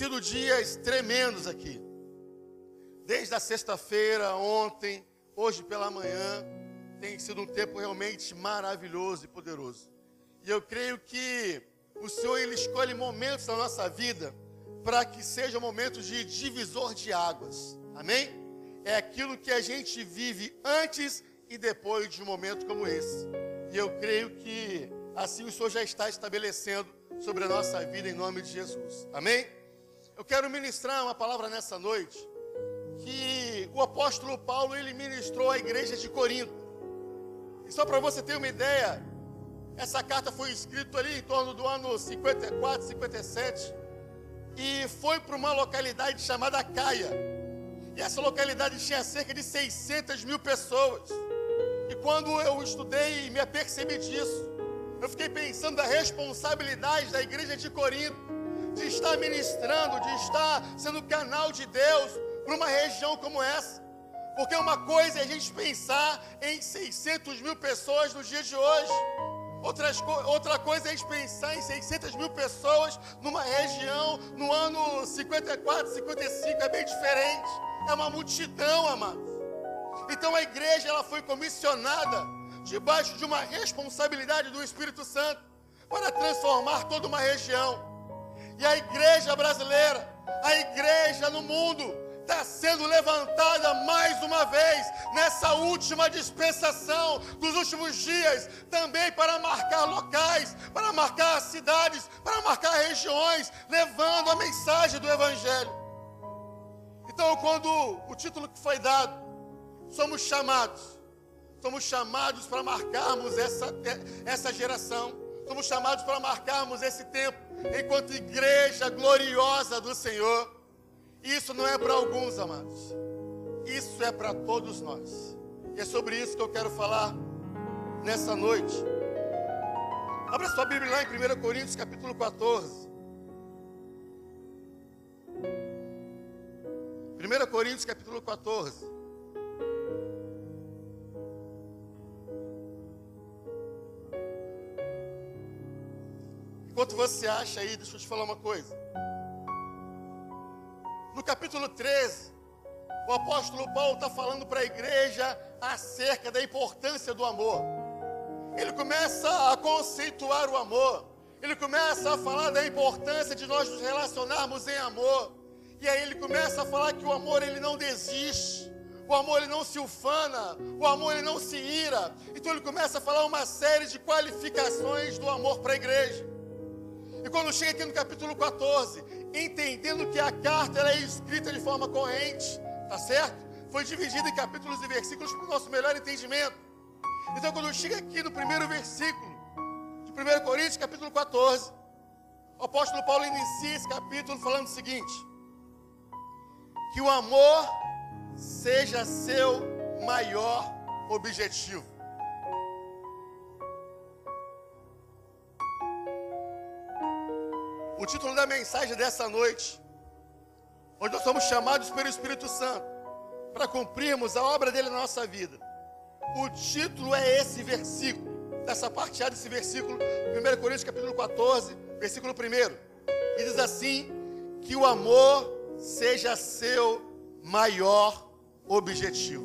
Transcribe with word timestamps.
sido 0.00 0.18
dias 0.18 0.76
tremendos 0.76 1.46
aqui. 1.46 1.78
Desde 3.04 3.34
a 3.34 3.38
sexta-feira, 3.38 4.34
ontem, 4.34 5.06
hoje 5.36 5.62
pela 5.62 5.90
manhã, 5.90 6.42
tem 6.98 7.18
sido 7.18 7.42
um 7.42 7.46
tempo 7.46 7.78
realmente 7.78 8.34
maravilhoso 8.34 9.26
e 9.26 9.28
poderoso. 9.28 9.92
E 10.42 10.48
eu 10.48 10.62
creio 10.62 10.98
que 10.98 11.60
o 11.96 12.08
Senhor 12.08 12.38
ele 12.38 12.54
escolhe 12.54 12.94
momentos 12.94 13.46
na 13.46 13.56
nossa 13.56 13.90
vida 13.90 14.34
para 14.82 15.04
que 15.04 15.22
sejam 15.22 15.60
momentos 15.60 16.06
de 16.06 16.24
divisor 16.24 16.94
de 16.94 17.12
águas. 17.12 17.78
Amém? 17.94 18.30
É 18.86 18.96
aquilo 18.96 19.36
que 19.36 19.50
a 19.50 19.60
gente 19.60 20.02
vive 20.02 20.58
antes 20.64 21.22
e 21.46 21.58
depois 21.58 22.08
de 22.08 22.22
um 22.22 22.24
momento 22.24 22.64
como 22.64 22.86
esse. 22.86 23.26
E 23.70 23.76
eu 23.76 23.90
creio 23.98 24.30
que 24.30 24.88
assim 25.14 25.44
o 25.44 25.52
Senhor 25.52 25.68
já 25.68 25.82
está 25.82 26.08
estabelecendo 26.08 26.88
sobre 27.20 27.44
a 27.44 27.48
nossa 27.48 27.84
vida 27.84 28.08
em 28.08 28.14
nome 28.14 28.40
de 28.40 28.50
Jesus. 28.50 29.06
Amém? 29.12 29.59
Eu 30.20 30.24
quero 30.32 30.50
ministrar 30.50 31.02
uma 31.02 31.14
palavra 31.14 31.48
nessa 31.48 31.78
noite 31.78 32.18
que 32.98 33.70
o 33.72 33.80
apóstolo 33.80 34.36
Paulo 34.36 34.76
ele 34.76 34.92
ministrou 34.92 35.50
à 35.50 35.56
igreja 35.56 35.96
de 35.96 36.10
Corinto. 36.10 36.52
E 37.66 37.72
só 37.72 37.86
para 37.86 37.98
você 38.00 38.20
ter 38.20 38.36
uma 38.36 38.46
ideia, 38.46 39.02
essa 39.78 40.02
carta 40.02 40.30
foi 40.30 40.52
escrita 40.52 40.98
ali 40.98 41.16
em 41.20 41.22
torno 41.22 41.54
do 41.54 41.66
ano 41.66 41.98
54, 41.98 42.88
57 42.88 43.74
e 44.58 44.86
foi 45.00 45.18
para 45.20 45.34
uma 45.34 45.54
localidade 45.54 46.20
chamada 46.20 46.62
Caia. 46.62 47.10
E 47.96 48.02
essa 48.02 48.20
localidade 48.20 48.78
tinha 48.86 49.02
cerca 49.02 49.32
de 49.32 49.42
600 49.42 50.22
mil 50.24 50.38
pessoas. 50.38 51.08
E 51.88 51.94
quando 52.02 52.30
eu 52.42 52.62
estudei 52.62 53.26
e 53.26 53.30
me 53.30 53.40
apercebi 53.40 53.96
disso, 53.96 54.50
eu 55.00 55.08
fiquei 55.08 55.30
pensando 55.30 55.76
da 55.76 55.84
responsabilidade 55.84 57.10
da 57.10 57.22
igreja 57.22 57.56
de 57.56 57.70
Corinto, 57.70 58.30
de 58.80 58.88
estar 58.88 59.16
ministrando, 59.18 60.00
de 60.00 60.14
estar 60.24 60.62
sendo 60.76 61.02
canal 61.02 61.52
de 61.52 61.66
Deus 61.66 62.10
para 62.44 62.54
uma 62.54 62.66
região 62.66 63.16
como 63.16 63.42
essa. 63.42 63.82
Porque 64.36 64.56
uma 64.56 64.78
coisa 64.86 65.18
é 65.18 65.22
a 65.22 65.26
gente 65.26 65.52
pensar 65.52 66.24
em 66.40 66.62
600 66.62 67.40
mil 67.42 67.56
pessoas 67.56 68.14
nos 68.14 68.26
dias 68.26 68.46
de 68.46 68.56
hoje. 68.56 68.92
Outras, 69.62 70.00
outra 70.24 70.58
coisa 70.58 70.88
é 70.88 70.92
a 70.92 70.96
gente 70.96 71.06
pensar 71.06 71.54
em 71.54 71.60
600 71.60 72.14
mil 72.14 72.30
pessoas 72.30 72.98
numa 73.20 73.42
região 73.42 74.16
no 74.36 74.50
ano 74.50 75.04
54, 75.04 75.92
55, 75.92 76.62
é 76.62 76.68
bem 76.70 76.84
diferente. 76.84 77.50
É 77.88 77.92
uma 77.92 78.08
multidão, 78.08 78.88
amados. 78.88 79.28
Então 80.10 80.34
a 80.34 80.42
igreja 80.42 80.88
ela 80.88 81.04
foi 81.04 81.20
comissionada 81.20 82.26
debaixo 82.64 83.16
de 83.18 83.24
uma 83.24 83.40
responsabilidade 83.40 84.50
do 84.50 84.62
Espírito 84.62 85.04
Santo 85.04 85.42
para 85.88 86.10
transformar 86.10 86.84
toda 86.84 87.06
uma 87.06 87.20
região. 87.20 87.89
E 88.60 88.66
a 88.66 88.76
igreja 88.76 89.34
brasileira, 89.34 90.06
a 90.44 90.54
igreja 90.54 91.30
no 91.30 91.40
mundo, 91.40 91.82
está 92.20 92.44
sendo 92.44 92.86
levantada 92.86 93.72
mais 93.86 94.22
uma 94.22 94.44
vez 94.44 94.86
nessa 95.14 95.54
última 95.54 96.10
dispensação 96.10 97.20
dos 97.38 97.56
últimos 97.56 97.96
dias, 97.96 98.50
também 98.70 99.10
para 99.12 99.38
marcar 99.38 99.86
locais, 99.86 100.54
para 100.74 100.92
marcar 100.92 101.40
cidades, 101.40 102.06
para 102.22 102.42
marcar 102.42 102.72
regiões, 102.88 103.50
levando 103.70 104.30
a 104.30 104.36
mensagem 104.36 105.00
do 105.00 105.08
Evangelho. 105.08 105.72
Então, 107.08 107.34
quando 107.38 107.66
o 108.08 108.14
título 108.14 108.46
que 108.46 108.58
foi 108.58 108.78
dado, 108.78 109.14
somos 109.88 110.20
chamados, 110.20 111.00
somos 111.62 111.82
chamados 111.82 112.44
para 112.44 112.62
marcarmos 112.62 113.38
essa, 113.38 113.74
essa 114.26 114.52
geração, 114.52 115.29
somos 115.50 115.66
chamados 115.66 116.04
para 116.04 116.20
marcarmos 116.20 116.80
esse 116.80 117.04
tempo, 117.06 117.36
enquanto 117.76 118.14
igreja 118.14 118.88
gloriosa 118.88 119.80
do 119.80 119.92
Senhor. 119.96 120.48
Isso 121.24 121.52
não 121.52 121.66
é 121.66 121.76
para 121.76 121.92
alguns, 121.92 122.38
amados. 122.38 122.94
Isso 123.66 124.00
é 124.04 124.12
para 124.12 124.32
todos 124.32 124.80
nós. 124.80 125.36
E 125.76 125.80
é 125.80 125.84
sobre 125.84 126.14
isso 126.16 126.36
que 126.36 126.42
eu 126.42 126.48
quero 126.48 126.70
falar 126.70 127.12
nessa 128.04 128.36
noite. 128.36 128.76
Abra 130.28 130.48
sua 130.50 130.66
Bíblia 130.66 130.88
lá 130.88 131.02
em 131.02 131.06
1 131.06 131.40
Coríntios 131.40 131.74
capítulo 131.74 132.14
14. 132.14 132.88
1 137.18 137.50
Coríntios 137.50 137.84
capítulo 137.84 138.22
14. 138.22 138.99
Enquanto 146.90 147.08
você 147.08 147.28
acha 147.28 147.60
aí, 147.60 147.76
deixa 147.76 147.94
eu 147.94 148.00
te 148.00 148.06
falar 148.08 148.24
uma 148.24 148.34
coisa. 148.34 148.76
No 151.14 151.22
capítulo 151.22 151.68
13, 151.68 152.32
o 153.08 153.12
apóstolo 153.12 153.72
Paulo 153.72 153.94
está 153.94 154.10
falando 154.10 154.44
para 154.44 154.60
a 154.60 154.64
igreja 154.64 155.38
acerca 155.60 156.32
da 156.32 156.42
importância 156.42 157.14
do 157.14 157.24
amor. 157.24 157.62
Ele 158.56 158.72
começa 158.72 159.52
a 159.52 159.56
conceituar 159.56 160.50
o 160.50 160.56
amor. 160.56 161.06
Ele 161.40 161.54
começa 161.54 162.14
a 162.14 162.18
falar 162.18 162.50
da 162.50 162.66
importância 162.66 163.36
de 163.36 163.46
nós 163.46 163.68
nos 163.68 163.80
relacionarmos 163.80 164.66
em 164.66 164.76
amor. 164.78 165.32
E 165.80 165.88
aí 165.88 166.02
ele 166.02 166.16
começa 166.16 166.62
a 166.62 166.66
falar 166.66 166.92
que 166.94 167.04
o 167.04 167.12
amor 167.12 167.40
ele 167.44 167.60
não 167.60 167.76
desiste. 167.76 168.68
O 169.06 169.14
amor 169.14 169.38
ele 169.38 169.46
não 169.46 169.64
se 169.64 169.78
ufana, 169.78 170.56
o 170.78 170.86
amor 170.86 171.12
ele 171.12 171.22
não 171.22 171.38
se 171.38 171.56
ira. 171.56 172.12
Então 172.34 172.50
ele 172.50 172.60
começa 172.60 172.98
a 172.98 173.00
falar 173.00 173.24
uma 173.26 173.46
série 173.46 173.86
de 173.86 173.98
qualificações 174.00 175.18
do 175.18 175.30
amor 175.30 175.60
para 175.60 175.74
a 175.74 175.76
igreja. 175.76 176.39
E 177.24 177.28
quando 177.28 177.52
chega 177.52 177.72
aqui 177.72 177.84
no 177.84 177.92
capítulo 177.92 178.34
14, 178.34 179.04
entendendo 179.34 180.10
que 180.10 180.18
a 180.18 180.32
carta 180.32 180.80
ela 180.80 180.92
é 180.92 181.00
escrita 181.00 181.52
de 181.52 181.60
forma 181.60 181.88
corrente, 181.88 182.60
tá 182.88 182.98
certo? 182.98 183.36
Foi 183.70 183.84
dividida 183.84 184.28
em 184.28 184.34
capítulos 184.34 184.82
e 184.82 184.88
versículos 184.88 185.32
para 185.32 185.44
o 185.44 185.48
nosso 185.48 185.70
melhor 185.70 185.94
entendimento. 185.96 186.56
Então, 187.36 187.52
quando 187.52 187.72
chega 187.72 187.98
aqui 187.98 188.22
no 188.22 188.30
primeiro 188.30 188.66
versículo 188.66 189.30
de 190.04 190.10
1 190.10 190.44
Coríntios, 190.44 190.76
capítulo 190.76 191.10
14, 191.10 191.72
o 192.58 192.64
apóstolo 192.64 193.04
Paulo 193.04 193.24
inicia 193.24 193.76
esse 193.76 193.88
capítulo 193.88 194.38
falando 194.40 194.66
o 194.66 194.70
seguinte: 194.70 195.12
que 196.92 197.00
o 197.00 197.08
amor 197.08 197.68
seja 198.36 199.04
seu 199.04 199.62
maior 200.04 200.64
objetivo. 201.08 201.84
O 208.00 208.06
título 208.06 208.34
da 208.34 208.46
mensagem 208.46 208.96
dessa 208.96 209.28
noite, 209.28 209.78
onde 210.98 211.12
nós 211.12 211.22
somos 211.22 211.44
chamados 211.44 211.90
pelo 211.90 212.08
Espírito 212.08 212.48
Santo 212.48 212.82
para 213.52 213.68
cumprirmos 213.68 214.38
a 214.38 214.42
obra 214.42 214.72
dele 214.72 214.88
na 214.88 215.00
nossa 215.00 215.26
vida. 215.26 215.58
O 216.34 216.48
título 216.48 217.14
é 217.14 217.40
esse 217.40 217.62
versículo, 217.62 218.64
dessa 218.64 218.90
parte 218.90 219.22
A 219.22 219.28
desse 219.28 219.50
versículo, 219.50 219.98
1 219.98 220.60
Coríntios 220.62 220.82
capítulo 220.82 221.12
14, 221.12 221.74
versículo 221.98 222.32
1. 222.32 223.36
E 223.38 223.44
diz 223.44 223.58
assim: 223.58 224.10
que 224.62 224.74
o 224.74 224.86
amor 224.86 225.52
seja 225.76 226.34
seu 226.36 227.02
maior 227.42 228.30
objetivo. 228.66 229.44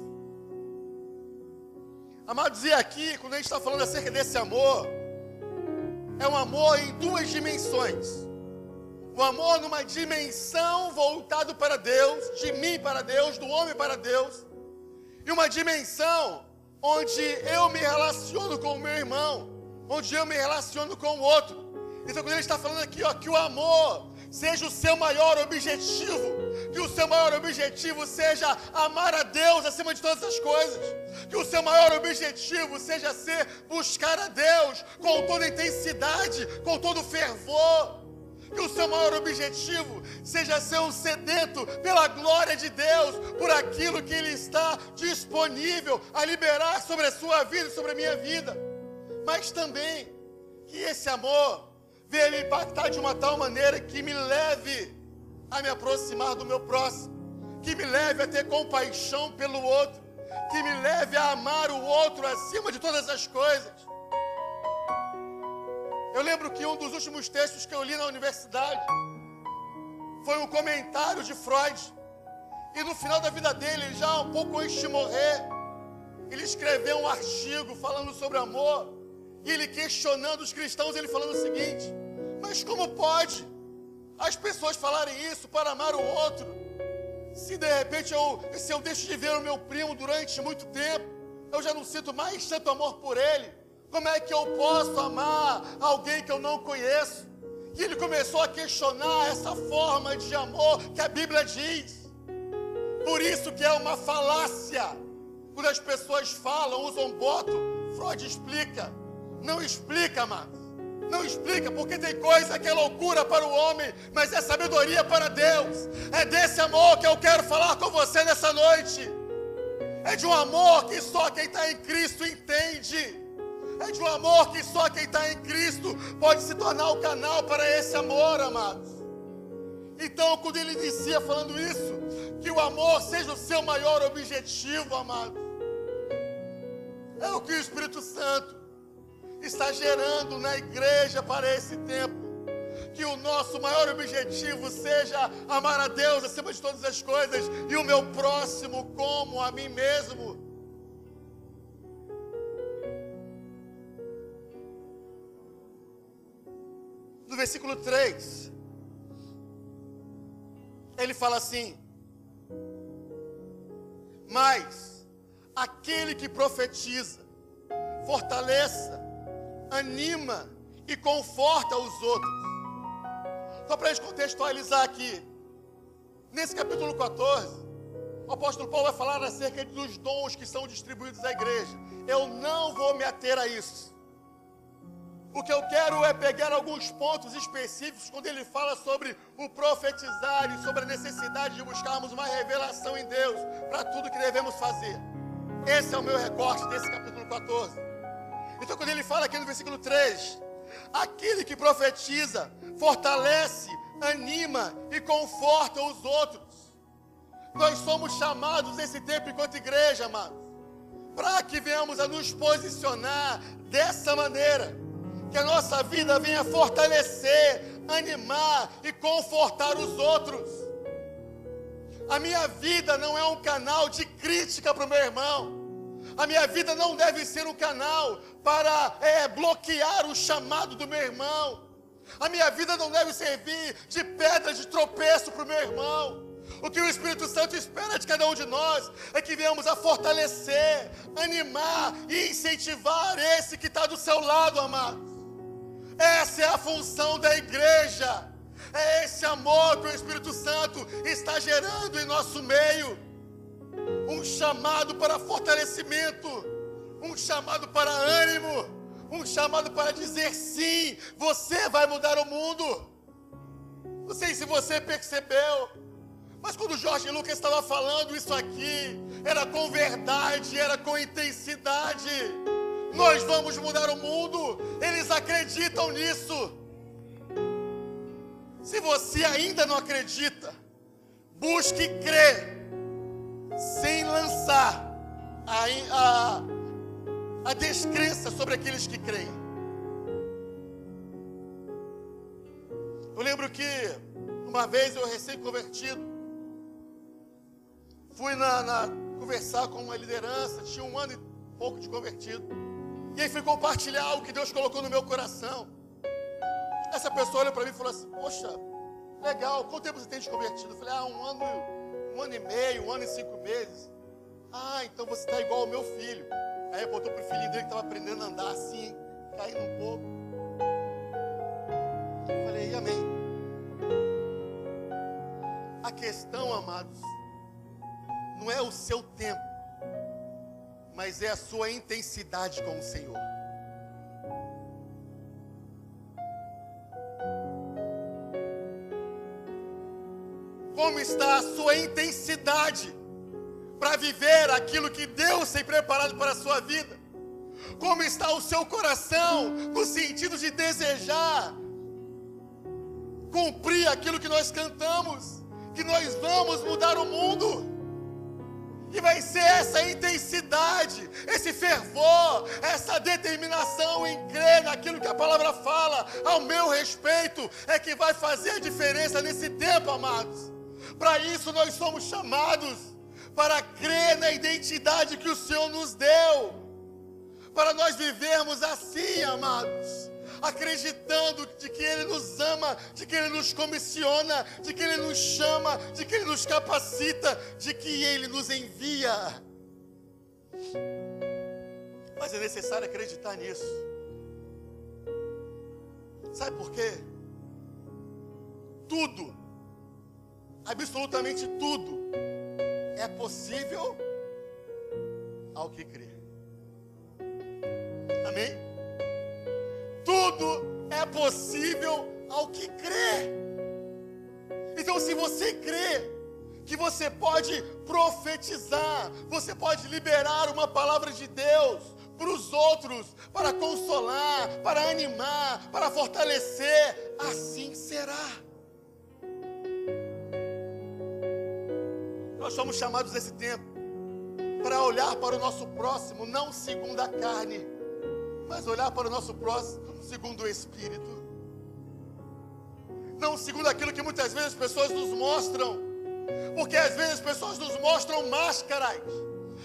Amados, 2.25 2.63
e 2.63 2.71
aqui, 2.71 3.17
quando 3.17 3.33
a 3.33 3.35
gente 3.35 3.47
está 3.47 3.59
falando 3.59 3.81
acerca 3.81 4.09
desse 4.09 4.37
amor, 4.37 4.87
é 6.19 6.27
um 6.27 6.37
amor 6.37 6.79
em 6.79 6.93
duas 6.99 7.29
dimensões. 7.29 8.25
O 9.17 9.23
amor 9.23 9.61
numa 9.61 9.81
dimensão 9.81 10.91
voltado 10.91 11.55
para 11.55 11.77
Deus, 11.77 12.41
de 12.41 12.51
mim 12.51 12.77
para 12.77 13.01
Deus, 13.01 13.37
do 13.37 13.47
homem 13.47 13.73
para 13.73 13.95
Deus. 13.95 14.45
E 15.25 15.31
uma 15.31 15.47
dimensão 15.47 16.45
onde 16.81 17.21
eu 17.55 17.69
me 17.69 17.79
relaciono 17.79 18.59
com 18.59 18.73
o 18.73 18.79
meu 18.79 18.91
irmão, 18.91 19.49
onde 19.87 20.13
eu 20.13 20.25
me 20.25 20.35
relaciono 20.35 20.97
com 20.97 21.17
o 21.17 21.21
outro. 21.21 21.55
Então 22.03 22.21
quando 22.21 22.33
ele 22.33 22.41
está 22.41 22.59
falando 22.59 22.83
aqui, 22.83 23.03
ó, 23.03 23.13
que 23.13 23.29
o 23.29 23.37
amor 23.37 24.11
seja 24.29 24.67
o 24.67 24.69
seu 24.69 24.97
maior 24.97 25.37
objetivo, 25.37 26.27
que 26.73 26.81
o 26.81 26.89
seu 26.89 27.07
maior 27.07 27.33
objetivo 27.35 28.05
seja 28.05 28.57
amar 28.73 29.15
a 29.15 29.23
Deus 29.23 29.65
acima 29.65 29.93
de 29.93 30.01
todas 30.01 30.21
as 30.25 30.37
coisas, 30.41 30.77
que 31.29 31.37
o 31.37 31.45
seu 31.45 31.63
maior 31.63 31.93
objetivo 31.93 32.77
seja 32.77 33.13
ser 33.13 33.47
buscar 33.69 34.19
a 34.19 34.27
Deus 34.27 34.83
com 34.99 35.25
toda 35.25 35.47
intensidade, 35.47 36.45
com 36.65 36.77
todo 36.77 37.01
fervor 37.01 38.04
que 38.55 38.61
o 38.61 38.69
seu 38.69 38.87
maior 38.87 39.13
objetivo 39.13 40.01
seja 40.23 40.59
ser 40.61 40.79
um 40.79 40.91
sedento 40.91 41.65
pela 41.83 42.07
glória 42.07 42.55
de 42.55 42.69
Deus, 42.69 43.15
por 43.37 43.51
aquilo 43.51 44.01
que 44.01 44.13
Ele 44.13 44.31
está 44.31 44.79
disponível 44.95 46.01
a 46.13 46.25
liberar 46.25 46.81
sobre 46.81 47.05
a 47.05 47.11
sua 47.11 47.43
vida 47.43 47.67
e 47.67 47.71
sobre 47.71 47.91
a 47.91 47.95
minha 47.95 48.15
vida, 48.17 48.57
mas 49.25 49.51
também 49.51 50.07
que 50.67 50.77
esse 50.77 51.09
amor 51.09 51.69
venha 52.07 52.31
me 52.31 52.41
impactar 52.43 52.89
de 52.89 52.99
uma 52.99 53.13
tal 53.13 53.37
maneira 53.37 53.79
que 53.79 54.01
me 54.01 54.13
leve 54.13 54.95
a 55.51 55.61
me 55.61 55.69
aproximar 55.69 56.35
do 56.35 56.45
meu 56.45 56.59
próximo, 56.61 57.13
que 57.61 57.75
me 57.75 57.85
leve 57.85 58.23
a 58.23 58.27
ter 58.27 58.47
compaixão 58.47 59.31
pelo 59.33 59.61
outro, 59.61 60.01
que 60.51 60.63
me 60.63 60.73
leve 60.81 61.15
a 61.17 61.31
amar 61.31 61.69
o 61.71 61.81
outro 61.83 62.25
acima 62.27 62.71
de 62.71 62.79
todas 62.79 63.09
as 63.09 63.27
coisas. 63.27 63.71
Eu 66.15 66.21
lembro 66.21 66.49
que 66.49 66.65
um 66.65 66.77
dos 66.81 66.93
últimos 66.97 67.27
textos 67.27 67.65
que 67.65 67.75
eu 67.77 67.83
li 67.87 67.95
na 68.01 68.05
universidade 68.05 68.83
foi 70.23 70.37
um 70.43 70.47
comentário 70.47 71.21
de 71.29 71.33
Freud. 71.33 71.79
E 72.73 72.83
no 72.83 72.95
final 73.01 73.19
da 73.19 73.29
vida 73.37 73.53
dele, 73.53 73.93
já 74.01 74.11
um 74.21 74.31
pouco 74.31 74.59
antes 74.59 74.77
de 74.83 74.87
morrer, 74.87 75.35
ele 76.31 76.43
escreveu 76.43 76.99
um 76.99 77.07
artigo 77.15 77.75
falando 77.75 78.13
sobre 78.13 78.37
amor. 78.37 78.93
E 79.43 79.51
ele 79.51 79.67
questionando 79.67 80.39
os 80.39 80.53
cristãos, 80.53 80.95
ele 80.95 81.09
falando 81.09 81.33
o 81.33 81.41
seguinte: 81.47 81.85
Mas 82.41 82.63
como 82.63 82.87
pode 83.03 83.45
as 84.17 84.37
pessoas 84.37 84.77
falarem 84.77 85.17
isso 85.31 85.49
para 85.49 85.71
amar 85.71 85.93
o 85.95 86.05
outro? 86.23 86.47
Se 87.43 87.57
de 87.57 87.71
repente 87.79 88.13
eu, 88.13 88.25
se 88.53 88.71
eu 88.71 88.79
deixo 88.79 89.05
de 89.05 89.17
ver 89.17 89.33
o 89.35 89.41
meu 89.41 89.57
primo 89.57 89.93
durante 89.93 90.39
muito 90.39 90.65
tempo, 90.67 91.05
eu 91.51 91.61
já 91.61 91.73
não 91.73 91.83
sinto 91.83 92.13
mais 92.13 92.47
tanto 92.47 92.69
amor 92.69 92.93
por 93.05 93.17
ele. 93.17 93.64
Como 93.95 94.09
é 94.09 94.19
que 94.19 94.33
eu 94.33 94.45
posso 94.57 94.99
amar 94.99 95.63
alguém 95.79 96.21
que 96.21 96.29
eu 96.29 96.37
não 96.37 96.57
conheço? 96.59 97.25
E 97.77 97.81
ele 97.81 97.95
começou 97.95 98.41
a 98.41 98.47
questionar 98.49 99.29
essa 99.29 99.55
forma 99.55 100.17
de 100.17 100.35
amor 100.35 100.83
que 100.93 100.99
a 100.99 101.07
Bíblia 101.07 101.45
diz. 101.45 102.11
Por 103.05 103.21
isso 103.21 103.53
que 103.53 103.63
é 103.63 103.71
uma 103.71 103.95
falácia. 103.95 104.85
Quando 105.53 105.67
as 105.67 105.79
pessoas 105.79 106.29
falam, 106.29 106.83
usam 106.83 107.13
boto, 107.13 107.53
Freud 107.95 108.27
explica. 108.27 108.91
Não 109.41 109.61
explica, 109.61 110.23
amados. 110.23 110.59
Não 111.09 111.23
explica, 111.23 111.71
porque 111.71 111.97
tem 111.97 112.19
coisa 112.19 112.59
que 112.59 112.67
é 112.67 112.73
loucura 112.73 113.23
para 113.23 113.47
o 113.47 113.49
homem, 113.49 113.93
mas 114.13 114.33
é 114.33 114.41
sabedoria 114.41 115.05
para 115.05 115.29
Deus. 115.29 115.87
É 116.11 116.25
desse 116.25 116.59
amor 116.59 116.97
que 116.97 117.07
eu 117.07 117.15
quero 117.15 117.43
falar 117.43 117.77
com 117.77 117.89
você 117.91 118.25
nessa 118.25 118.51
noite. 118.51 119.09
É 120.03 120.17
de 120.17 120.25
um 120.25 120.33
amor 120.33 120.83
que 120.83 120.99
só 120.99 121.31
quem 121.31 121.45
está 121.45 121.71
em 121.71 121.77
Cristo 121.77 122.25
entende. 122.25 123.23
É 123.79 123.91
de 123.91 124.01
um 124.01 124.07
amor 124.07 124.51
que 124.51 124.63
só 124.63 124.89
quem 124.89 125.03
está 125.03 125.31
em 125.31 125.37
Cristo 125.41 125.95
pode 126.19 126.41
se 126.41 126.55
tornar 126.55 126.91
o 126.91 127.01
canal 127.01 127.43
para 127.43 127.67
esse 127.77 127.95
amor, 127.95 128.39
amados. 128.41 128.89
Então, 129.99 130.37
quando 130.37 130.57
ele 130.57 130.73
inicia 130.73 131.21
falando 131.21 131.59
isso, 131.59 131.93
que 132.41 132.51
o 132.51 132.59
amor 132.59 133.01
seja 133.01 133.31
o 133.33 133.37
seu 133.37 133.61
maior 133.61 134.01
objetivo, 134.03 134.95
amado. 134.95 135.39
É 137.19 137.31
o 137.31 137.41
que 137.41 137.53
o 137.53 137.59
Espírito 137.59 138.01
Santo 138.01 138.55
está 139.41 139.71
gerando 139.71 140.37
na 140.37 140.57
igreja 140.57 141.23
para 141.23 141.53
esse 141.55 141.77
tempo. 141.77 142.25
Que 142.93 143.05
o 143.05 143.15
nosso 143.17 143.59
maior 143.61 143.89
objetivo 143.89 144.69
seja 144.69 145.29
amar 145.47 145.79
a 145.79 145.87
Deus 145.87 146.23
acima 146.23 146.51
de 146.51 146.61
todas 146.61 146.83
as 146.83 147.01
coisas 147.01 147.43
e 147.69 147.75
o 147.75 147.83
meu 147.83 148.05
próximo 148.07 148.91
como 148.95 149.41
a 149.41 149.51
mim 149.51 149.69
mesmo. 149.69 150.44
No 157.35 157.37
versículo 157.37 157.75
3, 157.75 158.49
ele 160.97 161.13
fala 161.13 161.35
assim: 161.35 161.77
Mas 164.31 165.05
aquele 165.53 166.15
que 166.15 166.29
profetiza, 166.29 167.19
fortaleça 168.05 169.01
anima 169.69 170.49
e 170.87 170.95
conforta 170.95 171.75
os 171.75 172.01
outros. 172.01 172.31
Só 173.67 173.75
para 173.75 173.89
a 173.89 173.93
gente 173.93 174.05
contextualizar 174.05 174.83
aqui, 174.85 175.21
nesse 176.31 176.55
capítulo 176.55 176.95
14, 176.95 177.65
o 178.29 178.31
apóstolo 178.31 178.69
Paulo 178.69 178.85
vai 178.85 178.97
falar 178.97 179.21
acerca 179.21 179.65
dos 179.65 179.97
dons 179.97 180.37
que 180.37 180.45
são 180.45 180.65
distribuídos 180.65 181.21
à 181.25 181.31
igreja. 181.33 181.77
Eu 182.07 182.29
não 182.29 182.73
vou 182.73 182.95
me 182.95 183.03
ater 183.03 183.37
a 183.37 183.45
isso. 183.45 183.93
O 185.35 185.43
que 185.43 185.51
eu 185.51 185.61
quero 185.67 186.05
é 186.05 186.13
pegar 186.13 186.53
alguns 186.53 186.91
pontos 186.91 187.33
específicos 187.33 188.09
quando 188.09 188.25
ele 188.25 188.45
fala 188.45 188.73
sobre 188.77 189.17
o 189.37 189.49
profetizar 189.49 190.49
e 190.55 190.63
sobre 190.63 190.83
a 190.83 190.85
necessidade 190.85 191.55
de 191.55 191.61
buscarmos 191.61 192.13
uma 192.13 192.25
revelação 192.25 192.97
em 192.97 193.05
Deus 193.05 193.37
para 193.69 193.83
tudo 193.83 194.09
que 194.09 194.17
devemos 194.17 194.55
fazer. 194.55 194.97
Esse 195.67 195.93
é 195.93 195.97
o 195.97 196.01
meu 196.01 196.17
recorte 196.17 196.65
desse 196.69 196.89
capítulo 196.89 197.27
14. 197.27 197.77
Então, 198.61 198.77
quando 198.77 198.87
ele 198.87 199.03
fala 199.03 199.25
aqui 199.25 199.37
no 199.37 199.45
versículo 199.45 199.77
3, 199.77 200.41
aquele 200.93 201.43
que 201.43 201.57
profetiza, 201.57 202.49
fortalece, 202.79 203.69
anima 204.01 204.73
e 204.89 205.01
conforta 205.01 205.81
os 205.81 206.05
outros. 206.05 206.73
Nós 207.53 207.77
somos 207.79 208.13
chamados 208.13 208.77
nesse 208.77 209.01
tempo 209.01 209.29
enquanto 209.29 209.57
igreja, 209.57 210.05
amados, 210.05 210.37
para 211.13 211.43
que 211.43 211.59
venhamos 211.59 211.99
a 211.99 212.07
nos 212.07 212.31
posicionar 212.31 213.41
dessa 213.69 214.15
maneira, 214.15 214.84
que 215.31 215.37
a 215.37 215.43
nossa 215.43 215.83
vida 215.83 216.19
venha 216.19 216.43
fortalecer, 216.43 217.61
animar 217.87 218.71
e 218.83 218.91
confortar 218.91 219.77
os 219.77 219.97
outros. 219.99 220.49
A 222.09 222.19
minha 222.19 222.47
vida 222.47 222.97
não 222.97 223.17
é 223.17 223.23
um 223.25 223.41
canal 223.41 223.89
de 223.89 224.05
crítica 224.05 224.73
para 224.73 224.85
o 224.85 224.89
meu 224.89 224.97
irmão. 224.97 225.65
A 226.17 226.27
minha 226.27 226.45
vida 226.47 226.75
não 226.75 226.95
deve 226.95 227.25
ser 227.25 227.47
um 227.47 227.53
canal 227.53 228.19
para 228.43 228.97
é, 229.01 229.27
bloquear 229.27 230.05
o 230.05 230.15
chamado 230.15 230.75
do 230.75 230.87
meu 230.87 230.99
irmão. 230.99 231.65
A 232.19 232.29
minha 232.29 232.49
vida 232.51 232.77
não 232.77 232.91
deve 232.91 233.11
servir 233.11 233.75
de 233.89 234.03
pedra 234.03 234.53
de 234.53 234.67
tropeço 234.67 235.31
para 235.31 235.43
o 235.43 235.47
meu 235.47 235.59
irmão. 235.59 236.25
O 236.61 236.69
que 236.69 236.79
o 236.79 236.87
Espírito 236.87 237.27
Santo 237.27 237.55
espera 237.55 237.97
de 237.97 238.05
cada 238.05 238.27
um 238.27 238.35
de 238.35 238.45
nós 238.45 238.91
é 239.13 239.21
que 239.21 239.35
venhamos 239.35 239.65
a 239.65 239.75
fortalecer, 239.75 240.91
animar 241.15 241.93
e 242.07 242.29
incentivar 242.29 243.17
esse 243.17 243.57
que 243.57 243.67
está 243.67 243.87
do 243.87 243.97
seu 243.97 244.19
lado, 244.19 244.59
amados. 244.59 245.14
Essa 245.97 246.41
é 246.41 246.47
a 246.47 246.57
função 246.57 247.19
da 247.19 247.35
igreja. 247.37 248.29
É 248.73 249.05
esse 249.05 249.25
amor 249.25 249.81
que 249.81 249.87
o 249.87 249.95
Espírito 249.95 250.33
Santo 250.33 250.85
está 251.05 251.39
gerando 251.39 251.99
em 251.99 252.05
nosso 252.05 252.43
meio 252.43 252.97
um 254.09 254.23
chamado 254.23 254.95
para 254.95 255.19
fortalecimento, 255.19 256.27
um 257.01 257.15
chamado 257.15 257.67
para 257.69 257.89
ânimo, 257.89 258.65
um 259.11 259.25
chamado 259.25 259.71
para 259.71 259.91
dizer 259.91 260.33
sim, 260.33 260.97
você 261.17 261.69
vai 261.69 261.85
mudar 261.87 262.17
o 262.17 262.25
mundo. 262.25 262.89
Não 264.07 264.15
sei 264.15 264.33
se 264.33 264.45
você 264.45 264.79
percebeu, 264.81 265.69
mas 266.41 266.55
quando 266.55 266.77
Jorge 266.77 267.09
Lucas 267.09 267.33
estava 267.33 267.61
falando 267.63 268.15
isso 268.15 268.33
aqui, 268.33 268.99
era 269.23 269.45
com 269.45 269.71
verdade, 269.71 270.59
era 270.59 270.77
com 270.77 270.97
intensidade. 270.97 272.09
Nós 272.95 273.23
vamos 273.23 273.57
mudar 273.57 273.89
o 273.89 273.97
mundo, 273.97 274.57
eles 274.81 275.11
acreditam 275.11 275.91
nisso. 275.91 276.51
Se 278.63 278.79
você 278.79 279.23
ainda 279.23 279.65
não 279.65 279.75
acredita, 279.75 280.53
busque 281.35 281.87
crer 281.99 282.55
sem 283.81 284.03
lançar 284.03 284.85
a, 285.45 285.65
a, 285.91 286.43
a 287.45 287.53
descrença 287.53 288.31
sobre 288.31 288.55
aqueles 288.55 288.87
que 288.87 288.97
creem. 288.97 289.45
Eu 293.15 293.21
lembro 293.21 293.49
que 293.49 293.63
uma 294.47 294.67
vez 294.67 294.95
eu 294.95 295.05
recém-convertido, 295.07 296.01
fui 298.13 298.35
na, 298.35 298.63
na, 298.63 298.89
conversar 299.19 299.67
com 299.67 299.83
uma 299.83 299.97
liderança, 299.97 300.63
tinha 300.63 300.83
um 300.83 300.97
ano 300.97 301.13
e 301.13 301.57
pouco 301.57 301.79
de 301.79 301.89
convertido. 301.89 302.64
E 303.17 303.21
aí 303.21 303.29
fui 303.29 303.41
compartilhar 303.41 304.03
algo 304.03 304.25
que 304.25 304.33
Deus 304.33 304.51
colocou 304.51 304.81
no 304.81 304.89
meu 304.89 305.03
coração. 305.03 305.67
Essa 306.93 307.09
pessoa 307.11 307.41
olhou 307.41 307.53
para 307.53 307.63
mim 307.63 307.71
e 307.71 307.73
falou 307.73 307.91
assim: 307.91 308.09
Poxa, 308.09 308.49
legal, 309.21 309.65
quanto 309.65 309.83
tempo 309.83 309.99
você 309.99 310.07
tem 310.07 310.19
de 310.19 310.29
convertido? 310.29 310.73
Eu 310.73 310.77
falei: 310.77 310.93
Ah, 310.93 311.05
um 311.05 311.25
ano 311.25 311.75
um 312.15 312.21
ano 312.21 312.33
e 312.33 312.39
meio, 312.39 312.85
um 312.85 312.91
ano 312.91 313.03
e 313.03 313.07
cinco 313.07 313.37
meses. 313.41 313.91
Ah, 314.51 314.85
então 314.85 315.05
você 315.05 315.25
está 315.25 315.41
igual 315.41 315.61
ao 315.61 315.67
meu 315.67 315.83
filho. 315.83 316.25
Aí 316.71 316.83
apontou 316.83 317.11
para 317.11 317.21
o 317.21 317.25
filhinho 317.25 317.51
dele 317.51 317.63
que 317.63 317.69
estava 317.69 317.81
aprendendo 317.81 318.23
a 318.23 318.27
andar 318.27 318.51
assim, 318.51 318.95
caindo 319.37 319.59
um 319.59 319.77
pouco. 319.77 320.03
Eu 322.29 322.45
falei, 322.45 322.73
amém. 322.73 323.15
A 325.83 325.91
questão, 325.91 326.53
amados, 326.53 326.99
não 328.39 328.49
é 328.49 328.61
o 328.61 328.71
seu 328.71 329.03
tempo, 329.03 329.41
mas 330.95 331.21
é 331.21 331.29
a 331.29 331.35
sua 331.35 331.69
intensidade 331.71 332.63
com 332.63 332.79
o 332.79 332.83
Senhor. 332.83 333.35
como 340.75 340.99
está 340.99 341.37
a 341.37 341.41
sua 341.41 341.75
intensidade 341.77 342.93
para 343.79 343.95
viver 343.97 344.51
aquilo 344.51 344.91
que 344.91 345.07
Deus 345.07 345.51
tem 345.51 345.63
preparado 345.63 346.15
para 346.15 346.31
a 346.31 346.35
sua 346.35 346.59
vida. 346.59 346.99
Como 347.79 348.03
está 348.03 348.31
o 348.33 348.41
seu 348.41 348.65
coração 348.65 349.49
no 349.49 349.85
sentido 349.85 350.37
de 350.37 350.51
desejar 350.51 351.53
cumprir 353.31 353.87
aquilo 353.87 354.19
que 354.19 354.29
nós 354.29 354.51
cantamos, 354.51 355.43
que 355.73 355.83
nós 355.83 356.15
vamos 356.15 356.63
mudar 356.63 356.97
o 356.97 357.05
mundo. 357.05 357.74
E 358.95 359.01
vai 359.01 359.21
ser 359.21 359.39
essa 359.39 359.81
intensidade, 359.81 361.09
esse 361.27 361.51
fervor, 361.51 362.49
essa 362.61 362.97
determinação 362.97 364.07
em 364.07 364.27
crer 364.29 364.63
naquilo 364.63 365.01
que 365.01 365.07
a 365.07 365.13
palavra 365.13 365.51
fala 365.51 366.05
ao 366.23 366.39
meu 366.39 366.69
respeito, 366.69 367.49
é 367.67 367.77
que 367.77 367.93
vai 367.93 368.13
fazer 368.13 368.51
a 368.51 368.59
diferença 368.59 369.21
nesse 369.21 369.49
tempo, 369.49 369.91
amados. 369.91 370.49
Para 370.97 371.19
isso 371.19 371.51
nós 371.51 371.73
somos 371.73 372.05
chamados, 372.05 372.77
para 373.35 373.61
crer 373.61 374.17
na 374.17 374.31
identidade 374.31 375.17
que 375.17 375.27
o 375.27 375.35
Senhor 375.35 375.67
nos 375.69 375.93
deu, 375.93 376.53
para 377.53 377.73
nós 377.73 377.97
vivermos 377.97 378.63
assim, 378.63 379.23
amados 379.23 380.14
acreditando 380.45 381.45
de 381.57 381.69
que 381.69 381.83
Ele 381.83 382.05
nos 382.05 382.39
ama, 382.39 382.77
de 382.93 383.05
que 383.05 383.15
Ele 383.15 383.29
nos 383.29 383.53
comissiona, 383.53 384.43
de 384.61 384.73
que 384.73 384.83
Ele 384.83 384.97
nos 384.97 385.17
chama, 385.17 385.77
de 385.93 386.05
que 386.05 386.15
Ele 386.15 386.25
nos 386.25 386.45
capacita, 386.45 387.35
de 387.57 387.73
que 387.73 388.03
Ele 388.03 388.27
nos 388.27 388.49
envia. 388.49 389.13
Mas 392.17 392.33
é 392.33 392.39
necessário 392.39 392.87
acreditar 392.87 393.35
nisso. 393.35 393.65
Sabe 396.33 396.57
por 396.57 396.71
quê? 396.71 396.91
Tudo, 398.87 399.35
absolutamente 400.65 401.47
tudo, 401.59 402.11
é 402.97 403.07
possível 403.07 403.97
ao 405.53 405.69
que 405.69 405.85
crê. 405.85 406.09
Amém? 408.27 408.64
Tudo 410.05 410.87
é 410.89 411.05
possível 411.07 412.07
ao 412.29 412.47
que 412.47 412.67
crê. 412.69 413.33
Então, 414.77 414.99
se 414.99 415.13
você 415.13 415.53
crê 415.55 416.15
que 416.65 416.77
você 416.77 417.09
pode 417.09 417.61
profetizar, 417.85 419.11
você 419.27 419.53
pode 419.53 419.87
liberar 419.87 420.49
uma 420.49 420.67
palavra 420.67 421.11
de 421.11 421.27
Deus 421.27 421.83
para 422.17 422.29
os 422.29 422.53
outros, 422.53 423.07
para 423.33 423.51
consolar, 423.53 424.49
para 424.63 424.89
animar, 424.89 425.69
para 425.71 425.89
fortalecer, 425.91 427.15
assim 427.19 427.73
será. 427.75 428.29
Nós 432.39 432.53
somos 432.53 432.75
chamados 432.77 433.11
nesse 433.11 433.33
tempo 433.33 433.63
para 434.61 434.81
olhar 434.81 435.15
para 435.17 435.35
o 435.35 435.39
nosso 435.39 435.67
próximo, 435.67 436.25
não 436.25 436.51
segundo 436.51 436.99
a 436.99 437.07
carne, 437.07 437.59
mas 438.47 438.67
olhar 438.67 438.91
para 438.91 439.07
o 439.07 439.11
nosso 439.11 439.33
próximo 439.33 439.94
segundo 440.05 440.43
o 440.43 440.47
Espírito. 440.47 441.23
Não 443.19 443.37
segundo 443.37 443.67
aquilo 443.67 443.91
que 443.91 444.01
muitas 444.01 444.33
vezes 444.33 444.49
as 444.49 444.53
pessoas 444.53 444.91
nos 444.91 445.09
mostram. 445.17 445.79
Porque 446.55 446.77
às 446.77 446.95
vezes 446.95 447.13
as 447.15 447.19
pessoas 447.19 447.57
nos 447.57 447.79
mostram 447.79 448.27
máscaras. 448.29 449.01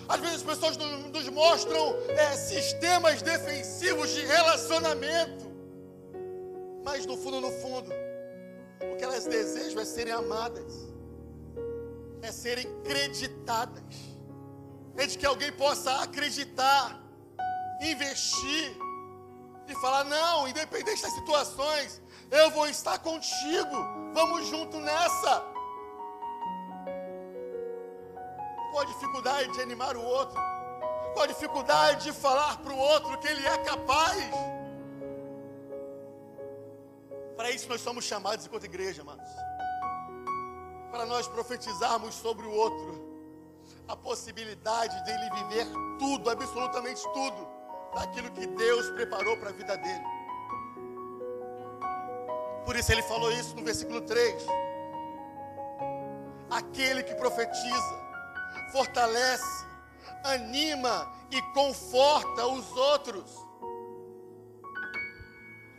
Às 0.09 0.21
vezes 0.21 0.37
as 0.37 0.43
pessoas 0.43 0.77
nos 0.77 1.29
mostram 1.29 1.97
é, 2.09 2.37
sistemas 2.37 3.23
defensivos 3.23 4.11
de 4.11 4.25
relacionamento. 4.25 5.51
Mas 6.83 7.07
no 7.07 7.17
fundo, 7.17 7.41
no 7.41 7.53
fundo, 7.53 7.91
o 8.93 8.97
que 8.97 9.05
elas 9.05 9.27
desejam 9.27 9.81
é 9.81 9.85
serem 9.85 10.13
amadas, 10.13 10.73
é 12.23 12.33
serem 12.33 12.67
creditadas, 12.83 13.83
é 14.97 15.07
de 15.07 15.19
que 15.19 15.27
alguém 15.27 15.53
possa 15.53 16.03
acreditar, 16.03 17.01
investir 17.83 18.75
e 19.73 19.81
falar: 19.81 20.05
não, 20.05 20.49
independente 20.49 21.03
das 21.03 21.13
situações, 21.13 22.01
eu 22.31 22.51
vou 22.51 22.69
estar 22.69 22.99
contigo, 22.99 23.77
vamos 24.13 24.47
junto 24.47 24.79
nessa. 24.79 25.45
Qual 28.71 28.83
a 28.83 28.85
dificuldade 28.85 29.53
de 29.53 29.61
animar 29.61 29.97
o 29.97 30.03
outro? 30.03 30.41
Qual 31.13 31.25
a 31.25 31.27
dificuldade 31.27 32.05
de 32.05 32.13
falar 32.13 32.59
para 32.59 32.73
o 32.73 32.79
outro 32.79 33.19
que 33.19 33.29
ele 33.29 33.47
é 33.47 33.59
capaz? 33.59 34.31
Para 37.37 37.51
isso 37.51 37.69
nós 37.69 37.81
somos 37.81 38.05
chamados 38.05 38.47
enquanto 38.47 38.65
igreja, 38.65 39.03
amados. 39.03 39.31
Para 40.91 41.07
nós 41.07 41.27
profetizarmos 41.27 42.15
sobre 42.15 42.47
o 42.47 42.51
outro 42.51 43.11
a 43.89 43.97
possibilidade 43.97 45.05
dele 45.05 45.29
viver 45.31 45.67
tudo, 45.99 46.31
absolutamente 46.31 47.03
tudo, 47.13 47.60
daquilo 47.95 48.31
que 48.31 48.47
Deus 48.47 48.91
preparou 48.91 49.37
para 49.37 49.51
a 49.51 49.53
vida 49.53 49.77
dele. 49.77 50.05
Por 52.65 52.77
isso 52.77 52.93
ele 52.93 53.03
falou 53.03 53.33
isso 53.33 53.57
no 53.57 53.65
versículo 53.65 54.01
3. 54.03 54.47
Aquele 56.51 57.03
que 57.03 57.15
profetiza, 57.15 58.01
fortalece, 58.73 59.65
anima 60.25 61.13
e 61.31 61.41
conforta 61.53 62.47
os 62.47 62.71
outros. 62.77 63.31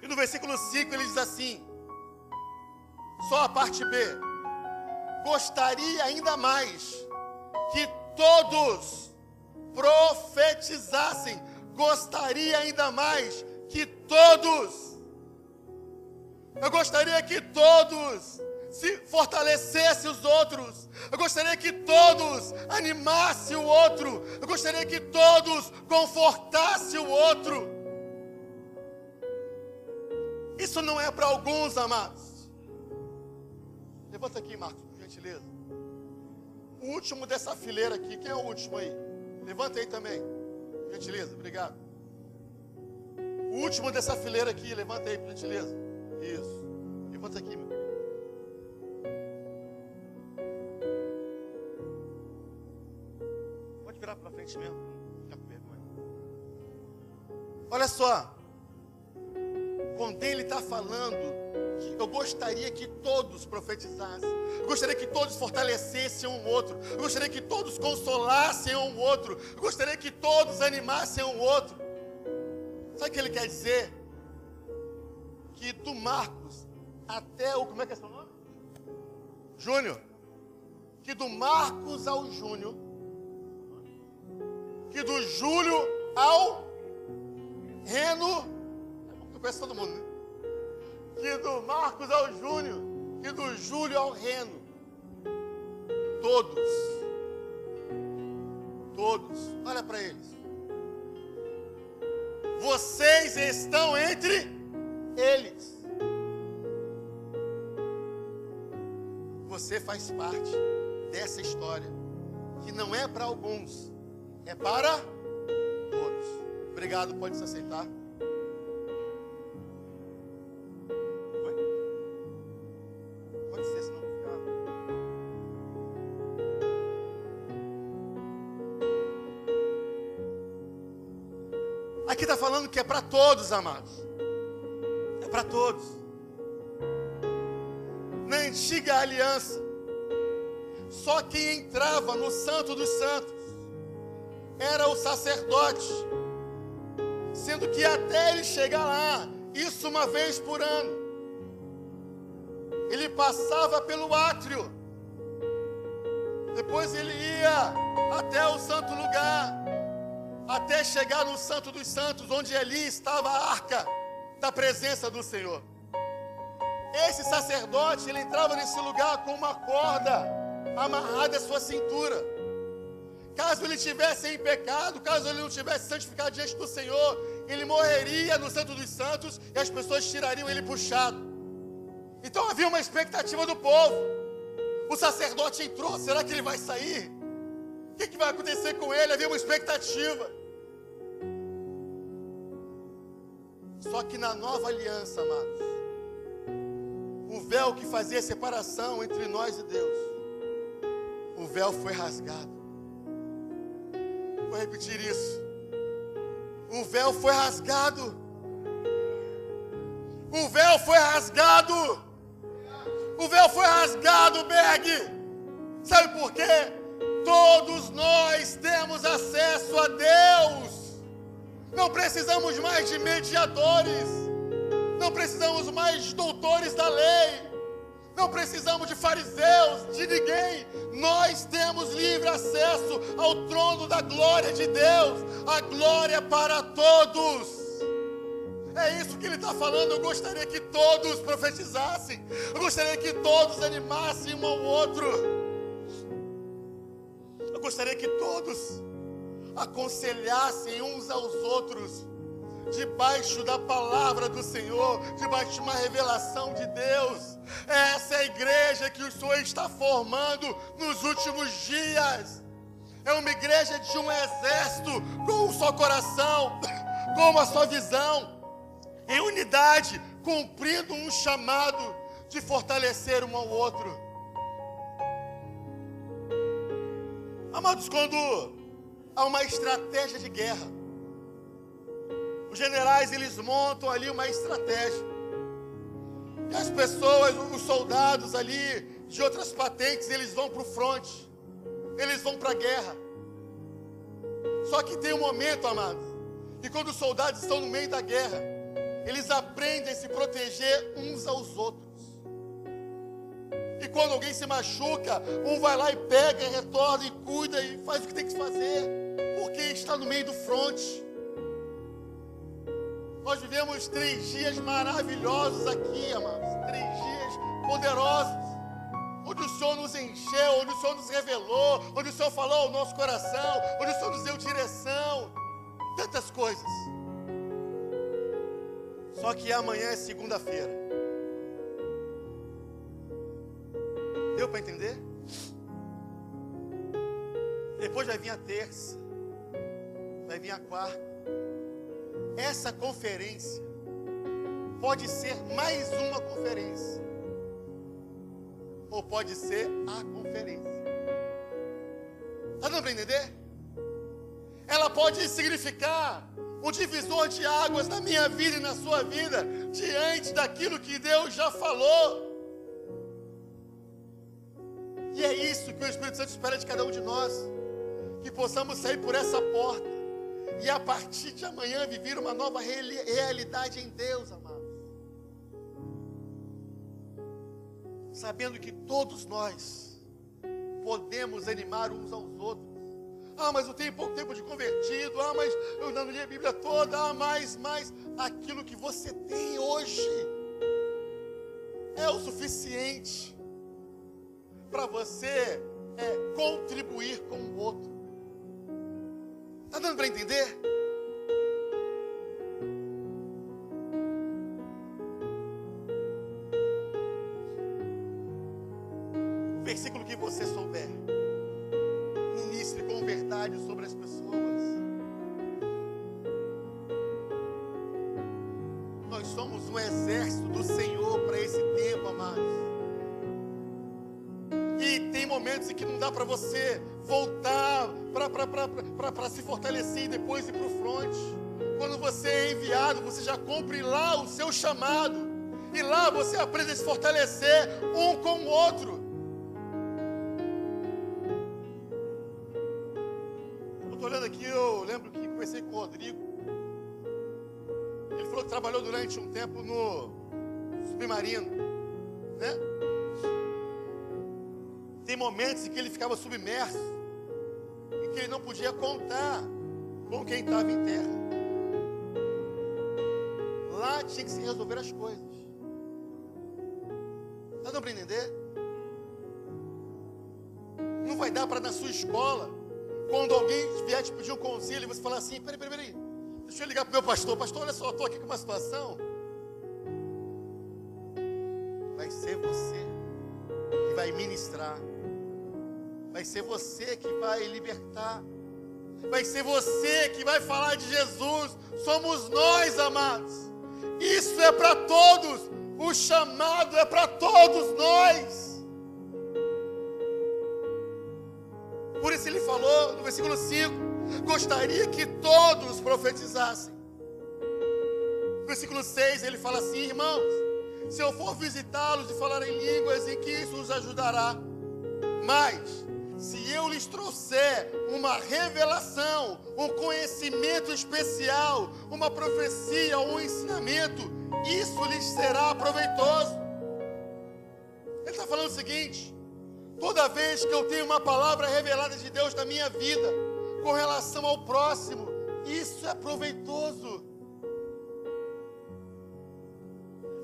E 0.02 0.08
no 0.08 0.16
versículo 0.16 0.58
5 0.58 0.94
ele 0.94 1.04
diz 1.04 1.18
assim: 1.18 1.66
só 3.30 3.44
a 3.44 3.50
parte 3.50 3.86
B. 3.86 3.98
Gostaria 5.24 6.04
ainda 6.04 6.36
mais 6.36 6.96
que 7.72 7.88
todos 8.16 9.12
profetizassem 9.74 11.42
gostaria 11.76 12.58
ainda 12.60 12.92
mais 12.92 13.46
que 13.70 13.86
todos, 13.86 14.98
eu 16.56 16.70
gostaria 16.70 17.22
que 17.24 17.42
todos 17.42 18.40
se 18.72 18.98
fortalecesse 19.08 20.08
os 20.08 20.24
outros. 20.24 20.90
Eu 21.12 21.18
gostaria 21.18 21.56
que 21.58 21.72
todos 21.72 22.54
animasse 22.70 23.54
o 23.54 23.64
outro. 23.64 24.24
Eu 24.40 24.48
gostaria 24.48 24.86
que 24.86 25.00
todos 25.00 25.72
confortasse 25.88 26.98
o 26.98 27.08
outro. 27.08 27.68
Isso 30.58 30.82
não 30.82 31.00
é 31.00 31.12
para 31.12 31.26
alguns, 31.26 31.78
amados. 31.78 32.50
Levanta 34.12 34.40
aqui, 34.40 34.56
Marcos, 34.56 34.84
por 34.84 35.00
gentileza. 35.00 35.44
O 36.82 36.88
último 36.88 37.26
dessa 37.26 37.56
fileira 37.56 37.96
aqui, 37.96 38.18
quem 38.18 38.32
é 38.32 38.36
o 38.36 38.46
último 38.46 38.78
aí? 38.78 38.92
Levanta 39.44 39.80
aí 39.80 39.86
também. 39.86 40.22
Gentileza, 40.92 41.34
obrigado. 41.34 41.76
O 43.52 43.58
último 43.64 43.92
dessa 43.92 44.16
fileira 44.16 44.52
aqui, 44.52 44.74
levanta 44.74 45.10
aí, 45.10 45.18
por 45.18 45.30
gentileza. 45.30 45.76
Isso. 46.22 46.66
Levanta 47.12 47.40
aqui, 47.40 47.56
meu 47.58 47.68
querido. 47.68 47.92
Pode 53.84 54.00
virar 54.00 54.16
para 54.16 54.32
frente 54.32 54.58
mesmo. 54.58 54.76
Fica 55.24 55.38
com 55.38 55.48
vergonha. 55.48 55.82
Olha 57.70 57.88
só. 57.88 58.36
Quando 59.98 60.24
ele 60.24 60.44
está 60.44 60.62
falando 60.62 61.41
eu 62.00 62.08
gostaria 62.08 62.70
que 62.72 62.88
todos 62.88 63.46
profetizassem. 63.46 64.30
Eu 64.60 64.66
gostaria 64.66 64.96
que 64.96 65.08
todos 65.08 65.36
fortalecessem 65.36 66.30
um 66.30 66.48
outro. 66.48 66.78
Eu 66.92 66.98
gostaria 66.98 67.30
que 67.30 67.42
todos 67.42 67.78
consolassem 67.78 68.76
um 68.76 68.98
outro. 69.00 69.38
Eu 69.56 69.62
gostaria 69.62 69.96
que 69.96 70.12
todos 70.12 70.62
animassem 70.62 71.24
um 71.24 71.40
outro. 71.40 71.76
Sabe 72.98 73.10
o 73.10 73.14
que 73.14 73.20
ele 73.20 73.30
quer 73.30 73.48
dizer? 73.48 73.94
Que 75.56 75.74
do 75.74 75.94
Marcos 75.94 76.68
até 77.08 77.56
o. 77.56 77.66
Como 77.66 77.82
é 77.82 77.86
que 77.86 77.94
é 77.94 77.96
seu 77.96 78.10
nome? 78.10 78.30
Júnior. 79.58 80.02
Que 81.04 81.14
do 81.14 81.30
Marcos 81.30 82.08
ao 82.08 82.32
Júnior. 82.32 82.76
Que 84.90 85.04
do 85.04 85.22
Júlio 85.22 85.78
ao 86.16 86.68
Reno. 87.86 88.46
Tu 89.34 89.40
conhece 89.40 89.60
todo 89.60 89.74
mundo, 89.74 89.94
né? 89.94 90.11
Que 91.16 91.38
do 91.38 91.62
Marcos 91.64 92.10
ao 92.10 92.34
Júnior, 92.34 92.82
que 93.22 93.32
do 93.32 93.56
Júlio 93.58 93.98
ao 93.98 94.12
Reno. 94.12 94.62
Todos. 96.22 96.70
Todos. 98.96 99.40
Olha 99.66 99.84
para 99.84 100.02
eles. 100.02 100.32
Vocês 102.62 103.36
estão 103.38 103.98
entre 103.98 104.48
eles. 105.18 105.82
Você 109.48 109.80
faz 109.80 110.12
parte 110.12 110.52
dessa 111.12 111.42
história, 111.42 111.90
que 112.64 112.72
não 112.72 112.96
é 112.96 113.08
para 113.08 113.26
alguns, 113.26 113.92
é 114.46 114.56
para 114.56 114.98
todos. 115.92 116.26
Obrigado, 116.72 117.16
pode 117.16 117.36
se 117.36 117.44
aceitar. 117.44 117.86
Que 132.72 132.80
é 132.80 132.84
para 132.84 133.02
todos, 133.02 133.52
amados. 133.52 133.92
É 135.22 135.28
para 135.28 135.44
todos. 135.44 135.84
Na 138.28 138.38
antiga 138.38 139.00
aliança, 139.00 139.62
só 140.90 141.22
quem 141.24 141.60
entrava 141.60 142.16
no 142.16 142.32
Santo 142.32 142.74
dos 142.76 142.88
Santos 142.88 143.34
era 144.58 144.88
o 144.88 144.96
sacerdote, 144.96 145.92
sendo 147.34 147.68
que 147.70 147.84
até 147.84 148.32
ele 148.32 148.44
chegar 148.44 148.86
lá, 148.86 149.28
isso 149.54 149.88
uma 149.90 150.08
vez 150.08 150.40
por 150.40 150.62
ano, 150.62 150.92
ele 152.90 153.10
passava 153.10 153.82
pelo 153.82 154.14
átrio, 154.14 154.72
depois 156.56 156.94
ele 156.94 157.12
ia 157.12 157.74
até 158.18 158.48
o 158.48 158.60
santo 158.60 158.94
lugar, 158.94 159.54
até 160.48 160.84
chegar 160.84 161.26
no 161.26 161.38
Santo 161.38 161.72
dos 161.72 161.88
Santos, 161.88 162.30
onde 162.30 162.56
ali 162.56 162.88
estava 162.88 163.30
a 163.30 163.52
arca 163.52 163.86
da 164.40 164.52
presença 164.52 165.10
do 165.10 165.24
Senhor. 165.24 165.62
Esse 167.08 167.24
sacerdote, 167.24 168.10
ele 168.10 168.20
entrava 168.20 168.56
nesse 168.56 168.80
lugar 168.80 169.24
com 169.24 169.34
uma 169.34 169.56
corda 169.56 170.28
amarrada 170.76 171.38
à 171.38 171.40
sua 171.40 171.60
cintura. 171.60 172.18
Caso 173.36 173.64
ele 173.64 173.78
tivesse 173.78 174.28
em 174.28 174.38
pecado, 174.38 175.00
caso 175.00 175.28
ele 175.30 175.40
não 175.40 175.50
tivesse 175.50 175.88
santificado 175.88 176.32
diante 176.32 176.56
do 176.56 176.68
Senhor, 176.68 177.18
ele 177.48 177.64
morreria 177.64 178.38
no 178.38 178.50
Santo 178.50 178.76
dos 178.76 178.90
Santos 178.90 179.40
e 179.56 179.60
as 179.60 179.70
pessoas 179.70 180.10
tirariam 180.10 180.50
ele 180.50 180.62
puxado. 180.62 181.18
Então 182.24 182.50
havia 182.50 182.68
uma 182.68 182.80
expectativa 182.80 183.46
do 183.46 183.56
povo. 183.56 183.96
O 184.90 184.96
sacerdote 184.96 185.64
entrou, 185.64 185.98
será 185.98 186.24
que 186.24 186.32
ele 186.34 186.42
vai 186.42 186.58
sair? 186.58 187.10
Que, 188.02 188.08
que 188.08 188.18
vai 188.18 188.30
acontecer 188.32 188.74
com 188.80 188.92
ele? 188.92 189.14
Havia 189.14 189.28
uma 189.28 189.36
expectativa. 189.36 190.28
Só 193.80 194.02
que 194.02 194.18
na 194.18 194.34
nova 194.34 194.70
aliança, 194.70 195.22
amados, 195.22 195.62
o 197.30 197.42
véu 197.42 197.76
que 197.76 197.86
fazia 197.86 198.20
separação 198.20 199.04
entre 199.04 199.28
nós 199.28 199.60
e 199.60 199.64
Deus, 199.66 199.98
o 201.38 201.46
véu 201.46 201.72
foi 201.72 201.94
rasgado. 201.94 202.50
Vou 204.50 204.58
repetir 204.58 205.00
isso. 205.00 205.40
O 206.72 206.84
véu 206.86 207.14
foi 207.14 207.34
rasgado. 207.34 208.16
O 210.32 210.50
véu 210.50 210.80
foi 210.80 210.98
rasgado. 210.98 212.02
O 213.20 213.28
véu 213.28 213.48
foi 213.50 213.66
rasgado, 213.66 214.44
Berg. 214.46 214.88
Sabe 215.84 216.20
por 216.20 216.32
quê? 216.32 216.81
Todos 217.24 217.90
nós 217.90 218.56
temos 218.62 219.06
acesso 219.06 219.78
a 219.78 219.88
Deus. 219.88 220.72
Não 221.74 221.90
precisamos 221.90 222.58
mais 222.60 222.90
de 222.90 223.00
mediadores 223.00 224.22
não 225.02 225.12
precisamos 225.12 225.70
mais 225.72 226.04
de 226.04 226.14
doutores 226.14 226.76
da 226.76 226.88
lei, 226.88 227.42
não 228.16 228.30
precisamos 228.30 228.88
de 228.88 228.94
fariseus, 228.94 229.98
de 229.98 230.06
ninguém. 230.06 230.68
Nós 230.94 231.44
temos 231.46 231.92
livre 231.96 232.28
acesso 232.28 233.02
ao 233.18 233.48
trono 233.48 233.88
da 233.88 234.00
glória 234.02 234.54
de 234.54 234.68
Deus, 234.68 235.20
a 235.48 235.60
glória 235.62 236.22
para 236.22 236.62
todos. 236.62 237.48
É 238.76 239.02
isso 239.02 239.18
que 239.18 239.26
ele 239.26 239.36
está 239.36 239.56
falando. 239.56 239.90
Eu 239.90 240.00
gostaria 240.02 240.46
que 240.46 240.60
todos 240.60 241.20
profetizassem, 241.22 242.24
eu 242.54 242.62
gostaria 242.62 242.96
que 242.96 243.12
todos 243.14 243.64
animassem 243.64 244.36
um 244.36 244.46
ao 244.46 244.62
outro. 244.62 245.41
Eu 247.62 247.66
gostaria 247.66 247.96
que 247.96 248.08
todos 248.08 248.82
aconselhassem 249.56 250.82
uns 250.82 251.12
aos 251.12 251.32
outros 251.44 252.08
debaixo 252.76 253.44
da 253.44 253.60
palavra 253.60 254.28
do 254.28 254.42
Senhor, 254.42 255.00
debaixo 255.18 255.52
de 255.52 255.60
uma 255.60 255.74
revelação 255.74 256.56
de 256.56 256.66
Deus. 256.66 257.38
Essa 257.68 258.16
é 258.16 258.18
a 258.18 258.26
igreja 258.26 258.90
que 258.90 259.04
o 259.04 259.12
Senhor 259.12 259.40
está 259.40 259.70
formando 259.70 260.48
nos 260.80 261.04
últimos 261.04 261.52
dias. 261.68 262.42
É 263.06 263.14
uma 263.14 263.30
igreja 263.30 263.78
de 263.78 263.96
um 263.96 264.12
exército 264.12 264.92
com 265.28 265.46
um 265.46 265.54
só 265.54 265.72
coração, 265.72 266.60
com 267.14 267.30
uma 267.30 267.46
só 267.46 267.68
visão, 267.68 268.42
em 269.08 269.20
unidade, 269.20 270.02
cumprindo 270.24 270.96
um 270.96 271.12
chamado 271.12 271.96
de 272.28 272.42
fortalecer 272.42 273.24
um 273.24 273.38
ao 273.38 273.48
outro. 273.48 274.01
Amados, 277.54 277.90
quando 277.90 278.16
há 279.14 279.26
uma 279.26 279.44
estratégia 279.44 280.18
de 280.18 280.30
guerra, 280.30 280.68
os 282.50 282.58
generais 282.58 283.12
eles 283.12 283.38
montam 283.38 283.90
ali 283.90 284.10
uma 284.10 284.28
estratégia. 284.28 285.06
E 286.50 286.56
as 286.56 286.70
pessoas, 286.70 287.36
os 287.54 287.62
soldados 287.62 288.36
ali 288.36 288.82
de 289.08 289.22
outras 289.22 289.52
patentes, 289.52 290.10
eles 290.10 290.34
vão 290.34 290.50
para 290.50 290.62
o 290.62 290.66
fronte. 290.66 291.30
Eles 291.98 292.22
vão 292.22 292.38
para 292.38 292.52
a 292.52 292.54
guerra. 292.54 292.96
Só 294.70 294.82
que 294.82 294.98
tem 294.98 295.14
um 295.14 295.20
momento, 295.20 295.68
amados, 295.68 296.06
que 296.62 296.70
quando 296.70 296.88
os 296.88 296.96
soldados 296.96 297.42
estão 297.42 297.60
no 297.60 297.68
meio 297.68 297.90
da 297.90 298.00
guerra, 298.00 298.42
eles 299.06 299.30
aprendem 299.30 299.92
a 299.92 299.96
se 299.96 300.08
proteger 300.08 300.94
uns 300.96 301.28
aos 301.28 301.58
outros. 301.58 301.91
E 303.82 303.88
quando 303.90 304.12
alguém 304.12 304.32
se 304.32 304.46
machuca, 304.46 305.22
um 305.44 305.60
vai 305.60 305.76
lá 305.76 305.92
e 305.92 305.96
pega, 305.96 306.44
e 306.44 306.50
retorna 306.50 307.06
e 307.06 307.12
cuida 307.26 307.60
e 307.64 307.84
faz 307.84 308.04
o 308.04 308.08
que 308.08 308.14
tem 308.14 308.28
que 308.28 308.38
fazer, 308.38 308.88
porque 309.42 309.62
está 309.62 309.98
no 309.98 310.06
meio 310.06 310.26
do 310.26 310.34
fronte. 310.34 311.04
Nós 313.24 313.40
vivemos 313.40 313.88
três 313.88 314.30
dias 314.30 314.58
maravilhosos 314.58 315.66
aqui, 315.66 316.14
amados. 316.14 316.68
Três 316.68 316.84
dias 316.84 317.34
poderosos. 317.68 318.42
Onde 319.26 319.42
o 319.44 319.50
Senhor 319.50 319.76
nos 319.76 319.96
encheu, 319.96 320.54
onde 320.60 320.72
o 320.74 320.82
Senhor 320.82 320.96
nos 320.96 321.10
revelou, 321.10 321.84
onde 321.96 322.10
o 322.10 322.12
Senhor 322.12 322.32
falou 322.32 322.58
ao 322.58 322.70
nosso 322.70 322.96
coração, 322.96 323.62
onde 323.80 323.92
o 323.92 323.96
Senhor 323.96 324.12
nos 324.12 324.24
deu 324.24 324.38
direção. 324.38 325.32
Tantas 325.98 326.30
coisas. 326.32 326.66
Só 329.20 329.34
que 329.34 329.52
amanhã 329.52 329.90
é 329.90 329.96
segunda-feira. 329.96 330.81
Deu 334.42 334.50
para 334.50 334.60
entender? 334.60 334.98
Depois 337.80 338.08
vai 338.08 338.18
vir 338.18 338.32
a 338.32 338.38
terça, 338.38 338.98
vai 340.28 340.40
vir 340.40 340.50
a 340.50 340.58
quarta 340.58 341.12
essa 342.38 342.74
conferência 342.74 343.62
pode 344.80 345.08
ser 345.08 345.36
mais 345.56 345.90
uma 345.94 346.20
conferência, 346.22 347.04
ou 348.90 349.04
pode 349.04 349.36
ser 349.36 349.68
a 349.88 350.04
conferência. 350.04 350.84
Está 352.56 352.70
dando 352.70 352.82
para 352.82 352.92
entender? 352.94 353.32
Ela 354.68 354.90
pode 354.90 355.28
significar 355.30 356.28
um 356.64 356.72
divisor 356.72 357.28
de 357.28 357.46
águas 357.46 357.88
na 357.88 358.02
minha 358.02 358.28
vida 358.28 358.58
e 358.58 358.60
na 358.60 358.74
sua 358.74 359.04
vida, 359.04 359.46
diante 359.72 360.34
daquilo 360.34 360.80
que 360.80 360.98
Deus 360.98 361.32
já 361.32 361.52
falou. 361.52 362.31
E 365.14 365.24
é 365.24 365.34
isso 365.34 365.74
que 365.74 365.84
o 365.84 365.88
Espírito 365.88 366.18
Santo 366.18 366.30
espera 366.30 366.58
de 366.58 366.66
cada 366.66 366.84
um 366.84 366.92
de 366.92 367.02
nós, 367.02 367.34
que 368.24 368.32
possamos 368.32 368.78
sair 368.78 368.98
por 368.98 369.14
essa 369.14 369.42
porta 369.42 369.90
e 370.64 370.70
a 370.70 370.80
partir 370.80 371.32
de 371.32 371.44
amanhã 371.44 371.88
viver 371.88 372.18
uma 372.18 372.34
nova 372.34 372.60
realidade 372.60 373.80
em 373.80 373.90
Deus, 373.90 374.32
amados. 374.32 374.62
Sabendo 378.14 378.60
que 378.60 378.72
todos 378.72 379.26
nós 379.26 380.00
podemos 380.84 381.48
animar 381.48 381.92
uns 381.92 382.12
aos 382.12 382.40
outros. 382.40 382.72
Ah, 383.38 383.52
mas 383.52 383.68
eu 383.68 383.74
tenho 383.74 383.94
pouco 383.94 384.14
tempo 384.14 384.36
de 384.36 384.44
convertido. 384.44 385.20
Ah, 385.20 385.34
mas 385.34 385.52
eu 385.80 385.92
não 385.92 386.10
li 386.12 386.20
a 386.20 386.28
Bíblia 386.28 386.54
toda. 386.54 386.98
Ah, 386.98 387.14
mas, 387.14 387.56
mas 387.56 387.92
aquilo 388.18 388.64
que 388.64 388.76
você 388.76 389.12
tem 389.14 389.58
hoje 389.58 390.08
é 391.96 392.10
o 392.10 392.20
suficiente 392.20 393.36
para 394.72 394.88
você 394.88 395.62
é, 395.98 396.34
contribuir 396.36 397.20
com 397.30 397.36
o 397.36 397.58
outro. 397.58 397.92
Está 399.66 399.80
dando 399.80 399.98
para 399.98 400.08
entender? 400.08 400.58
Aprende 436.42 436.72
a 436.72 436.76
se 436.76 436.84
fortalecer 436.84 437.70
um 437.96 438.18
com 438.18 438.40
o 438.40 438.48
outro. 438.48 439.00
Eu 443.86 443.94
estou 443.94 444.10
olhando 444.10 444.26
aqui, 444.26 444.42
Rodrigo. 445.82 446.18
Ele 448.12 448.26
falou 448.26 448.44
que 448.44 448.50
trabalhou 448.50 448.82
durante 448.82 449.20
um 449.20 449.32
tempo 449.32 449.62
no 449.64 450.12
submarino, 450.90 451.50
né? 452.38 452.54
Tem 455.06 455.18
momentos 455.18 455.66
em 455.66 455.72
que 455.72 455.80
ele 455.80 455.90
ficava 455.90 456.16
submerso 456.16 456.78
e 457.92 458.08
que 458.10 458.20
ele 458.20 458.28
não 458.28 458.40
podia 458.40 458.72
contar 458.72 459.42
com 460.10 460.24
quem 460.24 460.42
estava 460.42 460.72
em 460.72 460.86
terra. 460.86 461.22
Lá 463.72 464.04
tinha 464.04 464.24
que 464.24 464.32
se 464.32 464.42
resolver 464.42 464.78
as 464.78 464.92
coisas. 464.92 465.41
Está 467.72 467.80
dando 467.80 467.84
para 467.84 467.92
entender? 467.92 468.34
Não 471.08 471.18
vai 471.18 471.32
dar 471.32 471.48
para 471.48 471.62
na 471.62 471.72
sua 471.72 471.90
escola, 471.90 472.50
quando 473.10 473.34
alguém 473.34 473.86
vier 473.86 474.04
te 474.04 474.12
pedir 474.12 474.34
um 474.34 474.36
conselho, 474.36 474.90
você 474.90 475.02
falar 475.02 475.20
assim: 475.20 475.40
peraí, 475.40 475.58
peraí, 475.58 475.78
peraí, 475.78 475.96
deixa 476.48 476.66
eu 476.66 476.68
ligar 476.68 476.84
para 476.84 476.90
o 476.90 476.94
meu 476.96 477.04
pastor. 477.04 477.38
Pastor, 477.38 477.62
olha 477.62 477.72
só, 477.72 477.92
estou 477.92 478.06
aqui 478.06 478.20
com 478.20 478.26
uma 478.26 478.38
situação. 478.38 478.98
Vai 481.96 482.12
ser 482.12 482.36
você 482.36 482.86
que 483.88 483.96
vai 483.96 484.12
ministrar. 484.12 484.78
Vai 486.12 486.26
ser 486.26 486.42
você 486.42 486.98
que 486.98 487.08
vai 487.20 487.48
libertar. 487.48 488.22
Vai 489.10 489.24
ser 489.24 489.44
você 489.44 490.10
que 490.10 490.26
vai 490.26 490.42
falar 490.42 490.76
de 490.76 490.90
Jesus. 490.90 491.58
Somos 491.86 492.28
nós, 492.28 492.78
amados. 492.80 493.34
Isso 494.02 494.42
é 494.42 494.52
para 494.52 494.76
todos. 494.76 495.61
O 495.82 495.96
chamado 495.96 496.78
é 496.78 496.86
para 496.86 497.08
todos 497.08 497.76
nós. 497.76 498.64
Por 502.00 502.14
isso 502.14 502.28
ele 502.28 502.40
falou 502.42 502.98
no 502.98 503.04
versículo 503.04 503.36
5: 503.36 503.74
gostaria 504.24 504.86
que 504.88 505.08
todos 505.08 505.80
profetizassem. 505.80 506.72
No 508.42 508.46
versículo 508.46 508.84
6 508.84 509.24
ele 509.24 509.40
fala 509.40 509.58
assim: 509.58 509.80
irmãos, 509.80 510.22
se 510.88 511.02
eu 511.02 511.12
for 511.14 511.34
visitá-los 511.36 512.12
e 512.12 512.14
falar 512.14 512.48
em 512.48 512.60
línguas, 512.60 513.08
em 513.08 513.20
que 513.20 513.32
isso 513.32 513.56
os 513.56 513.72
ajudará? 513.72 514.36
Mas, 515.26 515.84
se 516.22 516.52
eu 516.52 516.68
lhes 516.68 516.86
trouxer 516.86 517.72
uma 517.90 518.18
revelação, 518.20 519.40
um 519.58 519.70
conhecimento 519.70 520.72
especial, 520.72 521.72
uma 521.90 522.12
profecia 522.12 523.00
ou 523.00 523.16
um 523.16 523.20
ensinamento, 523.20 524.04
isso 524.46 524.86
lhes 524.86 525.04
será 525.04 525.56
proveitoso. 525.56 526.40
Ele 528.02 528.12
está 528.12 528.28
falando 528.28 528.50
o 528.50 528.54
seguinte: 528.54 529.12
toda 529.80 530.08
vez 530.10 530.46
que 530.46 530.54
eu 530.54 530.68
tenho 530.68 530.86
uma 530.86 531.00
palavra 531.00 531.48
revelada 531.48 531.98
de 531.98 532.12
Deus 532.12 532.36
na 532.36 532.46
minha 532.46 532.70
vida, 532.70 533.12
com 533.64 533.72
relação 533.72 534.24
ao 534.24 534.46
próximo, 534.46 535.08
isso 535.44 535.88
é 535.88 535.96
proveitoso. 535.96 537.04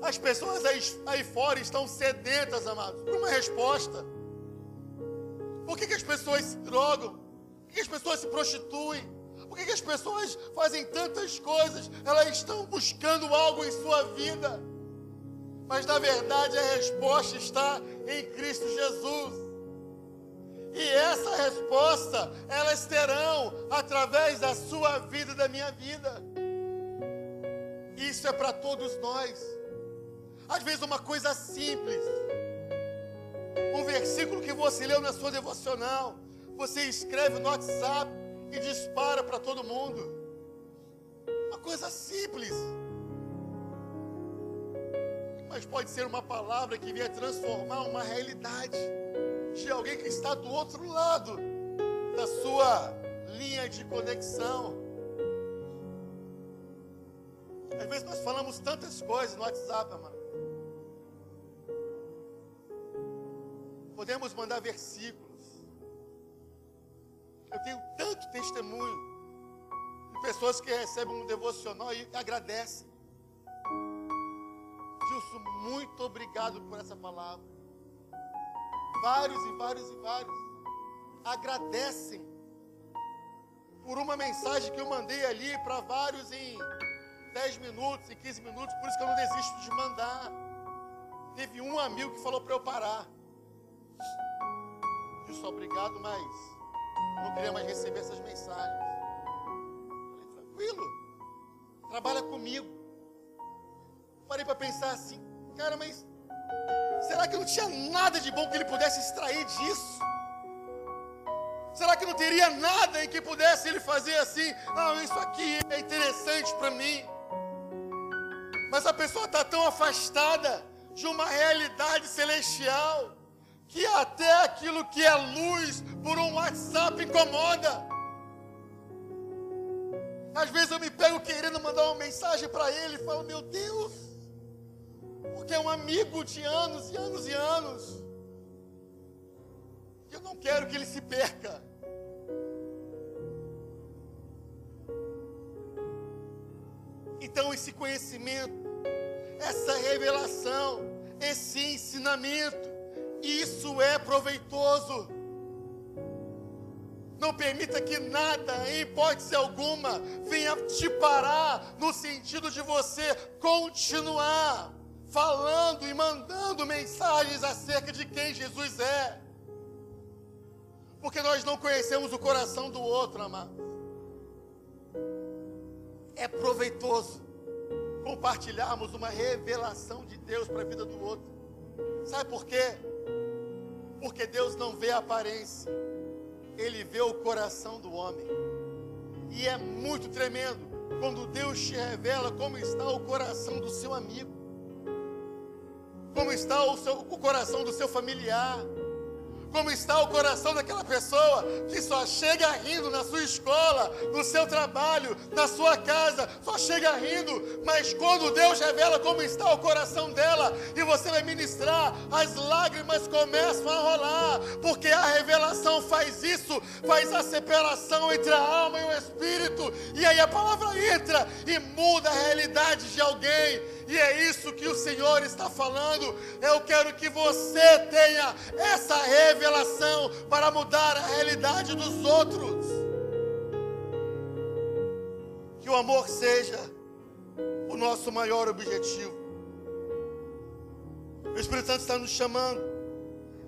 As 0.00 0.16
pessoas 0.16 0.64
aí, 0.64 0.80
aí 1.06 1.24
fora 1.24 1.58
estão 1.58 1.88
sedentas, 1.88 2.68
amados, 2.68 3.02
por 3.02 3.16
uma 3.16 3.30
resposta. 3.30 4.06
Que, 5.78 5.86
que 5.86 5.94
as 5.94 6.02
pessoas 6.02 6.44
se 6.44 6.56
drogam? 6.56 7.14
Por 7.14 7.68
que, 7.68 7.74
que 7.74 7.80
as 7.80 7.88
pessoas 7.88 8.20
se 8.20 8.26
prostituem? 8.26 9.18
Por 9.48 9.56
que, 9.56 9.64
que 9.64 9.72
as 9.72 9.80
pessoas 9.80 10.38
fazem 10.54 10.84
tantas 10.86 11.38
coisas? 11.38 11.90
Elas 12.04 12.28
estão 12.28 12.66
buscando 12.66 13.32
algo 13.32 13.64
em 13.64 13.70
sua 13.70 14.02
vida. 14.14 14.60
Mas 15.68 15.86
na 15.86 15.98
verdade 15.98 16.58
a 16.58 16.62
resposta 16.74 17.36
está 17.36 17.80
em 18.06 18.24
Cristo 18.32 18.66
Jesus. 18.68 19.34
E 20.74 20.88
essa 20.88 21.36
resposta 21.36 22.32
elas 22.48 22.86
terão 22.86 23.54
através 23.70 24.40
da 24.40 24.54
sua 24.54 24.98
vida 24.98 25.32
e 25.32 25.34
da 25.36 25.48
minha 25.48 25.70
vida. 25.72 26.22
Isso 27.96 28.26
é 28.26 28.32
para 28.32 28.52
todos 28.52 28.98
nós. 28.98 29.40
Às 30.48 30.62
vezes 30.62 30.82
uma 30.82 30.98
coisa 30.98 31.34
simples 31.34 32.02
um 33.74 33.84
versículo 33.84 34.40
que 34.40 34.52
você 34.52 34.86
leu 34.86 35.00
na 35.00 35.12
sua 35.12 35.30
devocional, 35.30 36.16
você 36.56 36.82
escreve 36.82 37.38
no 37.38 37.48
WhatsApp 37.48 38.10
e 38.50 38.58
dispara 38.58 39.22
para 39.22 39.38
todo 39.38 39.62
mundo. 39.62 40.00
Uma 41.48 41.58
coisa 41.58 41.88
simples. 41.90 42.52
Mas 45.48 45.64
pode 45.64 45.88
ser 45.90 46.06
uma 46.06 46.20
palavra 46.20 46.76
que 46.76 46.92
venha 46.92 47.08
transformar 47.08 47.82
uma 47.82 48.02
realidade 48.02 48.78
de 49.54 49.70
alguém 49.70 49.96
que 49.96 50.08
está 50.08 50.34
do 50.34 50.48
outro 50.48 50.86
lado 50.86 51.38
da 52.16 52.26
sua 52.26 52.92
linha 53.36 53.68
de 53.68 53.84
conexão. 53.84 54.76
Às 57.80 57.86
vezes 57.86 58.04
nós 58.04 58.18
falamos 58.20 58.58
tantas 58.58 59.00
coisas 59.02 59.36
no 59.36 59.42
WhatsApp, 59.42 59.94
amado. 59.94 60.17
Podemos 63.98 64.32
mandar 64.32 64.60
versículos. 64.60 65.44
Eu 67.52 67.60
tenho 67.64 67.82
tanto 67.96 68.30
testemunho 68.30 68.96
de 70.12 70.20
pessoas 70.20 70.60
que 70.60 70.70
recebem 70.70 71.12
um 71.16 71.26
devocional 71.26 71.92
e 71.92 72.08
agradecem. 72.14 72.86
Gilson, 75.08 75.40
muito 75.62 76.00
obrigado 76.04 76.60
por 76.62 76.78
essa 76.78 76.94
palavra. 76.94 77.44
Vários 79.02 79.44
e 79.44 79.52
vários 79.56 79.90
e 79.90 79.96
vários 79.96 80.38
agradecem 81.24 82.24
por 83.82 83.98
uma 83.98 84.16
mensagem 84.16 84.72
que 84.72 84.80
eu 84.80 84.88
mandei 84.88 85.26
ali 85.26 85.58
para 85.64 85.80
vários 85.80 86.30
em 86.30 86.56
10 87.34 87.58
minutos, 87.58 88.08
em 88.08 88.14
15 88.14 88.42
minutos, 88.42 88.72
por 88.76 88.88
isso 88.90 88.96
que 88.96 89.02
eu 89.02 89.08
não 89.08 89.16
desisto 89.16 89.60
de 89.62 89.70
mandar. 89.70 90.30
Teve 91.34 91.60
um 91.60 91.80
amigo 91.80 92.12
que 92.12 92.20
falou 92.20 92.40
para 92.40 92.54
eu 92.54 92.60
parar. 92.60 93.17
Disse 95.28 95.44
obrigado, 95.44 96.00
mas 96.00 96.22
não 97.22 97.34
queria 97.34 97.52
mais 97.52 97.66
receber 97.66 98.00
essas 98.00 98.18
mensagens. 98.20 98.78
Falei, 100.08 100.26
tranquilo, 100.34 100.84
trabalha 101.90 102.22
comigo. 102.22 102.66
Parei 104.26 104.44
para 104.44 104.54
pensar 104.54 104.90
assim, 104.90 105.20
cara, 105.54 105.76
mas 105.76 106.06
será 107.02 107.28
que 107.28 107.36
não 107.36 107.44
tinha 107.44 107.68
nada 107.68 108.18
de 108.18 108.30
bom 108.30 108.48
que 108.48 108.56
ele 108.56 108.64
pudesse 108.64 109.00
extrair 109.00 109.44
disso? 109.44 110.00
Será 111.74 111.94
que 111.94 112.06
não 112.06 112.14
teria 112.14 112.48
nada 112.48 113.04
em 113.04 113.08
que 113.08 113.20
pudesse 113.20 113.68
ele 113.68 113.80
fazer 113.80 114.16
assim? 114.16 114.54
Ah, 114.68 114.94
isso 115.04 115.18
aqui 115.18 115.58
é 115.68 115.78
interessante 115.78 116.54
para 116.54 116.70
mim. 116.70 117.04
Mas 118.70 118.86
a 118.86 118.94
pessoa 118.94 119.26
está 119.26 119.44
tão 119.44 119.66
afastada 119.66 120.64
de 120.94 121.06
uma 121.06 121.26
realidade 121.26 122.06
celestial 122.06 123.17
que 123.68 123.84
até 123.86 124.32
aquilo 124.44 124.84
que 124.86 125.02
é 125.02 125.14
luz 125.14 125.84
por 126.02 126.18
um 126.18 126.34
WhatsApp 126.34 127.02
incomoda. 127.04 127.86
Às 130.34 130.50
vezes 130.50 130.70
eu 130.70 130.80
me 130.80 130.90
pego 130.90 131.20
querendo 131.20 131.60
mandar 131.60 131.84
uma 131.84 131.96
mensagem 131.96 132.48
para 132.48 132.70
ele 132.72 132.96
e 132.96 133.04
falo, 133.04 133.24
meu 133.24 133.42
Deus, 133.42 133.92
porque 135.34 135.52
é 135.52 135.60
um 135.60 135.68
amigo 135.68 136.24
de 136.24 136.42
anos 136.42 136.90
e 136.90 136.96
anos 136.96 137.26
e 137.28 137.32
anos. 137.32 138.02
Eu 140.10 140.20
não 140.20 140.34
quero 140.36 140.66
que 140.66 140.74
ele 140.74 140.86
se 140.86 141.00
perca. 141.00 141.62
Então, 147.20 147.52
esse 147.52 147.72
conhecimento, 147.72 148.54
essa 149.40 149.76
revelação, 149.76 150.80
esse 151.20 151.58
ensinamento, 151.74 152.77
isso 153.28 153.80
é 153.80 153.98
proveitoso. 153.98 155.08
Não 157.18 157.34
permita 157.34 157.80
que 157.80 157.98
nada, 157.98 158.70
em 158.70 158.82
hipótese 158.82 159.34
alguma, 159.34 159.98
venha 160.28 160.54
te 160.66 160.88
parar 160.88 161.74
no 161.78 161.92
sentido 161.92 162.50
de 162.50 162.60
você 162.62 163.14
continuar 163.40 164.72
falando 165.08 165.86
e 165.86 165.92
mandando 165.92 166.64
mensagens 166.64 167.42
acerca 167.42 167.90
de 167.90 168.04
quem 168.04 168.34
Jesus 168.34 168.78
é. 168.78 169.20
Porque 171.00 171.20
nós 171.22 171.42
não 171.44 171.56
conhecemos 171.56 172.12
o 172.12 172.18
coração 172.18 172.70
do 172.70 172.80
outro, 172.80 173.22
amado. 173.22 173.52
É 176.14 176.28
proveitoso 176.28 177.20
compartilharmos 178.04 178.94
uma 178.94 179.08
revelação 179.08 180.04
de 180.06 180.16
Deus 180.18 180.48
para 180.48 180.62
a 180.62 180.64
vida 180.64 180.84
do 180.84 181.00
outro. 181.00 181.26
Sabe 182.04 182.30
por 182.30 182.44
quê? 182.44 182.76
Porque 184.00 184.26
Deus 184.26 184.54
não 184.56 184.76
vê 184.76 184.90
a 184.90 184.98
aparência, 184.98 185.70
Ele 186.56 186.84
vê 186.84 187.00
o 187.00 187.14
coração 187.14 187.80
do 187.80 187.92
homem. 187.92 188.26
E 189.30 189.46
é 189.46 189.56
muito 189.56 190.08
tremendo 190.08 190.60
quando 191.00 191.26
Deus 191.26 191.60
te 191.60 191.74
revela 191.74 192.32
como 192.32 192.58
está 192.58 192.88
o 192.88 193.00
coração 193.00 193.60
do 193.60 193.68
seu 193.68 193.92
amigo, 193.92 194.30
como 196.14 196.32
está 196.32 196.64
o, 196.64 196.76
seu, 196.76 196.94
o 196.94 197.18
coração 197.18 197.62
do 197.62 197.72
seu 197.72 197.86
familiar, 197.86 198.58
como 199.52 199.70
está 199.70 200.00
o 200.02 200.08
coração 200.08 200.54
daquela 200.54 200.84
pessoa 200.84 201.44
que 201.68 201.80
só 201.80 202.04
chega 202.06 202.50
rindo 202.52 202.90
na 202.90 203.04
sua 203.04 203.22
escola, 203.22 203.92
no 204.12 204.22
seu 204.22 204.46
trabalho, 204.46 205.16
na 205.32 205.46
sua 205.46 205.76
casa, 205.76 206.28
só 206.42 206.58
chega 206.58 206.92
rindo, 206.96 207.62
mas 207.64 207.92
quando 207.94 208.30
Deus 208.32 208.60
revela 208.60 208.98
como 208.98 209.22
está 209.22 209.52
o 209.52 209.58
coração 209.58 210.10
dela 210.12 210.56
e 210.74 210.82
você 210.82 211.10
vai 211.10 211.22
ministrar, 211.22 211.94
as 212.10 212.34
lágrimas 212.34 213.08
começam 213.08 213.68
a 213.68 213.80
rolar, 213.80 214.40
porque 214.62 214.88
a 214.88 215.06
revelação 215.06 215.82
faz 215.82 216.22
isso, 216.22 216.60
faz 216.86 217.12
a 217.12 217.22
separação 217.22 218.12
entre 218.12 218.32
a 218.32 218.38
alma 218.38 218.80
e 218.80 218.84
o 218.84 218.98
espírito, 218.98 219.72
e 219.94 220.04
aí 220.04 220.20
a 220.20 220.28
palavra 220.28 220.68
entra 220.94 221.26
e 221.46 221.58
muda 221.58 222.10
a 222.10 222.12
realidade 222.12 222.92
de 222.92 223.00
alguém 223.00 223.77
e 223.88 223.96
é 223.96 224.28
isso 224.28 224.52
que 224.52 224.68
o 224.68 224.74
Senhor 224.74 225.22
está 225.22 225.48
falando. 225.48 226.14
Eu 226.42 226.60
quero 226.60 226.94
que 226.94 227.08
você 227.08 227.78
tenha 227.90 228.34
essa 228.58 228.94
revelação 228.96 230.10
para 230.28 230.50
mudar 230.50 230.94
a 230.94 231.06
realidade 231.06 231.74
dos 231.74 232.04
outros. 232.04 232.66
Que 235.62 235.70
o 235.70 235.74
amor 235.74 236.06
seja 236.06 236.58
o 237.70 237.78
nosso 237.78 238.12
maior 238.12 238.46
objetivo. 238.46 239.16
O 241.34 241.38
Espírito 241.38 241.68
Santo 241.68 241.80
está 241.80 241.98
nos 241.98 242.10
chamando 242.10 242.60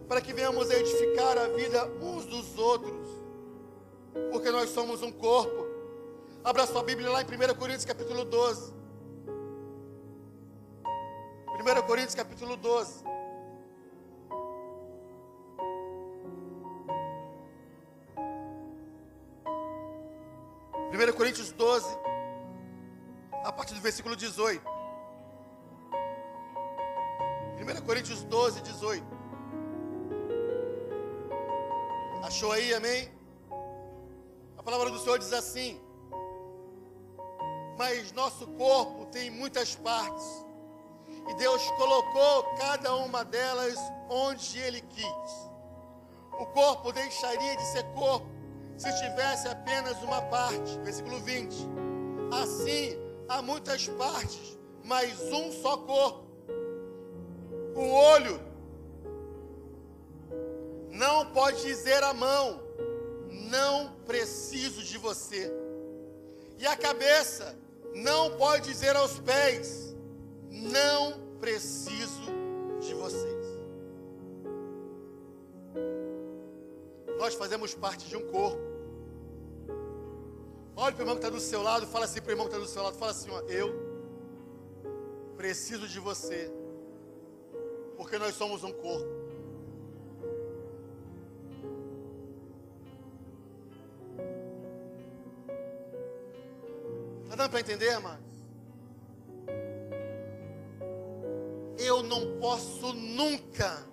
para 0.09 0.23
que 0.23 0.33
venhamos 0.33 0.71
edificar 0.71 1.37
a 1.37 1.49
vida 1.49 1.87
uns 2.01 2.25
dos 2.25 2.57
outros, 2.57 3.09
porque 4.31 4.51
nós 4.51 4.71
somos 4.71 5.03
um 5.03 5.13
corpo. 5.13 5.67
Abra 6.43 6.67
sua 6.67 6.83
Bíblia 6.83 7.11
lá 7.11 7.21
em 7.21 7.27
1 7.27 7.55
Coríntios 7.57 7.85
capítulo 7.85 8.25
12. 8.25 8.80
1 11.61 11.83
Coríntios 11.83 12.15
capítulo 12.15 12.57
12. 12.57 13.05
Primeiro 20.89 21.13
Coríntios 21.15 21.53
12, 21.53 21.87
a 23.45 23.53
partir 23.53 23.75
do 23.75 23.81
versículo 23.83 24.17
18. 24.17 24.65
1 27.61 27.83
Coríntios 27.85 28.25
12, 28.25 28.63
18. 28.63 29.07
Achou 32.23 32.53
aí, 32.53 32.73
amém? 32.73 33.13
A 34.57 34.63
palavra 34.63 34.89
do 34.91 34.99
Senhor 34.99 35.19
diz 35.19 35.35
assim: 35.35 35.79
Mas 37.77 38.13
nosso 38.13 38.47
corpo 38.47 39.05
tem 39.07 39.31
muitas 39.31 39.77
partes 39.77 40.50
e 41.29 41.35
Deus 41.35 41.63
colocou 41.73 42.45
cada 42.57 42.95
uma 42.97 43.25
delas 43.25 43.77
onde 44.09 44.59
Ele 44.59 44.81
quis. 44.81 45.51
O 46.33 46.47
corpo 46.47 46.93
deixaria 46.93 47.57
de 47.57 47.63
ser 47.67 47.85
corpo 47.93 48.27
se 48.77 48.91
tivesse 48.99 49.47
apenas 49.47 50.03
uma 50.03 50.23
parte. 50.23 50.79
Versículo 50.81 51.21
20. 51.21 51.55
Assim, 52.33 52.97
há 53.29 53.43
muitas 53.43 53.87
partes, 53.89 54.59
mas 54.85 55.21
um 55.33 55.53
só 55.53 55.77
corpo. 55.77 56.25
O 57.75 57.93
olho 57.93 58.41
não 60.91 61.27
pode 61.27 61.63
dizer 61.63 62.03
à 62.03 62.15
mão: 62.15 62.61
não 63.51 63.93
preciso 64.07 64.83
de 64.83 64.99
você. 64.99 65.53
E 66.59 66.67
a 66.67 66.77
cabeça 66.77 67.57
não 67.95 68.37
pode 68.37 68.71
dizer 68.71 68.97
aos 68.97 69.19
pés: 69.21 69.90
não 70.51 71.19
preciso 71.41 72.23
de 72.81 72.95
vocês. 72.95 73.47
Nós 77.19 77.35
fazemos 77.35 77.75
parte 77.75 78.09
de 78.09 78.17
um 78.17 78.27
corpo. 78.31 78.61
Olha 80.77 80.95
para 80.95 81.01
o 81.01 81.03
irmão 81.03 81.17
que 81.17 81.25
está 81.25 81.29
do 81.31 81.41
seu 81.41 81.63
lado, 81.63 81.87
fala 81.87 82.07
assim 82.07 82.21
para 82.21 82.31
o 82.31 82.33
irmão 82.33 82.47
que 82.49 82.55
está 82.55 82.65
do 82.65 82.71
seu 82.71 82.83
lado, 82.83 82.97
fala 82.97 83.11
assim, 83.11 83.31
ó, 83.31 83.41
eu 83.41 83.91
preciso 85.37 85.87
de 85.87 86.01
você, 86.01 86.51
porque 87.97 88.19
nós 88.19 88.35
somos 88.35 88.65
um 88.65 88.73
corpo. 88.73 89.21
Está 97.25 97.37
dando 97.37 97.51
para 97.51 97.61
entender, 97.61 97.99
mano? 97.99 98.30
Eu 101.81 102.03
não 102.03 102.39
posso 102.39 102.93
nunca, 102.93 103.87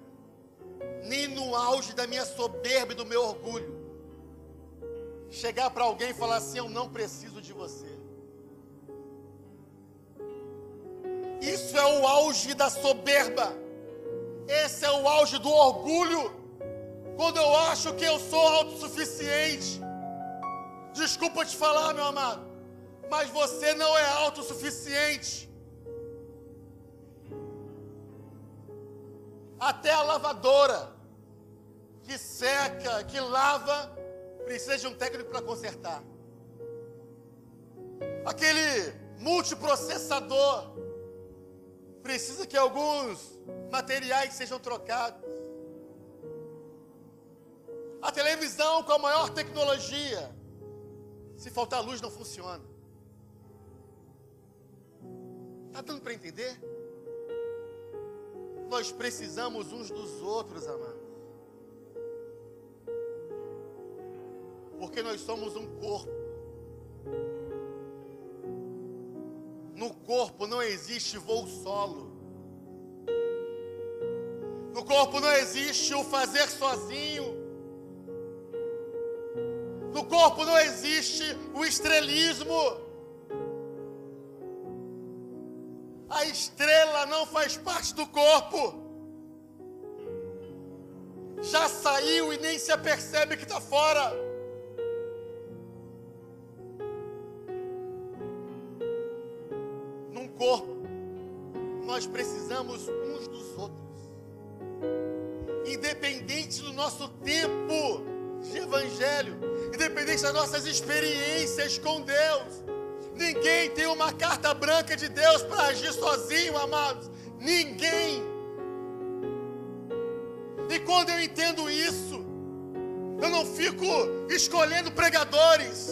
nem 1.04 1.28
no 1.28 1.56
auge 1.56 1.93
da 1.93 2.06
minha 2.06 2.26
soberba 2.26 2.91
e 2.91 2.95
do 2.95 3.06
meu 3.06 3.23
orgulho, 3.23 3.76
chegar 5.30 5.69
para 5.69 5.86
alguém 5.86 6.10
e 6.10 6.13
falar 6.13 6.38
assim: 6.38 6.58
Eu 6.58 6.69
não 6.69 6.89
preciso 6.89 7.41
de 7.41 7.54
você. 7.54 7.88
Isso 11.41 11.78
é 11.78 12.00
o 12.00 12.08
auge 12.08 12.54
da 12.54 12.69
soberba, 12.69 13.54
esse 14.47 14.84
é 14.84 14.91
o 14.91 15.08
auge 15.08 15.38
do 15.38 15.50
orgulho, 15.50 16.32
quando 17.15 17.38
eu 17.38 17.56
acho 17.56 17.93
que 17.93 18.04
eu 18.04 18.19
sou 18.19 18.39
autossuficiente. 18.39 19.82
Desculpa 20.93 21.45
te 21.45 21.56
falar, 21.56 21.93
meu 21.93 22.06
amado, 22.06 22.45
mas 23.10 23.30
você 23.30 23.73
não 23.76 23.97
é 23.97 24.06
autossuficiente. 24.26 25.47
Até 29.60 29.91
a 29.91 30.04
lavadora 30.04 30.96
que 32.04 32.17
seca, 32.17 33.04
que 33.04 33.20
lava, 33.20 33.91
precisa 34.46 34.78
de 34.78 34.88
um 34.88 34.93
técnico 34.93 35.30
para 35.30 35.41
consertar. 35.41 36.02
Aquele 38.26 38.93
multiprocessador 39.20 40.74
precisa 42.02 42.48
que 42.48 42.56
alguns 42.56 43.41
materiais 43.70 44.34
sejam 44.34 44.60
trocados. 44.60 45.22
A 48.02 48.12
televisão 48.12 48.84
com 48.84 48.93
a 48.93 48.98
maior 48.98 49.30
tecnologia, 49.32 50.34
se 51.36 51.50
faltar 51.50 51.84
luz 51.84 52.00
não 52.00 52.10
funciona. 52.10 52.63
Está 55.67 55.82
dando 55.82 56.02
para 56.02 56.13
entender? 56.13 56.58
Nós 58.70 58.92
precisamos 58.92 59.72
uns 59.72 59.90
dos 59.90 60.22
outros, 60.22 60.68
amados. 60.68 61.08
Porque 64.80 65.02
nós 65.02 65.22
somos 65.22 65.56
um 65.56 65.66
corpo. 65.80 66.12
No 69.76 69.94
corpo 69.94 70.48
não 70.48 70.62
existe 70.62 71.18
voo 71.18 71.48
solo. 71.48 72.12
No 74.74 74.84
corpo 74.84 75.20
não 75.20 75.32
existe 75.34 75.94
o 75.94 76.04
fazer 76.04 76.48
sozinho. 76.48 77.36
No 79.94 80.06
corpo 80.06 80.44
não 80.46 80.58
existe 80.60 81.24
o 81.54 81.64
estrelismo. 81.66 82.87
A 86.18 86.26
estrela 86.26 87.06
não 87.06 87.28
faz 87.28 87.58
parte 87.58 87.94
do 87.94 88.08
corpo. 88.08 88.74
Já 91.44 91.70
saiu 91.70 92.34
e 92.34 92.40
nem 92.40 92.58
se 92.58 92.72
apercebe 92.72 93.38
que 93.38 93.44
está 93.44 93.62
fora. 93.62 94.12
Num 100.12 100.28
corpo, 100.30 100.76
nós 101.86 102.08
precisamos 102.08 102.88
uns 102.88 103.28
dos 103.28 103.56
outros. 103.56 103.78
Independente 105.68 106.64
do 106.64 106.74
nosso 106.74 107.10
tempo 107.20 108.02
de 108.42 108.58
evangelho, 108.58 109.38
independente 109.72 110.24
das 110.24 110.34
nossas 110.34 110.66
experiências 110.66 111.78
com 111.78 112.02
Deus, 112.02 112.64
Ninguém 113.18 113.72
tem 113.72 113.88
uma 113.88 114.14
carta 114.14 114.54
branca 114.54 114.96
de 114.96 115.10
Deus 115.10 115.42
para 115.44 115.64
agir 115.64 115.92
sozinho, 115.92 116.58
amados. 116.58 117.10
Ninguém. 117.40 118.24
E 120.70 120.80
quando 120.82 121.10
eu 121.10 121.20
entendo 121.20 121.70
isso, 121.70 122.26
eu 123.22 123.30
não 123.30 123.46
fico 123.46 123.86
escolhendo 124.30 124.92
pregadores. 124.92 125.90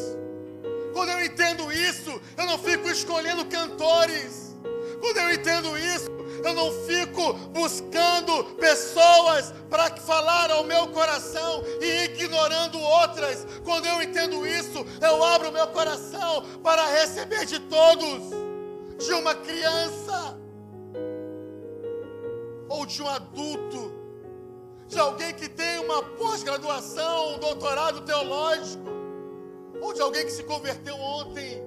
Quando 0.94 1.10
eu 1.10 1.26
entendo 1.26 1.72
isso, 1.72 2.22
eu 2.38 2.46
não 2.46 2.60
fico 2.60 2.88
escolhendo 2.90 3.46
cantores. 3.46 4.56
Quando 5.02 5.18
eu 5.18 5.34
entendo 5.34 5.78
isso, 5.78 6.14
eu 6.45 6.53
não 6.53 6.71
fico 6.71 7.34
buscando 7.49 8.43
pessoas 8.55 9.51
para 9.69 9.89
falar 9.97 10.51
ao 10.51 10.63
meu 10.63 10.88
coração 10.89 11.63
e 11.81 12.03
ignorando 12.05 12.79
outras. 12.79 13.45
Quando 13.63 13.88
eu 13.88 14.01
entendo 14.01 14.45
isso, 14.45 14.86
eu 15.01 15.23
abro 15.23 15.49
o 15.49 15.51
meu 15.51 15.67
coração 15.67 16.43
para 16.63 16.86
receber 16.88 17.45
de 17.45 17.60
todos, 17.62 18.29
de 19.03 19.13
uma 19.13 19.34
criança 19.34 20.38
ou 22.69 22.86
de 22.86 23.01
um 23.01 23.08
adulto, 23.08 23.93
de 24.88 24.99
alguém 24.99 25.34
que 25.34 25.49
tem 25.49 25.79
uma 25.79 26.03
pós-graduação, 26.03 27.36
um 27.36 27.39
doutorado 27.39 28.01
teológico, 28.01 28.86
ou 29.81 29.93
de 29.93 30.01
alguém 30.01 30.25
que 30.25 30.31
se 30.31 30.43
converteu 30.43 30.95
ontem. 30.95 31.64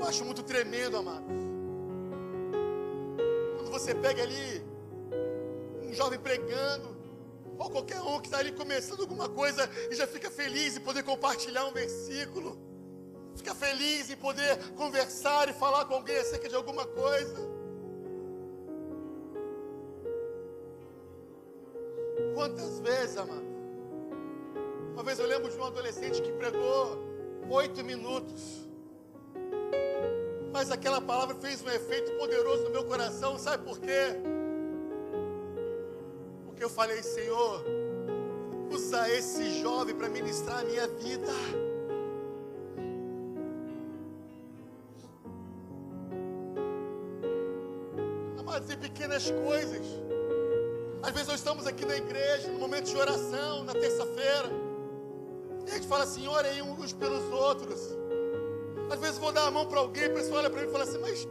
Eu 0.00 0.06
acho 0.06 0.24
muito 0.24 0.42
tremendo, 0.42 0.96
amados. 0.96 1.28
Quando 3.56 3.70
você 3.70 3.94
pega 3.94 4.22
ali 4.22 4.62
um 5.82 5.92
jovem 5.92 6.18
pregando, 6.18 6.96
ou 7.58 7.68
qualquer 7.68 8.00
um 8.00 8.18
que 8.18 8.28
está 8.28 8.38
ali 8.38 8.50
começando 8.52 9.00
alguma 9.02 9.28
coisa 9.28 9.68
e 9.90 9.94
já 9.94 10.06
fica 10.06 10.30
feliz 10.30 10.78
em 10.78 10.80
poder 10.80 11.02
compartilhar 11.02 11.66
um 11.66 11.72
versículo, 11.72 12.58
fica 13.36 13.54
feliz 13.54 14.08
em 14.10 14.16
poder 14.16 14.72
conversar 14.72 15.50
e 15.50 15.52
falar 15.52 15.84
com 15.84 15.96
alguém 15.96 16.16
acerca 16.16 16.48
de 16.48 16.54
alguma 16.54 16.86
coisa. 16.86 17.36
Quantas 22.34 22.80
vezes, 22.80 23.18
amado? 23.18 23.50
Uma 24.94 25.02
vez 25.02 25.18
eu 25.18 25.26
lembro 25.26 25.50
de 25.50 25.58
um 25.58 25.64
adolescente 25.64 26.22
que 26.22 26.32
pregou 26.32 26.98
oito 27.50 27.84
minutos. 27.84 28.69
Mas 30.52 30.70
aquela 30.70 31.00
palavra 31.00 31.36
fez 31.36 31.62
um 31.62 31.68
efeito 31.68 32.12
poderoso 32.18 32.64
no 32.64 32.70
meu 32.70 32.84
coração, 32.84 33.38
sabe 33.38 33.64
por 33.64 33.78
quê? 33.78 34.16
Porque 36.44 36.64
eu 36.64 36.68
falei, 36.68 37.02
Senhor, 37.02 37.64
usa 38.70 39.08
esse 39.10 39.60
jovem 39.60 39.94
para 39.94 40.08
ministrar 40.08 40.60
a 40.60 40.64
minha 40.64 40.86
vida. 40.88 41.28
Amados, 48.38 48.70
em 48.70 48.76
pequenas 48.76 49.30
coisas. 49.30 49.86
Às 51.02 51.12
vezes 51.12 51.28
nós 51.28 51.36
estamos 51.36 51.66
aqui 51.66 51.86
na 51.86 51.96
igreja, 51.96 52.48
no 52.48 52.58
momento 52.58 52.90
de 52.90 52.96
oração, 52.96 53.64
na 53.64 53.72
terça-feira. 53.72 54.50
E 55.66 55.70
a 55.70 55.74
gente 55.74 55.86
fala 55.86 56.04
assim, 56.04 56.26
orem 56.26 56.60
uns 56.60 56.92
pelos 56.92 57.24
outros. 57.32 57.99
Às 58.90 58.98
vezes 58.98 59.18
vou 59.18 59.32
dar 59.32 59.46
a 59.46 59.50
mão 59.50 59.66
para 59.66 59.80
alguém, 59.80 60.06
a 60.06 60.10
pessoa 60.10 60.38
olha 60.38 60.50
para 60.50 60.62
mim 60.62 60.68
e 60.68 60.72
fala 60.72 60.84
assim, 60.84 60.98
mas 60.98 61.28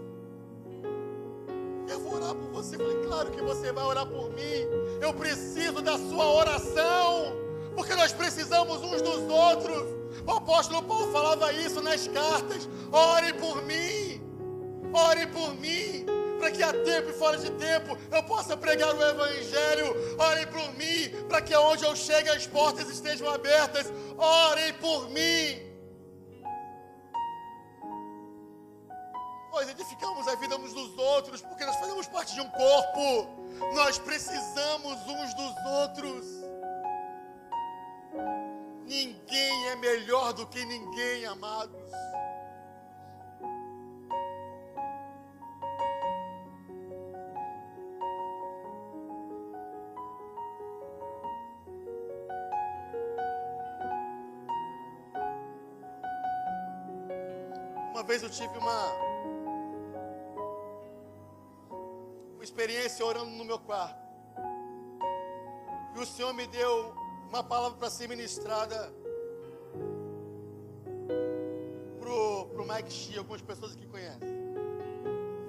eu 1.89 1.99
vou 1.99 2.15
orar 2.15 2.33
por 2.33 2.49
você. 2.51 2.75
Eu 2.75 2.79
falei, 2.79 3.03
claro 3.03 3.31
que 3.31 3.41
você 3.41 3.71
vai 3.71 3.83
orar 3.83 4.05
por 4.05 4.29
mim. 4.31 4.65
Eu 5.01 5.13
preciso 5.13 5.81
da 5.81 5.97
sua 5.97 6.25
oração, 6.33 7.33
porque 7.75 7.93
nós 7.95 8.13
precisamos 8.13 8.81
uns 8.81 9.01
dos 9.01 9.29
outros. 9.29 9.99
O 10.25 10.31
apóstolo 10.31 10.83
Paulo 10.83 11.11
falava 11.11 11.51
isso 11.53 11.81
nas 11.81 12.07
cartas: 12.07 12.69
ore 12.91 13.33
por 13.33 13.61
mim, 13.63 14.21
ore 14.93 15.27
por 15.27 15.53
mim 15.55 16.05
para 16.39 16.51
que 16.51 16.63
a 16.63 16.71
tempo 16.71 17.09
e 17.09 17.13
fora 17.13 17.37
de 17.37 17.51
tempo 17.51 17.97
eu 18.11 18.23
possa 18.23 18.55
pregar 18.55 18.95
o 18.95 19.03
Evangelho. 19.03 20.15
Orem 20.17 20.47
por 20.47 20.73
mim, 20.75 21.09
para 21.27 21.41
que 21.41 21.53
onde 21.55 21.83
eu 21.83 21.95
chegue 21.95 22.29
as 22.29 22.47
portas 22.47 22.89
estejam 22.89 23.29
abertas. 23.29 23.91
Orem 24.17 24.73
por 24.75 25.09
mim. 25.09 25.68
Nós 29.59 29.67
edificamos 29.67 30.25
a 30.25 30.35
vida 30.35 30.55
uns 30.55 30.71
dos 30.71 30.97
outros, 30.97 31.41
porque 31.41 31.65
nós 31.65 31.75
fazemos 31.75 32.07
parte 32.07 32.33
de 32.33 32.39
um 32.39 32.49
corpo. 32.49 33.27
Nós 33.75 33.97
precisamos 33.99 34.97
uns 35.05 35.33
dos 35.33 35.65
outros. 35.65 36.25
Ninguém 38.85 39.67
é 39.67 39.75
melhor 39.75 40.31
do 40.31 40.47
que 40.47 40.63
ninguém, 40.63 41.25
amados. 41.25 41.91
Uma 57.91 58.03
vez 58.03 58.23
eu 58.23 58.29
tive 58.29 58.57
uma, 58.57 59.08
experiência 62.49 63.05
orando 63.05 63.29
no 63.29 63.45
meu 63.45 63.59
quarto. 63.59 64.09
E 65.95 65.99
o 65.99 66.05
Senhor 66.05 66.33
me 66.33 66.47
deu 66.47 66.93
uma 67.29 67.43
palavra 67.43 67.77
para 67.77 67.89
ser 67.89 68.09
ministrada 68.09 68.91
pro, 71.99 72.47
pro 72.47 72.65
Mike 72.67 72.91
Shea, 72.91 73.19
algumas 73.19 73.41
pessoas 73.41 73.75
que 73.75 73.85
conhecem. 73.85 74.39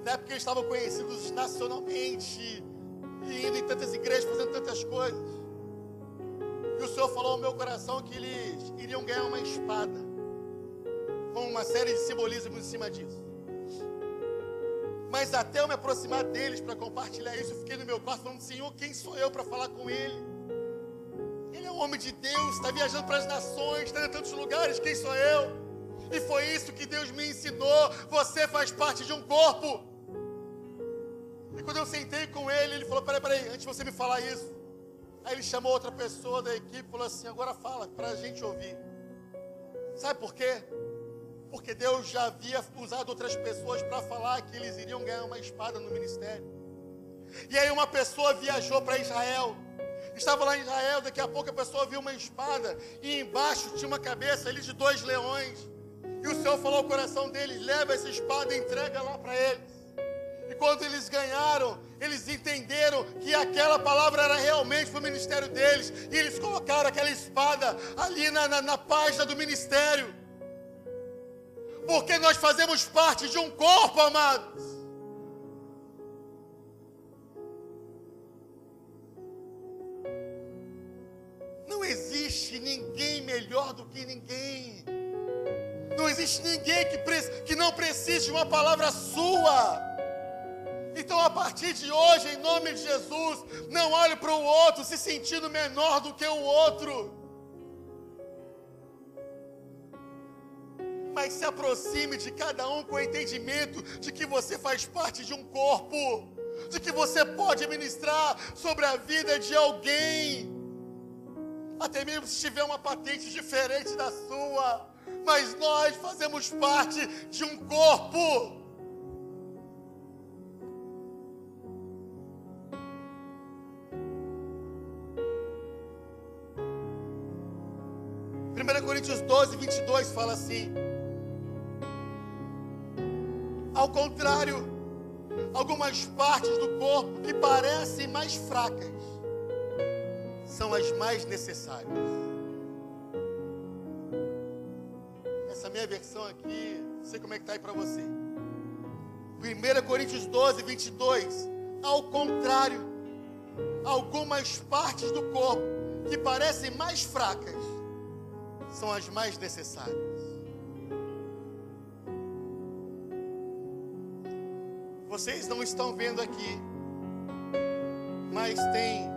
Na 0.05 0.11
época 0.11 0.31
eles 0.31 0.43
estavam 0.43 0.63
conhecidos 0.63 1.31
nacionalmente, 1.31 2.63
e 3.27 3.45
indo 3.47 3.57
em 3.57 3.65
tantas 3.65 3.93
igrejas, 3.93 4.25
fazendo 4.25 4.51
tantas 4.51 4.83
coisas. 4.83 5.41
E 6.79 6.83
o 6.83 6.87
Senhor 6.87 7.09
falou 7.09 7.33
ao 7.33 7.37
meu 7.37 7.53
coração 7.53 8.01
que 8.01 8.15
eles 8.15 8.73
iriam 8.77 9.03
ganhar 9.03 9.23
uma 9.23 9.39
espada 9.39 9.99
com 11.33 11.47
uma 11.49 11.63
série 11.63 11.93
de 11.93 11.99
simbolismos 11.99 12.57
em 12.59 12.63
cima 12.63 12.89
disso. 12.89 13.20
Mas 15.11 15.33
até 15.33 15.59
eu 15.59 15.67
me 15.67 15.73
aproximar 15.73 16.23
deles 16.23 16.61
para 16.61 16.73
compartilhar 16.73 17.35
isso, 17.35 17.51
eu 17.51 17.59
fiquei 17.59 17.75
no 17.75 17.85
meu 17.85 17.99
quarto 17.99 18.23
falando: 18.23 18.41
Senhor, 18.41 18.73
quem 18.75 18.93
sou 18.93 19.17
eu 19.17 19.29
para 19.29 19.43
falar 19.43 19.67
com 19.67 19.89
ele? 19.89 20.19
Ele 21.51 21.65
é 21.65 21.71
um 21.71 21.79
homem 21.79 21.99
de 21.99 22.13
Deus, 22.13 22.55
está 22.55 22.71
viajando 22.71 23.05
para 23.05 23.17
as 23.17 23.25
nações, 23.25 23.83
está 23.83 24.05
em 24.05 24.09
tantos 24.09 24.31
lugares, 24.31 24.79
quem 24.79 24.95
sou 24.95 25.13
eu? 25.13 25.61
E 26.11 26.21
foi 26.21 26.45
isso 26.55 26.71
que 26.71 26.85
Deus 26.85 27.11
me 27.11 27.29
ensinou. 27.29 27.89
Você 28.09 28.47
faz 28.47 28.71
parte 28.71 29.05
de 29.05 29.11
um 29.11 29.21
corpo. 29.21 29.83
E 31.57 31.63
quando 31.63 31.77
eu 31.77 31.85
sentei 31.85 32.27
com 32.27 32.49
ele, 32.49 32.75
ele 32.75 32.85
falou: 32.85 33.03
Peraí, 33.03 33.21
peraí, 33.21 33.47
antes 33.49 33.59
de 33.59 33.67
você 33.67 33.83
me 33.83 33.91
falar 33.91 34.21
isso. 34.21 34.49
Aí 35.25 35.33
ele 35.33 35.43
chamou 35.43 35.73
outra 35.73 35.91
pessoa 35.91 36.41
da 36.41 36.55
equipe 36.55 36.87
e 36.87 36.91
falou 36.91 37.05
assim: 37.05 37.27
Agora 37.27 37.53
fala, 37.53 37.87
para 37.87 38.07
a 38.07 38.15
gente 38.15 38.41
ouvir. 38.43 38.77
Sabe 39.95 40.19
por 40.19 40.33
quê? 40.33 40.63
Porque 41.51 41.75
Deus 41.75 42.07
já 42.07 42.23
havia 42.27 42.63
usado 42.77 43.09
outras 43.09 43.35
pessoas 43.35 43.83
para 43.83 44.01
falar 44.03 44.41
que 44.41 44.55
eles 44.55 44.77
iriam 44.77 45.03
ganhar 45.03 45.25
uma 45.25 45.37
espada 45.37 45.79
no 45.79 45.91
ministério. 45.91 46.49
E 47.49 47.57
aí 47.57 47.69
uma 47.69 47.85
pessoa 47.85 48.33
viajou 48.33 48.81
para 48.81 48.97
Israel. 48.97 49.55
Estava 50.15 50.45
lá 50.45 50.57
em 50.57 50.61
Israel, 50.61 51.01
daqui 51.01 51.19
a 51.19 51.27
pouco 51.27 51.49
a 51.49 51.53
pessoa 51.53 51.85
viu 51.85 51.99
uma 51.99 52.13
espada 52.13 52.77
e 53.01 53.19
embaixo 53.19 53.69
tinha 53.75 53.87
uma 53.87 53.99
cabeça 53.99 54.47
ali 54.49 54.61
de 54.61 54.73
dois 54.73 55.01
leões. 55.01 55.69
E 56.23 56.27
o 56.27 56.41
Senhor 56.41 56.57
falou 56.57 56.79
ao 56.79 56.83
coração 56.85 57.29
deles: 57.29 57.61
leva 57.61 57.93
essa 57.93 58.09
espada 58.09 58.55
e 58.55 58.59
entrega 58.59 59.01
lá 59.01 59.17
para 59.17 59.35
eles. 59.35 59.71
E 60.49 60.55
quando 60.55 60.83
eles 60.83 61.09
ganharam, 61.09 61.79
eles 61.99 62.27
entenderam 62.27 63.03
que 63.19 63.33
aquela 63.33 63.79
palavra 63.79 64.23
era 64.23 64.35
realmente 64.35 64.89
para 64.89 64.99
o 64.99 65.03
ministério 65.03 65.49
deles. 65.49 65.93
E 66.11 66.17
eles 66.17 66.39
colocaram 66.39 66.89
aquela 66.89 67.09
espada 67.09 67.75
ali 67.97 68.29
na, 68.31 68.47
na, 68.47 68.61
na 68.61 68.77
página 68.77 69.25
do 69.25 69.35
ministério 69.35 70.20
porque 71.85 72.17
nós 72.17 72.37
fazemos 72.37 72.85
parte 72.85 73.29
de 73.29 73.37
um 73.37 73.49
corpo, 73.49 73.99
amados. 74.01 74.61
Não 81.67 81.83
existe 81.83 82.59
ninguém 82.59 83.21
melhor 83.21 83.73
do 83.73 83.85
que 83.85 84.05
ninguém. 84.05 84.83
Não 85.97 86.09
existe 86.09 86.41
ninguém 86.41 86.85
que, 86.89 86.97
que 87.45 87.55
não 87.55 87.71
precise 87.71 88.25
de 88.25 88.31
uma 88.31 88.45
palavra 88.45 88.91
sua. 88.91 89.91
Então, 90.95 91.19
a 91.19 91.29
partir 91.29 91.73
de 91.73 91.91
hoje, 91.91 92.29
em 92.29 92.37
nome 92.37 92.73
de 92.73 92.83
Jesus, 92.83 93.39
não 93.69 93.91
olhe 93.91 94.15
para 94.15 94.33
o 94.33 94.43
outro 94.43 94.83
se 94.83 94.97
sentindo 94.97 95.49
menor 95.49 96.01
do 96.01 96.13
que 96.13 96.25
o 96.25 96.41
outro. 96.41 97.20
Mas 101.21 101.33
se 101.33 101.45
aproxime 101.45 102.17
de 102.17 102.31
cada 102.31 102.67
um 102.67 102.83
com 102.83 102.95
o 102.95 102.99
entendimento 102.99 103.79
de 103.99 104.11
que 104.11 104.25
você 104.25 104.57
faz 104.57 104.85
parte 104.85 105.23
de 105.23 105.35
um 105.35 105.43
corpo, 105.43 106.27
de 106.71 106.79
que 106.79 106.91
você 106.91 107.23
pode 107.23 107.67
ministrar 107.67 108.35
sobre 108.55 108.83
a 108.85 108.95
vida 108.97 109.37
de 109.37 109.55
alguém, 109.55 110.51
até 111.79 112.03
mesmo 112.03 112.25
se 112.25 112.41
tiver 112.41 112.63
uma 112.63 112.79
patente 112.79 113.29
diferente 113.29 113.95
da 113.95 114.09
sua, 114.11 114.89
mas 115.23 115.55
nós 115.59 115.95
fazemos 115.97 116.49
parte 116.49 117.05
de 117.29 117.43
um 117.43 117.55
corpo. 117.67 118.59
1 128.57 128.85
Coríntios 128.85 129.21
12, 129.21 129.57
22 129.57 130.11
fala 130.11 130.33
assim: 130.33 130.73
ao 133.73 133.89
contrário, 133.89 134.67
algumas 135.53 136.05
partes 136.05 136.57
do 136.57 136.77
corpo 136.77 137.21
que 137.21 137.33
parecem 137.33 138.07
mais 138.07 138.35
fracas 138.35 138.91
são 140.45 140.73
as 140.73 140.91
mais 140.97 141.25
necessárias. 141.25 141.91
Essa 145.49 145.69
minha 145.69 145.87
versão 145.87 146.25
aqui, 146.25 146.83
não 146.97 147.05
sei 147.05 147.19
como 147.19 147.33
é 147.33 147.37
que 147.37 147.43
está 147.43 147.53
aí 147.53 147.59
para 147.59 147.73
você. 147.73 148.01
1 148.01 149.87
Coríntios 149.87 150.25
12, 150.25 150.63
22. 150.63 151.49
Ao 151.81 152.03
contrário, 152.03 152.81
algumas 153.83 154.57
partes 154.69 155.11
do 155.11 155.23
corpo 155.31 155.63
que 156.09 156.17
parecem 156.17 156.71
mais 156.71 157.03
fracas 157.03 157.55
são 158.71 158.91
as 158.91 159.07
mais 159.09 159.37
necessárias. 159.37 160.10
Vocês 165.11 165.45
não 165.45 165.61
estão 165.61 165.93
vendo 165.93 166.21
aqui, 166.21 166.57
mas 168.31 168.57
tem 168.71 169.09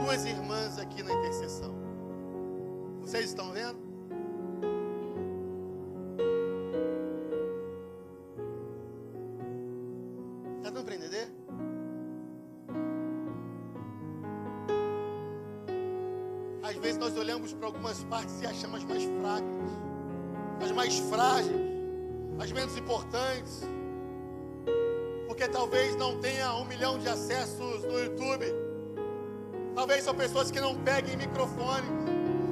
duas 0.00 0.24
irmãs 0.24 0.78
aqui 0.78 1.02
na 1.02 1.12
intercessão. 1.12 1.74
Vocês 3.00 3.24
estão 3.24 3.50
vendo? 3.50 3.76
Está 10.58 10.70
dando 10.70 10.84
para 10.84 10.94
entender? 10.94 11.28
Às 16.62 16.76
vezes 16.76 16.98
nós 16.98 17.16
olhamos 17.16 17.52
para 17.52 17.66
algumas 17.66 18.04
partes 18.04 18.40
e 18.42 18.46
achamos 18.46 18.76
as 18.76 18.84
mais 18.84 19.02
fracas, 19.02 19.72
as 20.62 20.70
mais 20.70 20.98
frágeis, 21.00 21.60
as 22.38 22.52
menos 22.52 22.76
importantes, 22.76 23.62
porque 25.36 25.48
talvez 25.50 25.94
não 25.96 26.18
tenha 26.18 26.54
um 26.54 26.64
milhão 26.64 26.98
de 26.98 27.06
acessos 27.06 27.84
no 27.84 28.02
YouTube, 28.02 28.46
talvez 29.74 30.02
são 30.02 30.14
pessoas 30.14 30.50
que 30.50 30.58
não 30.58 30.74
peguem 30.76 31.14
microfone, 31.14 31.86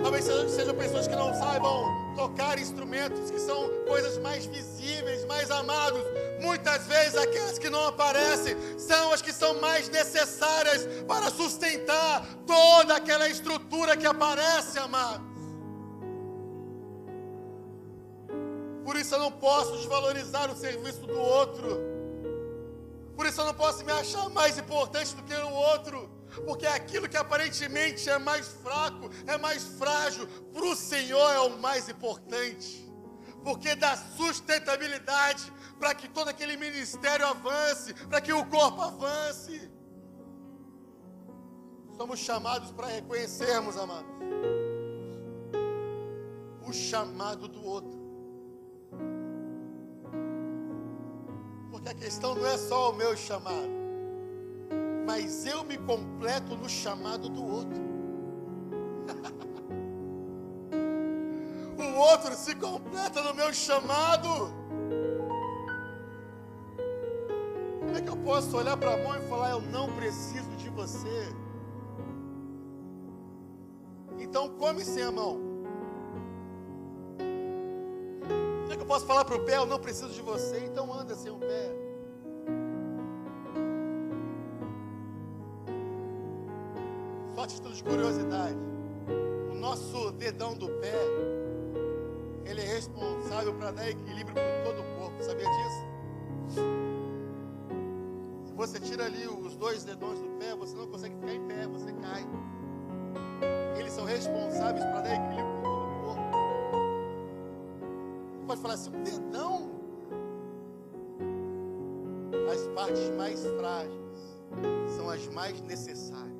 talvez 0.02 0.26
sejam 0.26 0.74
pessoas 0.74 1.08
que 1.08 1.16
não 1.16 1.32
saibam 1.32 1.82
tocar 2.14 2.58
instrumentos, 2.58 3.30
que 3.30 3.40
são 3.40 3.70
coisas 3.88 4.18
mais 4.18 4.44
visíveis, 4.44 5.24
mais 5.24 5.50
amados. 5.50 6.02
Muitas 6.42 6.86
vezes 6.86 7.16
aquelas 7.16 7.58
que 7.58 7.70
não 7.70 7.86
aparecem 7.86 8.54
são 8.76 9.14
as 9.14 9.22
que 9.22 9.32
são 9.32 9.58
mais 9.62 9.88
necessárias 9.88 10.86
para 11.08 11.30
sustentar 11.30 12.22
toda 12.46 12.96
aquela 12.96 13.30
estrutura 13.30 13.96
que 13.96 14.04
aparece, 14.04 14.78
amados. 14.78 15.26
Por 18.84 18.94
isso 18.94 19.14
eu 19.14 19.20
não 19.20 19.32
posso 19.32 19.74
desvalorizar 19.78 20.52
o 20.52 20.54
serviço 20.54 21.00
do 21.06 21.18
outro. 21.18 21.93
Por 23.16 23.26
isso 23.26 23.40
eu 23.40 23.44
não 23.46 23.54
posso 23.54 23.84
me 23.84 23.92
achar 23.92 24.28
mais 24.30 24.58
importante 24.58 25.14
do 25.14 25.22
que 25.22 25.34
o 25.34 25.52
outro. 25.52 26.10
Porque 26.44 26.66
aquilo 26.66 27.08
que 27.08 27.16
aparentemente 27.16 28.10
é 28.10 28.18
mais 28.18 28.48
fraco, 28.48 29.08
é 29.26 29.38
mais 29.38 29.62
frágil, 29.62 30.26
para 30.52 30.64
o 30.64 30.74
Senhor 30.74 31.30
é 31.32 31.38
o 31.40 31.58
mais 31.58 31.88
importante. 31.88 32.92
Porque 33.44 33.74
dá 33.74 33.96
sustentabilidade 33.96 35.52
para 35.78 35.94
que 35.94 36.08
todo 36.08 36.28
aquele 36.28 36.56
ministério 36.56 37.26
avance, 37.26 37.94
para 38.08 38.20
que 38.20 38.32
o 38.32 38.44
corpo 38.46 38.80
avance. 38.80 39.70
Somos 41.96 42.18
chamados 42.18 42.72
para 42.72 42.88
reconhecermos, 42.88 43.76
amados, 43.76 44.10
o 46.66 46.72
chamado 46.72 47.46
do 47.46 47.64
outro. 47.64 48.03
Porque 51.84 51.90
a 51.90 51.94
questão 51.94 52.34
não 52.34 52.46
é 52.46 52.56
só 52.56 52.90
o 52.90 52.94
meu 52.94 53.14
chamado, 53.14 53.68
mas 55.06 55.44
eu 55.44 55.62
me 55.64 55.76
completo 55.76 56.56
no 56.56 56.66
chamado 56.66 57.28
do 57.28 57.44
outro. 57.44 57.82
o 61.78 61.98
outro 61.98 62.34
se 62.34 62.54
completa 62.54 63.22
no 63.22 63.34
meu 63.34 63.52
chamado. 63.52 64.50
Como 67.80 67.98
é 67.98 68.00
que 68.00 68.08
eu 68.08 68.16
posso 68.16 68.56
olhar 68.56 68.78
para 68.78 68.94
a 68.94 68.96
mão 68.96 69.18
e 69.18 69.28
falar, 69.28 69.50
eu 69.50 69.60
não 69.60 69.94
preciso 69.94 70.48
de 70.56 70.70
você? 70.70 71.36
Então 74.18 74.48
come 74.56 74.82
sem 74.82 75.02
a 75.02 75.12
mão. 75.12 75.53
Eu 78.80 78.86
posso 78.86 79.06
falar 79.06 79.24
para 79.24 79.36
o 79.36 79.40
pé, 79.44 79.56
eu 79.56 79.66
não 79.66 79.78
preciso 79.78 80.12
de 80.12 80.20
você, 80.20 80.58
então 80.66 80.92
anda 80.92 81.14
sem 81.14 81.30
o 81.30 81.36
pé. 81.36 81.70
Só 87.34 87.46
título 87.46 87.74
de 87.74 87.84
curiosidade. 87.84 88.58
O 89.50 89.54
nosso 89.54 90.12
dedão 90.12 90.54
do 90.54 90.68
pé, 90.68 90.94
ele 92.44 92.60
é 92.60 92.64
responsável 92.64 93.54
para 93.54 93.70
dar 93.70 93.88
equilíbrio 93.88 94.34
para 94.34 94.64
todo 94.64 94.80
o 94.80 94.98
corpo. 94.98 95.22
Sabia 95.22 95.46
disso? 95.46 95.84
Se 98.46 98.52
você 98.54 98.80
tira 98.80 99.06
ali 99.06 99.26
os 99.26 99.56
dois 99.56 99.84
dedões 99.84 100.20
do 100.20 100.28
pé, 100.38 100.54
você 100.54 100.76
não 100.76 100.86
consegue 100.86 101.14
ficar 101.16 101.34
em 101.34 101.46
pé, 101.46 101.66
você 101.66 101.92
cai. 101.92 102.24
Eles 103.78 103.92
são 103.92 104.04
responsáveis 104.04 104.84
para 104.84 105.00
dar 105.00 105.14
equilíbrio 105.14 105.73
pode 108.44 108.60
falar 108.60 108.74
assim, 108.74 108.90
um 108.90 109.02
dedão. 109.02 109.70
As 112.50 112.68
partes 112.68 113.10
mais 113.16 113.44
frágeis 113.58 114.38
são 114.96 115.10
as 115.10 115.26
mais 115.28 115.60
necessárias. 115.62 116.34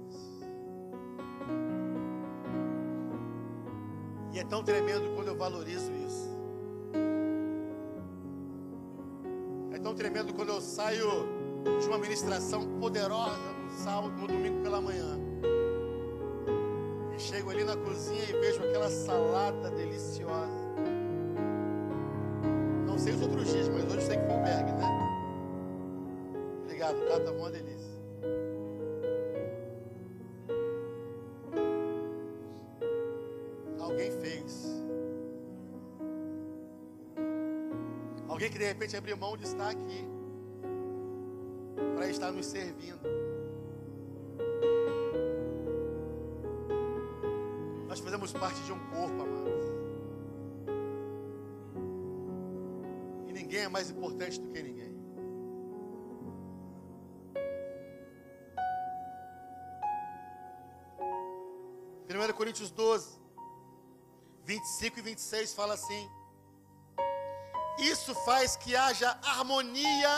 E 4.33 4.39
é 4.39 4.45
tão 4.45 4.63
tremendo 4.63 5.15
quando 5.15 5.29
eu 5.29 5.37
valorizo 5.37 5.93
isso. 5.93 6.29
É 9.73 9.79
tão 9.79 9.95
tremendo 9.95 10.35
quando 10.35 10.51
eu 10.51 10.61
saio 10.61 11.09
de 11.81 11.87
uma 11.89 11.99
ministração 11.99 12.67
poderosa 12.79 13.53
no 13.65 13.71
sábado, 13.71 14.11
no 14.11 14.27
domingo 14.27 14.63
pela 14.63 14.81
manhã. 14.81 15.19
E 17.17 17.21
chego 17.21 17.51
ali 17.51 17.65
na 17.65 17.77
cozinha 17.77 18.25
e 18.29 18.33
vejo 18.33 18.61
aquela 18.63 18.91
salada 18.91 19.71
deliciosa 19.71 20.64
sei 23.05 23.13
os 23.13 23.21
outros 23.21 23.53
dias, 23.53 23.69
mas 23.69 23.85
hoje 23.85 24.01
sei 24.01 24.17
que 24.17 24.25
foi 24.25 24.35
o 24.35 24.43
Berg, 24.43 24.73
né? 24.73 24.85
Obrigado, 26.63 26.97
tá? 27.07 27.21
Tá 27.21 27.31
uma 27.33 27.51
delícia. 27.51 27.95
Alguém 33.79 34.11
fez. 34.11 34.83
Alguém 38.27 38.51
que 38.51 38.59
de 38.59 38.65
repente 38.65 38.97
abriu 38.97 39.19
mão 39.19 39.37
de 39.37 39.45
estar 39.45 39.69
aqui 39.69 40.09
para 41.95 42.09
estar 42.09 42.33
nos 42.33 42.47
servindo. 42.47 43.07
Nós 47.87 48.01
fazemos 48.01 48.33
parte 48.33 48.63
de 48.63 48.73
um 48.73 48.79
corpo, 48.89 49.23
amados. 49.23 49.64
É 53.65 53.69
mais 53.69 53.91
importante 53.91 54.41
do 54.41 54.51
que 54.51 54.62
ninguém. 54.62 54.95
Primeiro 62.07 62.35
Coríntios 62.35 62.71
12, 62.71 63.19
25 64.45 64.99
e 64.99 65.03
26 65.03 65.55
fala 65.55 65.75
assim: 65.75 66.11
Isso 67.79 68.15
faz 68.27 68.57
que 68.57 68.77
haja 68.77 69.19
harmonia, 69.23 70.11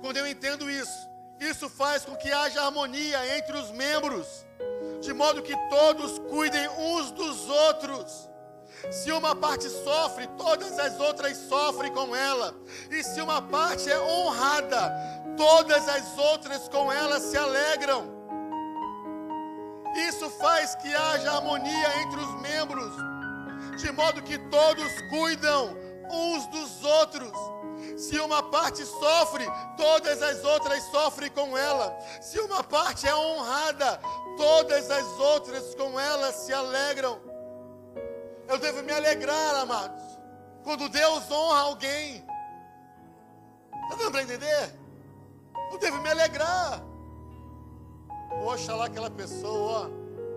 quando 0.00 0.16
eu 0.16 0.26
entendo 0.26 0.70
isso, 0.70 1.08
isso 1.40 1.68
faz 1.68 2.04
com 2.04 2.16
que 2.16 2.30
haja 2.30 2.62
harmonia 2.62 3.36
entre 3.36 3.56
os 3.56 3.70
membros, 3.72 4.26
de 5.00 5.12
modo 5.12 5.42
que 5.42 5.54
todos 5.68 6.18
cuidem 6.20 6.68
uns 6.70 7.10
dos 7.10 7.48
outros. 7.48 8.30
Se 8.90 9.10
uma 9.12 9.34
parte 9.34 9.68
sofre, 9.68 10.26
todas 10.38 10.78
as 10.78 10.98
outras 11.00 11.36
sofrem 11.36 11.92
com 11.92 12.14
ela. 12.14 12.54
E 12.90 13.02
se 13.02 13.20
uma 13.20 13.40
parte 13.42 13.90
é 13.90 13.98
honrada, 13.98 14.92
todas 15.36 15.88
as 15.88 16.18
outras 16.18 16.68
com 16.68 16.92
ela 16.92 17.20
se 17.20 17.36
alegram. 17.36 18.14
Isso 20.08 20.28
faz 20.30 20.74
que 20.76 20.94
haja 20.94 21.32
harmonia 21.32 22.00
entre 22.02 22.20
os 22.20 22.40
membros, 22.40 22.92
de 23.80 23.90
modo 23.92 24.22
que 24.22 24.38
todos 24.50 24.92
cuidam 25.10 25.74
uns 26.10 26.46
dos 26.48 26.84
outros. 26.84 27.32
Se 27.96 28.18
uma 28.20 28.42
parte 28.42 28.84
sofre, 28.84 29.46
todas 29.76 30.22
as 30.22 30.44
outras 30.44 30.82
sofrem 30.90 31.30
com 31.30 31.56
ela. 31.56 31.96
Se 32.20 32.38
uma 32.40 32.62
parte 32.62 33.06
é 33.06 33.14
honrada, 33.14 33.98
todas 34.36 34.90
as 34.90 35.06
outras 35.18 35.74
com 35.74 35.98
ela 35.98 36.32
se 36.32 36.52
alegram. 36.52 37.18
Eu 38.48 38.58
devo 38.58 38.82
me 38.82 38.92
alegrar, 38.92 39.56
amados, 39.56 40.02
quando 40.62 40.88
Deus 40.88 41.30
honra 41.30 41.60
alguém. 41.60 42.24
Está 43.84 43.96
dando 43.98 44.10
para 44.12 44.22
entender? 44.22 44.74
Eu 45.72 45.78
devo 45.78 46.00
me 46.00 46.08
alegrar. 46.08 46.82
Poxa, 48.40 48.74
lá 48.74 48.86
aquela 48.86 49.10
pessoa, 49.10 49.90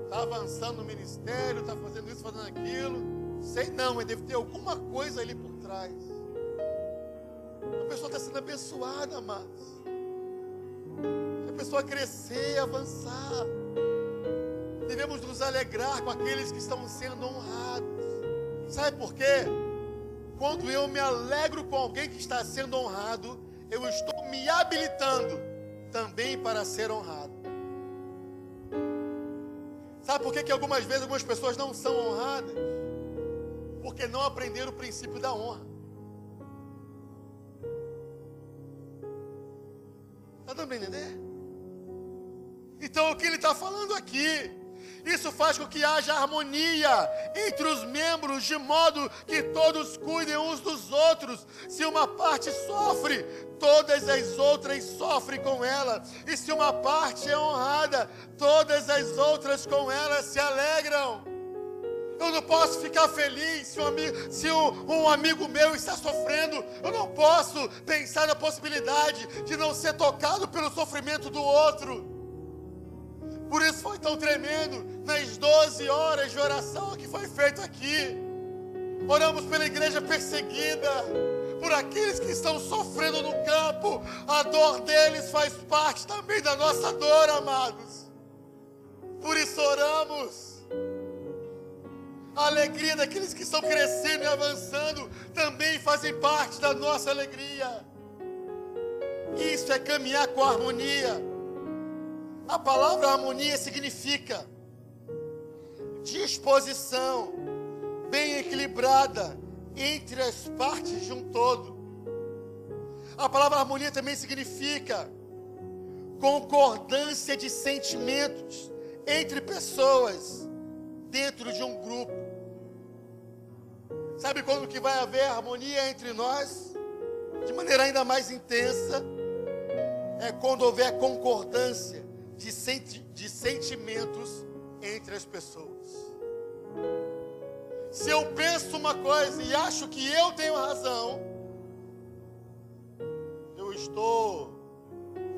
está 0.04 0.22
avançando 0.22 0.78
no 0.78 0.86
ministério, 0.86 1.62
está 1.62 1.76
fazendo 1.76 2.10
isso, 2.10 2.22
fazendo 2.22 2.48
aquilo. 2.48 3.00
Sei 3.42 3.70
não, 3.70 3.96
mas 3.96 4.06
deve 4.06 4.24
ter 4.24 4.34
alguma 4.34 4.76
coisa 4.76 5.22
ali 5.22 5.36
por 5.36 5.52
trás. 5.58 5.94
A 7.86 7.90
pessoa 7.90 8.08
está 8.08 8.20
sendo 8.20 8.38
abençoada, 8.38 9.18
amados. 9.18 9.82
A 11.50 11.54
pessoa 11.54 11.84
crescer, 11.84 12.58
avançar. 12.60 13.46
Devemos 14.90 15.22
nos 15.22 15.40
alegrar 15.40 16.02
com 16.02 16.10
aqueles 16.10 16.52
que 16.52 16.58
estão 16.58 16.88
sendo 16.90 17.24
honrados. 17.24 18.04
Sabe 18.68 18.98
por 18.98 19.14
quê? 19.14 19.46
Quando 20.36 20.68
eu 20.72 20.88
me 20.88 20.98
alegro 20.98 21.64
com 21.66 21.76
alguém 21.76 22.10
que 22.10 22.18
está 22.18 22.44
sendo 22.44 22.76
honrado, 22.76 23.40
eu 23.70 23.88
estou 23.88 24.26
me 24.32 24.50
habilitando 24.50 25.40
também 25.92 26.40
para 26.40 26.66
ser 26.66 26.90
honrado. 26.90 27.32
Sabe 30.02 30.24
por 30.24 30.34
que, 30.34 30.42
que 30.42 30.52
algumas 30.52 30.84
vezes 30.86 31.04
algumas 31.04 31.22
pessoas 31.22 31.56
não 31.56 31.72
são 31.72 31.96
honradas? 31.96 32.56
Porque 33.84 34.08
não 34.08 34.24
aprenderam 34.24 34.72
o 34.72 34.76
princípio 34.76 35.20
da 35.20 35.32
honra. 35.32 35.62
Está 40.40 40.54
dando 40.56 40.68
para 40.68 40.78
entender? 40.78 41.16
Então 42.82 43.12
o 43.12 43.16
que 43.16 43.28
ele 43.28 43.36
está 43.36 43.54
falando 43.54 43.94
aqui? 43.94 44.58
Isso 45.06 45.32
faz 45.32 45.58
com 45.58 45.66
que 45.68 45.84
haja 45.84 46.14
harmonia 46.14 47.10
entre 47.36 47.68
os 47.68 47.84
membros, 47.86 48.44
de 48.44 48.58
modo 48.58 49.10
que 49.26 49.42
todos 49.44 49.98
cuidem 49.98 50.38
uns 50.38 50.60
dos 50.60 50.92
outros. 50.92 51.46
Se 51.68 51.86
uma 51.86 52.08
parte 52.08 52.52
sofre, 52.68 53.24
todas 53.60 54.08
as 54.08 54.38
outras 54.38 54.84
sofrem 54.84 55.42
com 55.42 55.64
ela. 55.64 56.04
E 56.28 56.36
se 56.36 56.52
uma 56.52 56.74
parte 56.74 57.30
é 57.30 57.38
honrada, 57.38 58.10
todas 58.38 58.90
as 58.90 59.18
outras 59.18 59.66
com 59.66 59.92
ela 59.92 60.22
se 60.24 60.40
alegram. 60.40 61.24
Eu 62.20 62.32
não 62.32 62.42
posso 62.42 62.82
ficar 62.82 63.08
feliz 63.08 63.68
se, 63.70 63.80
um 63.80 63.88
amigo, 63.88 64.32
se 64.32 64.52
um, 64.52 64.92
um, 64.92 65.10
amigo 65.10 65.48
meu 65.48 65.74
está 65.74 65.96
sofrendo. 65.96 66.64
Eu 66.84 66.92
não 66.92 67.08
posso 67.08 67.70
pensar 67.86 68.28
na 68.28 68.36
possibilidade 68.36 69.26
de 69.46 69.56
não 69.56 69.74
ser 69.74 69.94
tocado 69.94 70.48
pelo 70.48 70.70
sofrimento 70.70 71.30
do 71.30 71.42
outro. 71.42 72.19
Por 73.50 73.64
isso 73.64 73.80
foi 73.80 73.98
tão 73.98 74.16
tremendo 74.16 74.86
nas 75.06 75.38
12 75.38 75.90
horas 75.90 76.32
de 76.32 76.40
oração 76.40 76.96
que 76.96 77.08
foi 77.08 77.28
feito 77.28 77.62
aqui. 77.62 78.16
Oramos 79.08 79.46
pela 79.46 79.66
igreja 79.66 80.00
perseguida, 80.00 80.90
por 81.60 81.74
aqueles 81.74 82.20
que 82.20 82.32
estão 82.32 82.60
sofrendo 82.60 83.24
no 83.24 83.34
campo. 83.44 84.04
A 84.28 84.44
dor 84.44 84.82
deles 84.82 85.32
faz 85.32 85.54
parte 85.68 86.06
também 86.06 86.42
da 86.42 86.56
nossa 86.56 86.94
dor, 86.94 87.30
amados. 87.30 88.08
Por 89.20 89.36
isso 89.36 89.60
oramos. 89.60 90.60
A 92.36 92.46
alegria 92.46 92.96
daqueles 92.96 93.34
que 93.34 93.42
estão 93.42 93.62
crescendo 93.62 94.24
e 94.24 94.28
avançando 94.28 95.10
também 95.34 95.80
fazem 95.80 96.14
parte 96.20 96.62
da 96.62 96.74
nossa 96.74 97.10
alegria. 97.10 97.84
Isso 99.36 99.72
é 99.74 99.80
caminhar 99.80 100.28
com 100.28 100.44
harmonia. 100.44 101.29
A 102.50 102.58
palavra 102.58 103.10
harmonia 103.10 103.56
significa 103.60 104.44
disposição 106.02 107.32
bem 108.10 108.40
equilibrada 108.40 109.38
entre 109.78 110.20
as 110.20 110.50
partes 110.58 111.06
de 111.06 111.14
um 111.14 111.30
todo. 111.30 111.78
A 113.16 113.30
palavra 113.30 113.60
harmonia 113.60 113.92
também 113.92 114.16
significa 114.16 115.08
concordância 116.20 117.38
de 117.38 117.52
sentimentos 117.52 118.72
entre 119.06 119.42
pessoas 119.42 120.50
dentro 121.12 121.54
de 121.54 121.62
um 121.62 121.80
grupo. 121.84 122.12
Sabe 124.18 124.42
quando 124.42 124.68
que 124.68 124.80
vai 124.80 124.98
haver 124.98 125.24
harmonia 125.26 125.88
entre 125.92 126.14
nós? 126.14 126.74
De 127.46 127.54
maneira 127.54 127.84
ainda 127.84 128.04
mais 128.04 128.32
intensa, 128.32 129.04
é 130.20 130.32
quando 130.32 130.64
houver 130.64 130.98
concordância 130.98 132.09
de, 132.40 132.52
senti 132.54 133.00
de 133.14 133.30
sentimentos 133.30 134.46
entre 134.82 135.14
as 135.14 135.26
pessoas. 135.26 135.88
Se 137.92 138.10
eu 138.10 138.26
penso 138.34 138.78
uma 138.78 138.96
coisa 138.96 139.44
e 139.44 139.54
acho 139.54 139.88
que 139.90 140.08
eu 140.08 140.32
tenho 140.32 140.56
razão, 140.56 141.20
eu 143.58 143.74
estou 143.74 144.58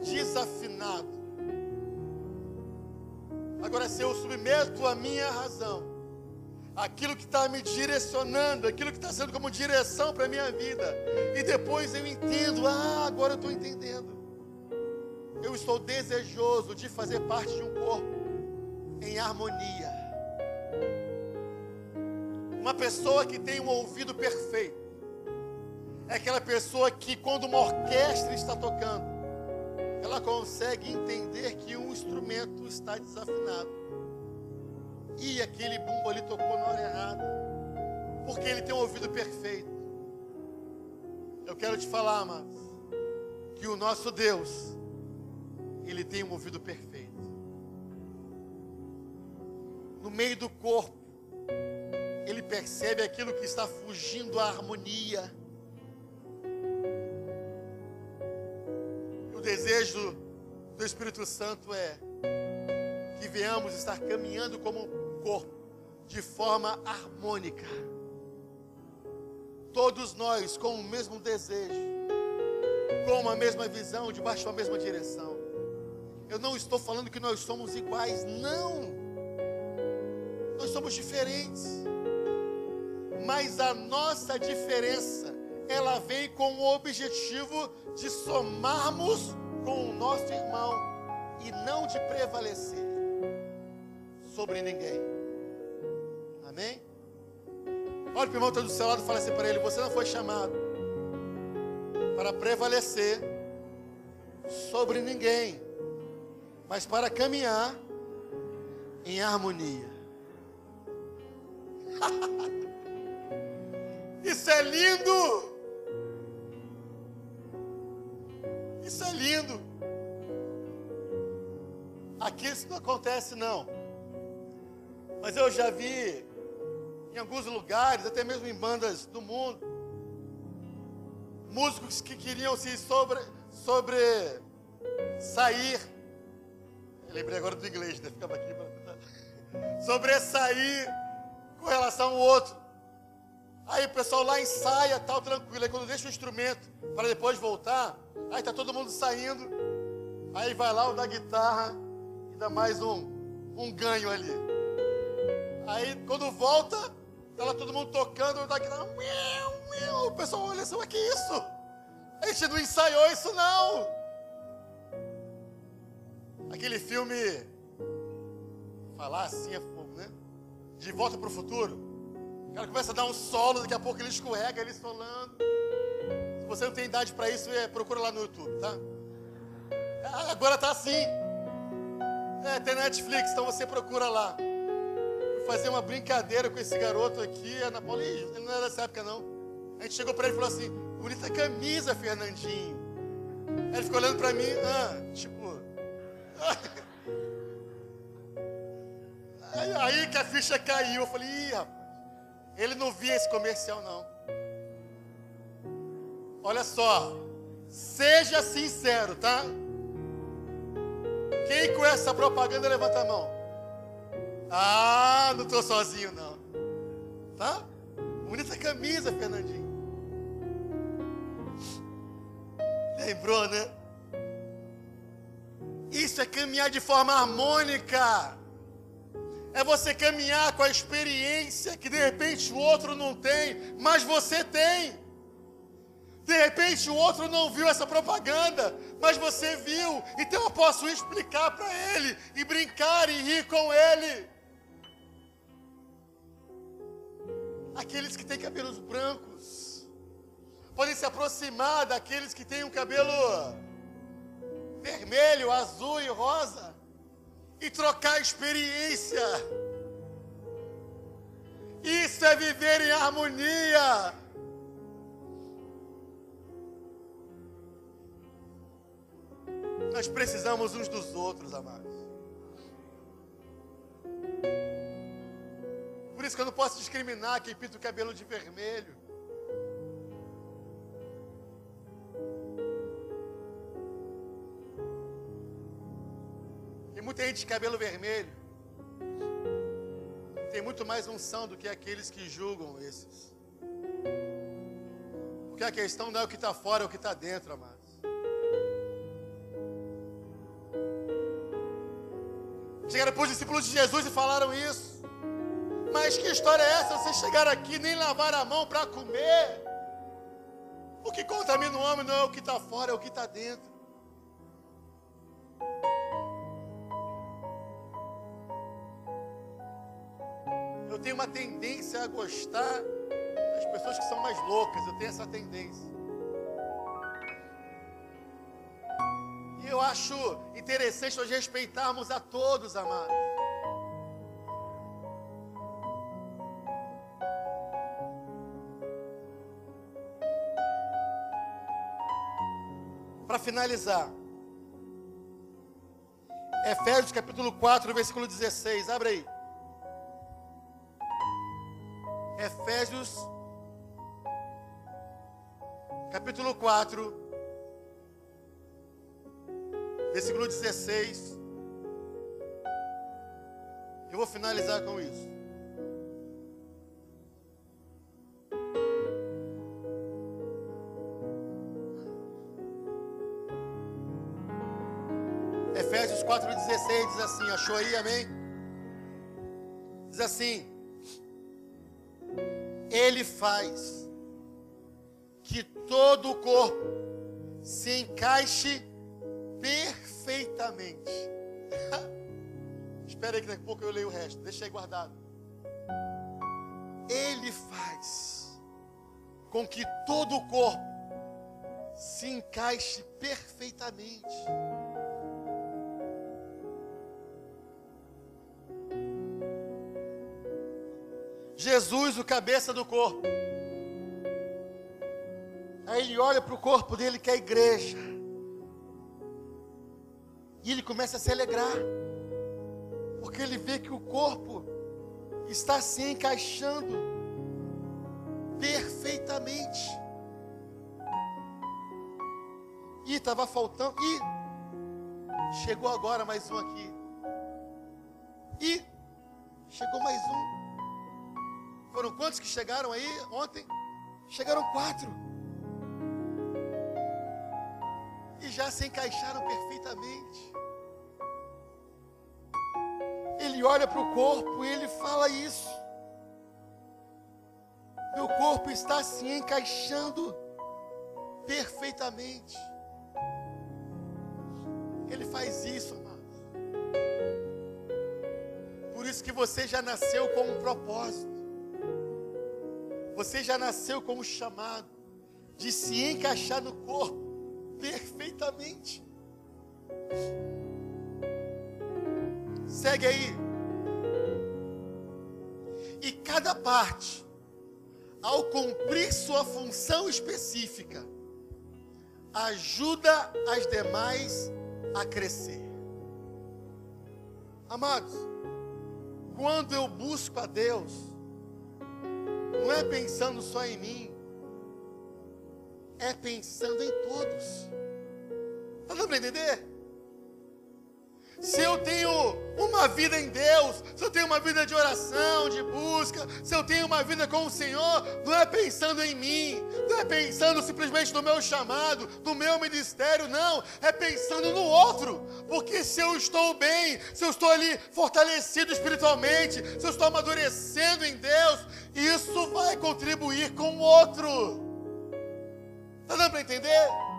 desafinado. 0.03 1.09
Agora, 3.63 3.89
se 3.89 4.01
eu 4.01 4.13
submeto 4.13 4.85
a 4.85 4.93
minha 4.93 5.29
razão, 5.31 5.83
aquilo 6.75 7.15
que 7.15 7.23
está 7.23 7.47
me 7.49 7.61
direcionando, 7.61 8.67
aquilo 8.67 8.91
que 8.91 8.97
está 8.97 9.11
sendo 9.11 9.31
como 9.31 9.49
direção 9.49 10.13
para 10.13 10.25
a 10.25 10.27
minha 10.27 10.51
vida, 10.51 10.95
e 11.35 11.41
depois 11.43 11.95
eu 11.95 12.05
entendo, 12.05 12.67
ah, 12.67 13.05
agora 13.07 13.33
eu 13.33 13.37
estou 13.37 13.51
entendendo 13.51 14.20
eu 15.43 15.55
estou 15.55 15.79
desejoso 15.79 16.75
de 16.75 16.87
fazer 16.87 17.19
parte 17.21 17.53
de 17.53 17.63
um 17.63 17.73
corpo 17.73 18.21
em 19.01 19.17
harmonia. 19.17 19.91
Uma 22.59 22.73
pessoa 22.73 23.25
que 23.25 23.39
tem 23.39 23.59
um 23.59 23.67
ouvido 23.67 24.13
perfeito 24.13 24.79
é 26.07 26.15
aquela 26.15 26.41
pessoa 26.41 26.91
que, 26.91 27.15
quando 27.15 27.45
uma 27.45 27.57
orquestra 27.57 28.33
está 28.33 28.55
tocando, 28.55 29.05
ela 30.03 30.19
consegue 30.19 30.91
entender 30.91 31.55
que 31.55 31.75
um 31.77 31.91
instrumento 31.91 32.67
está 32.67 32.97
desafinado. 32.97 33.69
E 35.17 35.41
aquele 35.41 35.79
bumbo 35.79 36.09
ali 36.09 36.21
tocou 36.23 36.57
na 36.57 36.65
hora 36.65 36.81
errada. 36.81 37.23
Porque 38.25 38.47
ele 38.47 38.61
tem 38.61 38.75
um 38.75 38.79
ouvido 38.79 39.09
perfeito. 39.09 39.71
Eu 41.45 41.55
quero 41.55 41.77
te 41.77 41.87
falar, 41.87 42.19
amados, 42.19 42.57
que 43.55 43.67
o 43.67 43.75
nosso 43.75 44.11
Deus, 44.11 44.77
ele 45.85 46.03
tem 46.03 46.23
um 46.23 46.31
ouvido 46.31 46.59
perfeito. 46.59 47.21
No 50.01 50.09
meio 50.09 50.35
do 50.35 50.49
corpo, 50.49 50.97
ele 52.25 52.41
percebe 52.41 53.01
aquilo 53.01 53.33
que 53.33 53.45
está 53.45 53.67
fugindo 53.67 54.39
à 54.39 54.47
harmonia. 54.47 55.31
O 59.35 59.39
desejo 59.41 60.15
do 60.77 60.85
Espírito 60.85 61.25
Santo 61.25 61.73
é 61.73 61.97
que 63.19 63.27
venhamos 63.27 63.73
estar 63.73 63.99
caminhando 63.99 64.57
como 64.59 64.79
um 64.79 65.21
corpo, 65.21 65.53
de 66.07 66.21
forma 66.21 66.81
harmônica. 66.83 67.67
Todos 69.71 70.13
nós 70.15 70.57
com 70.57 70.75
o 70.75 70.83
mesmo 70.83 71.19
desejo, 71.19 71.79
com 73.05 73.29
a 73.29 73.35
mesma 73.35 73.67
visão, 73.67 74.11
debaixo 74.11 74.45
da 74.45 74.51
mesma 74.51 74.77
direção. 74.77 75.30
Eu 76.31 76.39
não 76.39 76.55
estou 76.55 76.79
falando 76.79 77.11
que 77.11 77.19
nós 77.19 77.41
somos 77.41 77.75
iguais, 77.75 78.23
não. 78.23 78.89
Nós 80.57 80.69
somos 80.69 80.93
diferentes. 80.93 81.83
Mas 83.25 83.59
a 83.59 83.73
nossa 83.73 84.39
diferença, 84.39 85.35
ela 85.67 85.99
vem 85.99 86.29
com 86.29 86.53
o 86.53 86.73
objetivo 86.73 87.69
de 87.97 88.09
somarmos 88.09 89.35
com 89.65 89.89
o 89.89 89.93
nosso 89.93 90.31
irmão 90.31 90.73
e 91.45 91.51
não 91.65 91.85
de 91.85 91.99
prevalecer 91.99 92.79
sobre 94.33 94.61
ninguém. 94.61 95.01
Amém? 96.47 96.81
Olha 98.15 98.27
para 98.27 98.31
o 98.31 98.35
irmão 98.37 98.51
que 98.51 98.57
está 98.57 98.61
do 98.61 98.69
seu 98.69 98.87
lado 98.87 99.03
e 99.03 99.05
fala 99.05 99.19
assim 99.19 99.33
para 99.33 99.49
ele: 99.49 99.59
Você 99.59 99.81
não 99.81 99.91
foi 99.91 100.05
chamado 100.05 100.53
para 102.15 102.31
prevalecer 102.31 103.19
sobre 104.71 105.01
ninguém 105.01 105.70
mas 106.71 106.85
para 106.85 107.09
caminhar 107.09 107.75
em 109.03 109.21
harmonia. 109.21 109.89
Isso 114.23 114.49
é 114.49 114.61
lindo! 114.61 115.51
Isso 118.85 119.03
é 119.03 119.11
lindo! 119.11 119.59
Aqui 122.21 122.47
isso 122.47 122.69
não 122.69 122.77
acontece, 122.77 123.35
não. 123.35 123.67
Mas 125.21 125.35
eu 125.35 125.51
já 125.51 125.69
vi 125.71 126.25
em 127.13 127.17
alguns 127.17 127.47
lugares, 127.47 128.05
até 128.05 128.23
mesmo 128.23 128.47
em 128.47 128.55
bandas 128.55 129.05
do 129.07 129.19
mundo, 129.19 129.59
músicos 131.49 131.99
que 131.99 132.15
queriam 132.15 132.55
se 132.55 132.77
sobre, 132.77 133.19
sobre 133.51 133.97
sair 135.19 135.90
lembrei 137.13 137.37
agora 137.37 137.55
do 137.55 137.67
inglês, 137.67 137.99
né? 137.99 138.09
Ficava 138.09 138.35
aqui 138.35 138.53
para 138.53 139.81
sobressair 139.81 140.87
com 141.59 141.67
relação 141.67 142.09
ao 142.09 142.17
outro. 142.17 142.55
Aí 143.67 143.85
o 143.85 143.89
pessoal 143.89 144.23
lá 144.23 144.39
ensaia, 144.39 144.99
tal, 144.99 145.21
tranquilo. 145.21 145.63
Aí 145.63 145.69
quando 145.69 145.85
deixa 145.87 146.07
o 146.07 146.09
instrumento 146.09 146.67
para 146.95 147.07
depois 147.07 147.37
voltar, 147.37 147.97
aí 148.31 148.41
tá 148.41 148.51
todo 148.51 148.73
mundo 148.73 148.89
saindo. 148.89 149.49
Aí 150.33 150.53
vai 150.53 150.73
lá 150.73 150.89
o 150.89 150.93
da 150.93 151.05
guitarra 151.05 151.73
e 152.33 152.37
dá 152.37 152.49
mais 152.49 152.81
um, 152.81 153.53
um 153.55 153.71
ganho 153.71 154.09
ali. 154.09 154.31
Aí 155.67 155.95
quando 156.07 156.31
volta, 156.31 156.77
tá 157.37 157.45
lá 157.45 157.53
todo 157.53 157.73
mundo 157.73 157.91
tocando, 157.91 158.41
o 158.41 158.47
da 158.47 158.57
guitarra, 158.57 158.87
o 160.05 160.11
pessoal 160.11 160.47
olha 160.47 160.63
assim, 160.63 160.75
o 160.75 160.87
que 160.87 160.97
isso? 160.97 161.43
A 162.21 162.27
gente 162.27 162.47
não 162.47 162.59
ensaiou 162.59 163.11
isso 163.11 163.33
não. 163.33 164.00
Aquele 166.51 166.79
filme 166.79 167.15
falar 168.97 169.23
assim 169.23 169.53
é 169.55 169.59
fogo, 169.59 169.93
né? 169.95 170.09
De 170.77 170.91
volta 170.91 171.17
para 171.17 171.27
o 171.27 171.31
futuro. 171.31 171.77
O 172.49 172.53
cara 172.53 172.67
começa 172.67 172.91
a 172.91 172.95
dar 172.95 173.05
um 173.05 173.13
solo, 173.13 173.61
daqui 173.61 173.73
a 173.73 173.79
pouco 173.79 173.99
ele 174.01 174.09
escorrega, 174.09 174.61
ele 174.61 174.73
solando. 174.73 175.37
Se 176.39 176.45
você 176.45 176.65
não 176.65 176.73
tem 176.73 176.85
idade 176.85 177.13
para 177.13 177.29
isso, 177.29 177.49
é, 177.49 177.67
procura 177.67 177.99
lá 178.01 178.11
no 178.11 178.21
YouTube, 178.21 178.59
tá? 178.59 178.73
Ah, 180.03 180.31
agora 180.31 180.57
tá 180.57 180.71
assim. 180.71 181.05
É, 182.43 182.59
tem 182.59 182.75
Netflix, 182.75 183.31
então 183.31 183.45
você 183.45 183.65
procura 183.65 184.09
lá. 184.09 184.35
Fui 184.35 185.45
fazer 185.47 185.69
uma 185.69 185.81
brincadeira 185.81 186.49
com 186.49 186.59
esse 186.59 186.77
garoto 186.77 187.21
aqui, 187.21 187.55
Ana 187.61 187.81
Paula, 187.81 188.03
ele 188.03 188.39
não 188.39 188.51
era 188.51 188.61
dessa 188.61 188.81
época 188.81 189.03
não. 189.03 189.23
A 189.79 189.83
gente 189.83 189.95
chegou 189.95 190.13
para 190.13 190.27
ele 190.27 190.35
e 190.35 190.39
falou 190.39 190.53
assim, 190.53 190.69
bonita 190.99 191.29
camisa, 191.29 191.95
Fernandinho. 191.95 192.77
Aí 193.47 193.75
ele 193.75 193.83
ficou 193.83 193.97
olhando 193.97 194.17
para 194.17 194.33
mim, 194.33 194.43
ah, 194.65 195.13
tipo... 195.13 195.60
Aí, 199.53 199.73
aí, 199.73 200.07
que 200.07 200.17
a 200.17 200.23
ficha 200.23 200.57
caiu, 200.57 201.01
eu 201.01 201.07
falei, 201.07 201.27
ih, 201.27 201.51
rapaz, 201.51 201.81
ele 202.57 202.73
não 202.75 202.91
via 202.91 203.15
esse 203.15 203.29
comercial 203.29 203.81
não. 203.81 204.05
Olha 206.43 206.63
só, 206.63 207.13
seja 207.69 208.41
sincero, 208.41 209.15
tá? 209.15 209.43
Quem 211.47 211.75
com 211.75 211.85
essa 211.85 212.13
propaganda 212.13 212.69
levanta 212.69 213.01
a 213.01 213.05
mão? 213.05 213.29
Ah, 214.49 215.33
não 215.35 215.45
estou 215.45 215.61
sozinho 215.61 216.11
não. 216.11 216.37
Tá? 217.37 217.63
Bonita 218.27 218.57
camisa, 218.57 219.11
Fernandinho. 219.11 219.69
Lembrou, 222.99 223.47
né? 223.49 223.67
Isso 225.91 226.21
é 226.21 226.25
caminhar 226.25 226.69
de 226.69 226.79
forma 226.79 227.13
harmônica. 227.13 228.37
É 229.53 229.63
você 229.63 229.93
caminhar 229.93 230.55
com 230.55 230.63
a 230.63 230.69
experiência 230.69 231.75
que 231.75 231.89
de 231.89 231.97
repente 231.97 232.53
o 232.53 232.57
outro 232.57 232.95
não 232.95 233.13
tem, 233.13 233.75
mas 233.77 234.01
você 234.01 234.43
tem. 234.43 234.97
De 236.23 236.37
repente 236.37 236.89
o 236.89 236.95
outro 236.95 237.27
não 237.27 237.51
viu 237.51 237.67
essa 237.67 237.85
propaganda, 237.85 238.73
mas 239.01 239.17
você 239.17 239.57
viu. 239.57 240.01
Então 240.17 240.41
eu 240.41 240.51
posso 240.51 240.87
explicar 240.87 241.51
para 241.51 241.69
ele 241.93 242.17
e 242.35 242.45
brincar 242.45 243.09
e 243.09 243.21
rir 243.21 243.45
com 243.47 243.73
ele. 243.73 244.29
Aqueles 247.75 248.15
que 248.15 248.25
têm 248.25 248.39
cabelos 248.39 248.79
brancos 248.79 249.85
podem 250.73 250.95
se 250.95 251.05
aproximar 251.05 251.85
daqueles 251.85 252.33
que 252.33 252.45
têm 252.45 252.63
um 252.63 252.69
cabelo 252.69 253.11
vermelho, 254.81 255.51
azul 255.51 256.01
e 256.01 256.07
rosa 256.07 256.75
e 257.59 257.69
trocar 257.69 258.19
experiência. 258.19 259.21
Isso 261.83 262.25
é 262.25 262.35
viver 262.35 262.81
em 262.81 262.91
harmonia. 262.91 264.13
Nós 269.93 270.07
precisamos 270.07 270.73
uns 270.75 270.87
dos 270.87 271.13
outros, 271.15 271.53
amados. 271.53 271.91
Por 276.15 276.25
isso 276.25 276.35
que 276.35 276.41
eu 276.41 276.45
não 276.45 276.53
posso 276.53 276.77
discriminar 276.77 277.41
quem 277.41 277.55
pinta 277.55 277.77
o 277.77 277.79
cabelo 277.79 278.13
de 278.13 278.23
vermelho. 278.23 279.00
Tem 287.01 287.05
muita 287.07 287.25
gente 287.25 287.39
de 287.39 287.45
cabelo 287.47 287.79
vermelho. 287.79 288.31
Tem 290.51 290.61
muito 290.61 290.85
mais 290.85 291.07
unção 291.07 291.47
do 291.47 291.57
que 291.57 291.67
aqueles 291.67 292.11
que 292.11 292.29
julgam 292.29 292.79
esses. 292.79 293.33
Porque 295.49 295.63
a 295.63 295.71
questão 295.71 296.11
não 296.11 296.21
é 296.21 296.23
o 296.23 296.27
que 296.27 296.35
está 296.35 296.53
fora, 296.53 296.83
é 296.83 296.85
o 296.85 296.89
que 296.89 296.97
está 296.97 297.15
dentro, 297.15 297.53
amados. 297.53 297.89
Chegaram 302.87 303.13
para 303.13 303.23
os 303.23 303.29
discípulos 303.29 303.65
de 303.65 303.71
Jesus 303.71 304.05
e 304.05 304.11
falaram 304.11 304.53
isso. 304.53 305.01
Mas 305.91 306.19
que 306.19 306.27
história 306.27 306.61
é 306.61 306.71
essa? 306.81 306.99
Vocês 306.99 307.15
chegaram 307.15 307.49
aqui 307.49 307.79
nem 307.79 307.95
lavar 307.95 308.35
a 308.35 308.45
mão 308.45 308.67
para 308.67 308.85
comer. 308.85 309.63
O 311.03 311.11
que 311.11 311.23
contamina 311.23 311.75
o 311.75 311.81
homem 311.81 312.05
não 312.05 312.13
é 312.13 312.23
o 312.25 312.29
que 312.29 312.37
está 312.37 312.59
fora, 312.59 312.91
é 312.91 312.93
o 312.93 312.99
que 312.99 313.07
está 313.07 313.25
dentro. 313.25 313.71
Eu 320.91 320.99
tenho 320.99 321.15
uma 321.15 321.27
tendência 321.27 322.03
a 322.03 322.07
gostar 322.07 322.81
das 323.55 323.65
pessoas 323.71 323.97
que 323.97 324.05
são 324.05 324.19
mais 324.21 324.37
loucas. 324.47 324.85
Eu 324.85 324.97
tenho 324.97 325.09
essa 325.09 325.25
tendência. 325.25 325.91
eu 329.71 329.79
acho 329.79 330.15
interessante 330.53 331.17
nós 331.17 331.29
respeitarmos 331.29 332.11
a 332.11 332.19
todos, 332.19 332.75
amados. 332.75 333.15
Para 343.25 343.39
finalizar, 343.39 344.09
Efésios 346.65 347.13
capítulo 347.13 347.53
4, 347.53 347.93
versículo 347.93 348.27
16, 348.27 348.89
abre 348.89 349.09
aí. 349.09 349.40
Efésios 352.71 353.27
capítulo 356.09 356.55
4, 356.55 357.13
versículo 360.13 360.47
16. 360.47 361.37
Eu 364.09 364.17
vou 364.17 364.25
finalizar 364.25 364.81
com 364.83 365.01
isso. 365.01 365.29
Efésios 375.75 376.23
4,16 376.23 377.07
diz 377.07 377.19
assim: 377.19 377.51
Achou 377.51 377.75
aí, 377.75 377.95
amém? 377.97 378.27
Diz 380.09 380.21
assim: 380.21 380.80
Ele 382.91 383.23
faz 383.23 384.09
que 385.41 385.63
todo 385.63 386.31
o 386.31 386.35
corpo 386.35 387.01
se 387.63 388.01
encaixe 388.01 388.81
perfeitamente. 389.61 391.09
Espera 393.07 393.37
aí 393.37 393.41
que 393.41 393.47
daqui 393.47 393.61
a 393.61 393.65
pouco 393.65 393.83
eu 393.83 393.91
leio 393.91 394.07
o 394.07 394.11
resto. 394.11 394.41
Deixa 394.41 394.65
aí 394.65 394.71
guardado. 394.71 395.13
Ele 397.09 397.51
faz 397.51 398.59
com 399.49 399.65
que 399.65 399.83
todo 400.05 400.35
o 400.35 400.47
corpo 400.47 400.91
se 401.95 402.27
encaixe 402.27 403.03
perfeitamente. 403.19 404.27
Jesus, 411.61 412.17
o 412.17 412.25
cabeça 412.25 412.73
do 412.73 412.83
corpo. 412.83 413.21
Aí 415.85 416.01
ele 416.01 416.17
olha 416.17 416.41
para 416.41 416.55
o 416.55 416.57
corpo 416.57 416.97
dele, 416.97 417.19
que 417.19 417.29
é 417.29 417.33
a 417.33 417.37
igreja. 417.37 417.97
E 420.63 420.71
ele 420.71 420.81
começa 420.81 421.17
a 421.17 421.19
se 421.19 421.31
alegrar, 421.31 421.75
porque 423.21 423.43
ele 423.43 423.59
vê 423.59 423.77
que 423.77 423.91
o 423.91 423.99
corpo 423.99 424.65
está 425.47 425.79
se 425.79 426.01
encaixando 426.01 426.97
perfeitamente. 428.59 429.81
E 433.05 433.15
estava 433.15 433.45
faltando. 433.45 433.95
E 433.99 434.19
chegou 435.63 435.89
agora 435.89 436.25
mais 436.25 436.49
um 436.49 436.57
aqui. 436.57 436.91
E 438.59 438.81
chegou 439.69 439.99
mais 439.99 440.19
um. 440.23 440.60
Foram 441.91 442.15
quantos 442.15 442.39
que 442.39 442.47
chegaram 442.47 442.91
aí 442.91 443.07
ontem? 443.31 443.65
Chegaram 444.29 444.63
quatro. 444.71 445.09
E 448.41 448.49
já 448.49 448.71
se 448.71 448.87
encaixaram 448.87 449.45
perfeitamente 449.45 450.61
ele 453.61 453.63
olha 453.63 453.87
para 453.87 453.99
o 453.99 454.13
corpo 454.13 454.63
e 454.63 454.67
ele 454.67 454.87
fala 454.87 455.27
isso. 455.29 455.69
Meu 458.15 458.27
corpo 458.27 458.69
está 458.69 459.03
se 459.03 459.27
encaixando 459.27 460.35
perfeitamente. 461.45 462.57
Ele 465.09 465.25
faz 465.25 465.65
isso, 465.65 465.93
amados. 465.95 466.43
Por 468.93 469.05
isso 469.05 469.23
que 469.23 469.31
você 469.31 469.67
já 469.67 469.81
nasceu 469.81 470.29
com 470.29 470.41
um 470.41 470.59
propósito. 470.59 471.30
Você 473.15 473.43
já 473.43 473.57
nasceu 473.57 474.01
com 474.01 474.15
um 474.15 474.23
chamado 474.23 474.87
de 475.57 475.71
se 475.71 476.03
encaixar 476.03 476.61
no 476.61 476.73
corpo 476.73 477.21
perfeitamente. 477.79 479.03
Segue 482.67 483.05
aí. 483.05 483.35
E 486.01 486.11
cada 486.11 486.55
parte, 486.55 487.25
ao 488.21 488.45
cumprir 488.45 489.13
sua 489.13 489.43
função 489.43 490.09
específica, 490.09 491.05
ajuda 492.33 493.31
as 493.49 493.67
demais 493.67 494.51
a 494.95 495.05
crescer. 495.05 495.61
Amados, 497.69 498.13
quando 499.35 499.73
eu 499.73 499.87
busco 499.87 500.39
a 500.39 500.45
Deus, 500.45 501.10
não 502.61 502.71
é 502.71 502.83
pensando 502.83 503.41
só 503.41 503.65
em 503.65 503.77
mim, 503.77 504.11
é 505.99 506.13
pensando 506.13 506.81
em 506.83 506.91
todos. 507.03 507.43
Está 508.81 508.93
dando 508.95 509.07
para 509.07 509.17
entender? 509.17 509.70
Se 511.41 511.59
eu 511.59 511.79
tenho 511.79 512.39
uma 512.55 512.87
vida 512.87 513.19
em 513.19 513.29
Deus, 513.29 513.83
se 513.95 514.03
eu 514.03 514.11
tenho 514.11 514.27
uma 514.27 514.39
vida 514.39 514.63
de 514.65 514.75
oração, 514.75 515.49
de 515.49 515.63
busca, 515.63 516.27
se 516.43 516.55
eu 516.55 516.63
tenho 516.63 516.85
uma 516.85 517.03
vida 517.03 517.27
com 517.27 517.45
o 517.45 517.49
Senhor, 517.49 518.05
não 518.23 518.35
é 518.35 518.45
pensando 518.45 519.03
em 519.03 519.15
mim, 519.15 519.63
não 519.89 519.99
é 519.99 520.05
pensando 520.05 520.61
simplesmente 520.61 521.11
no 521.13 521.23
meu 521.23 521.41
chamado, 521.41 522.07
no 522.23 522.35
meu 522.35 522.59
ministério, 522.59 523.27
não, 523.27 523.63
é 523.81 523.91
pensando 523.91 524.51
no 524.51 524.63
outro, 524.63 525.25
porque 525.49 525.83
se 525.83 525.99
eu 525.99 526.15
estou 526.15 526.53
bem, 526.53 526.99
se 527.13 527.25
eu 527.25 527.31
estou 527.31 527.49
ali 527.49 527.79
fortalecido 527.91 528.71
espiritualmente, 528.71 529.63
se 529.79 529.85
eu 529.85 529.89
estou 529.89 530.07
amadurecendo 530.07 531.03
em 531.03 531.17
Deus, 531.17 531.59
isso 531.95 532.51
vai 532.51 532.77
contribuir 532.77 533.51
com 533.53 533.77
o 533.77 533.79
outro. 533.79 534.71
Está 536.03 536.15
dando 536.17 536.31
para 536.31 536.41
entender? 536.41 537.10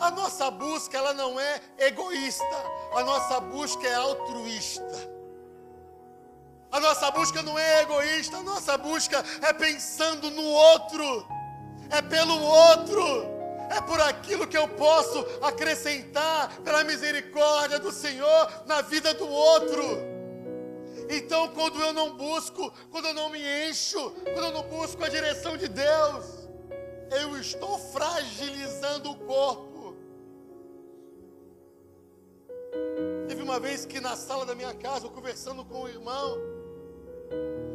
A 0.00 0.10
nossa 0.10 0.50
busca 0.50 0.96
ela 0.96 1.12
não 1.12 1.38
é 1.38 1.60
egoísta, 1.78 2.42
a 2.94 3.04
nossa 3.04 3.38
busca 3.38 3.86
é 3.86 3.94
altruísta. 3.94 5.20
A 6.72 6.80
nossa 6.80 7.10
busca 7.10 7.42
não 7.42 7.58
é 7.58 7.82
egoísta, 7.82 8.38
a 8.38 8.42
nossa 8.42 8.78
busca 8.78 9.22
é 9.42 9.52
pensando 9.52 10.30
no 10.30 10.42
outro, 10.42 11.26
é 11.90 12.00
pelo 12.00 12.40
outro, 12.40 13.02
é 13.70 13.78
por 13.82 14.00
aquilo 14.00 14.46
que 14.46 14.56
eu 14.56 14.66
posso 14.68 15.18
acrescentar 15.42 16.48
pela 16.64 16.82
misericórdia 16.82 17.78
do 17.78 17.92
Senhor 17.92 18.64
na 18.66 18.80
vida 18.80 19.12
do 19.12 19.28
outro. 19.28 19.82
Então, 21.10 21.48
quando 21.48 21.78
eu 21.78 21.92
não 21.92 22.16
busco, 22.16 22.72
quando 22.90 23.08
eu 23.08 23.14
não 23.14 23.28
me 23.28 23.40
encho, 23.68 24.12
quando 24.32 24.46
eu 24.46 24.52
não 24.52 24.62
busco 24.62 25.04
a 25.04 25.10
direção 25.10 25.58
de 25.58 25.68
Deus, 25.68 26.24
eu 27.10 27.38
estou 27.38 27.78
fragilizando 27.78 29.10
o 29.10 29.16
corpo 29.26 29.69
Teve 33.28 33.42
uma 33.42 33.58
vez 33.60 33.84
que 33.84 34.00
na 34.00 34.16
sala 34.16 34.44
da 34.44 34.54
minha 34.54 34.74
casa, 34.74 35.06
eu 35.06 35.10
conversando 35.10 35.64
com 35.64 35.82
o 35.82 35.88
irmão, 35.88 36.38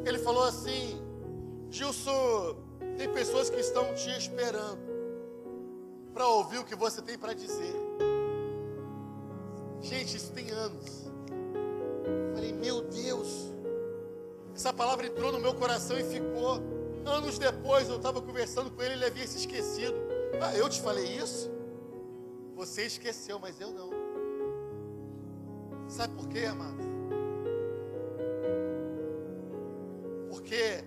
ele 0.05 0.19
falou 0.19 0.43
assim: 0.43 1.01
Gilson, 1.69 2.57
tem 2.97 3.11
pessoas 3.11 3.49
que 3.49 3.59
estão 3.59 3.93
te 3.93 4.09
esperando 4.17 4.79
para 6.13 6.27
ouvir 6.27 6.59
o 6.59 6.63
que 6.63 6.75
você 6.75 7.01
tem 7.01 7.17
para 7.17 7.33
dizer. 7.33 7.75
Gente, 9.81 10.15
isso 10.15 10.31
tem 10.31 10.49
anos. 10.51 11.05
Eu 12.05 12.33
falei, 12.33 12.53
meu 12.53 12.81
Deus, 12.81 13.53
essa 14.55 14.71
palavra 14.71 15.05
entrou 15.05 15.31
no 15.31 15.39
meu 15.39 15.53
coração 15.53 15.99
e 15.99 16.03
ficou. 16.03 16.61
Anos 17.05 17.37
depois 17.37 17.87
eu 17.87 17.97
estava 17.97 18.21
conversando 18.21 18.71
com 18.71 18.81
ele, 18.81 18.93
ele 18.93 19.05
havia 19.05 19.27
se 19.27 19.37
esquecido. 19.37 19.95
Ah, 20.41 20.55
eu 20.55 20.67
te 20.69 20.81
falei 20.81 21.05
isso? 21.05 21.51
Você 22.55 22.85
esqueceu, 22.85 23.37
mas 23.37 23.59
eu 23.59 23.71
não. 23.71 24.04
Sabe 25.87 26.15
por 26.15 26.27
quê, 26.27 26.45
amado? 26.45 26.77
Porque 30.29 30.83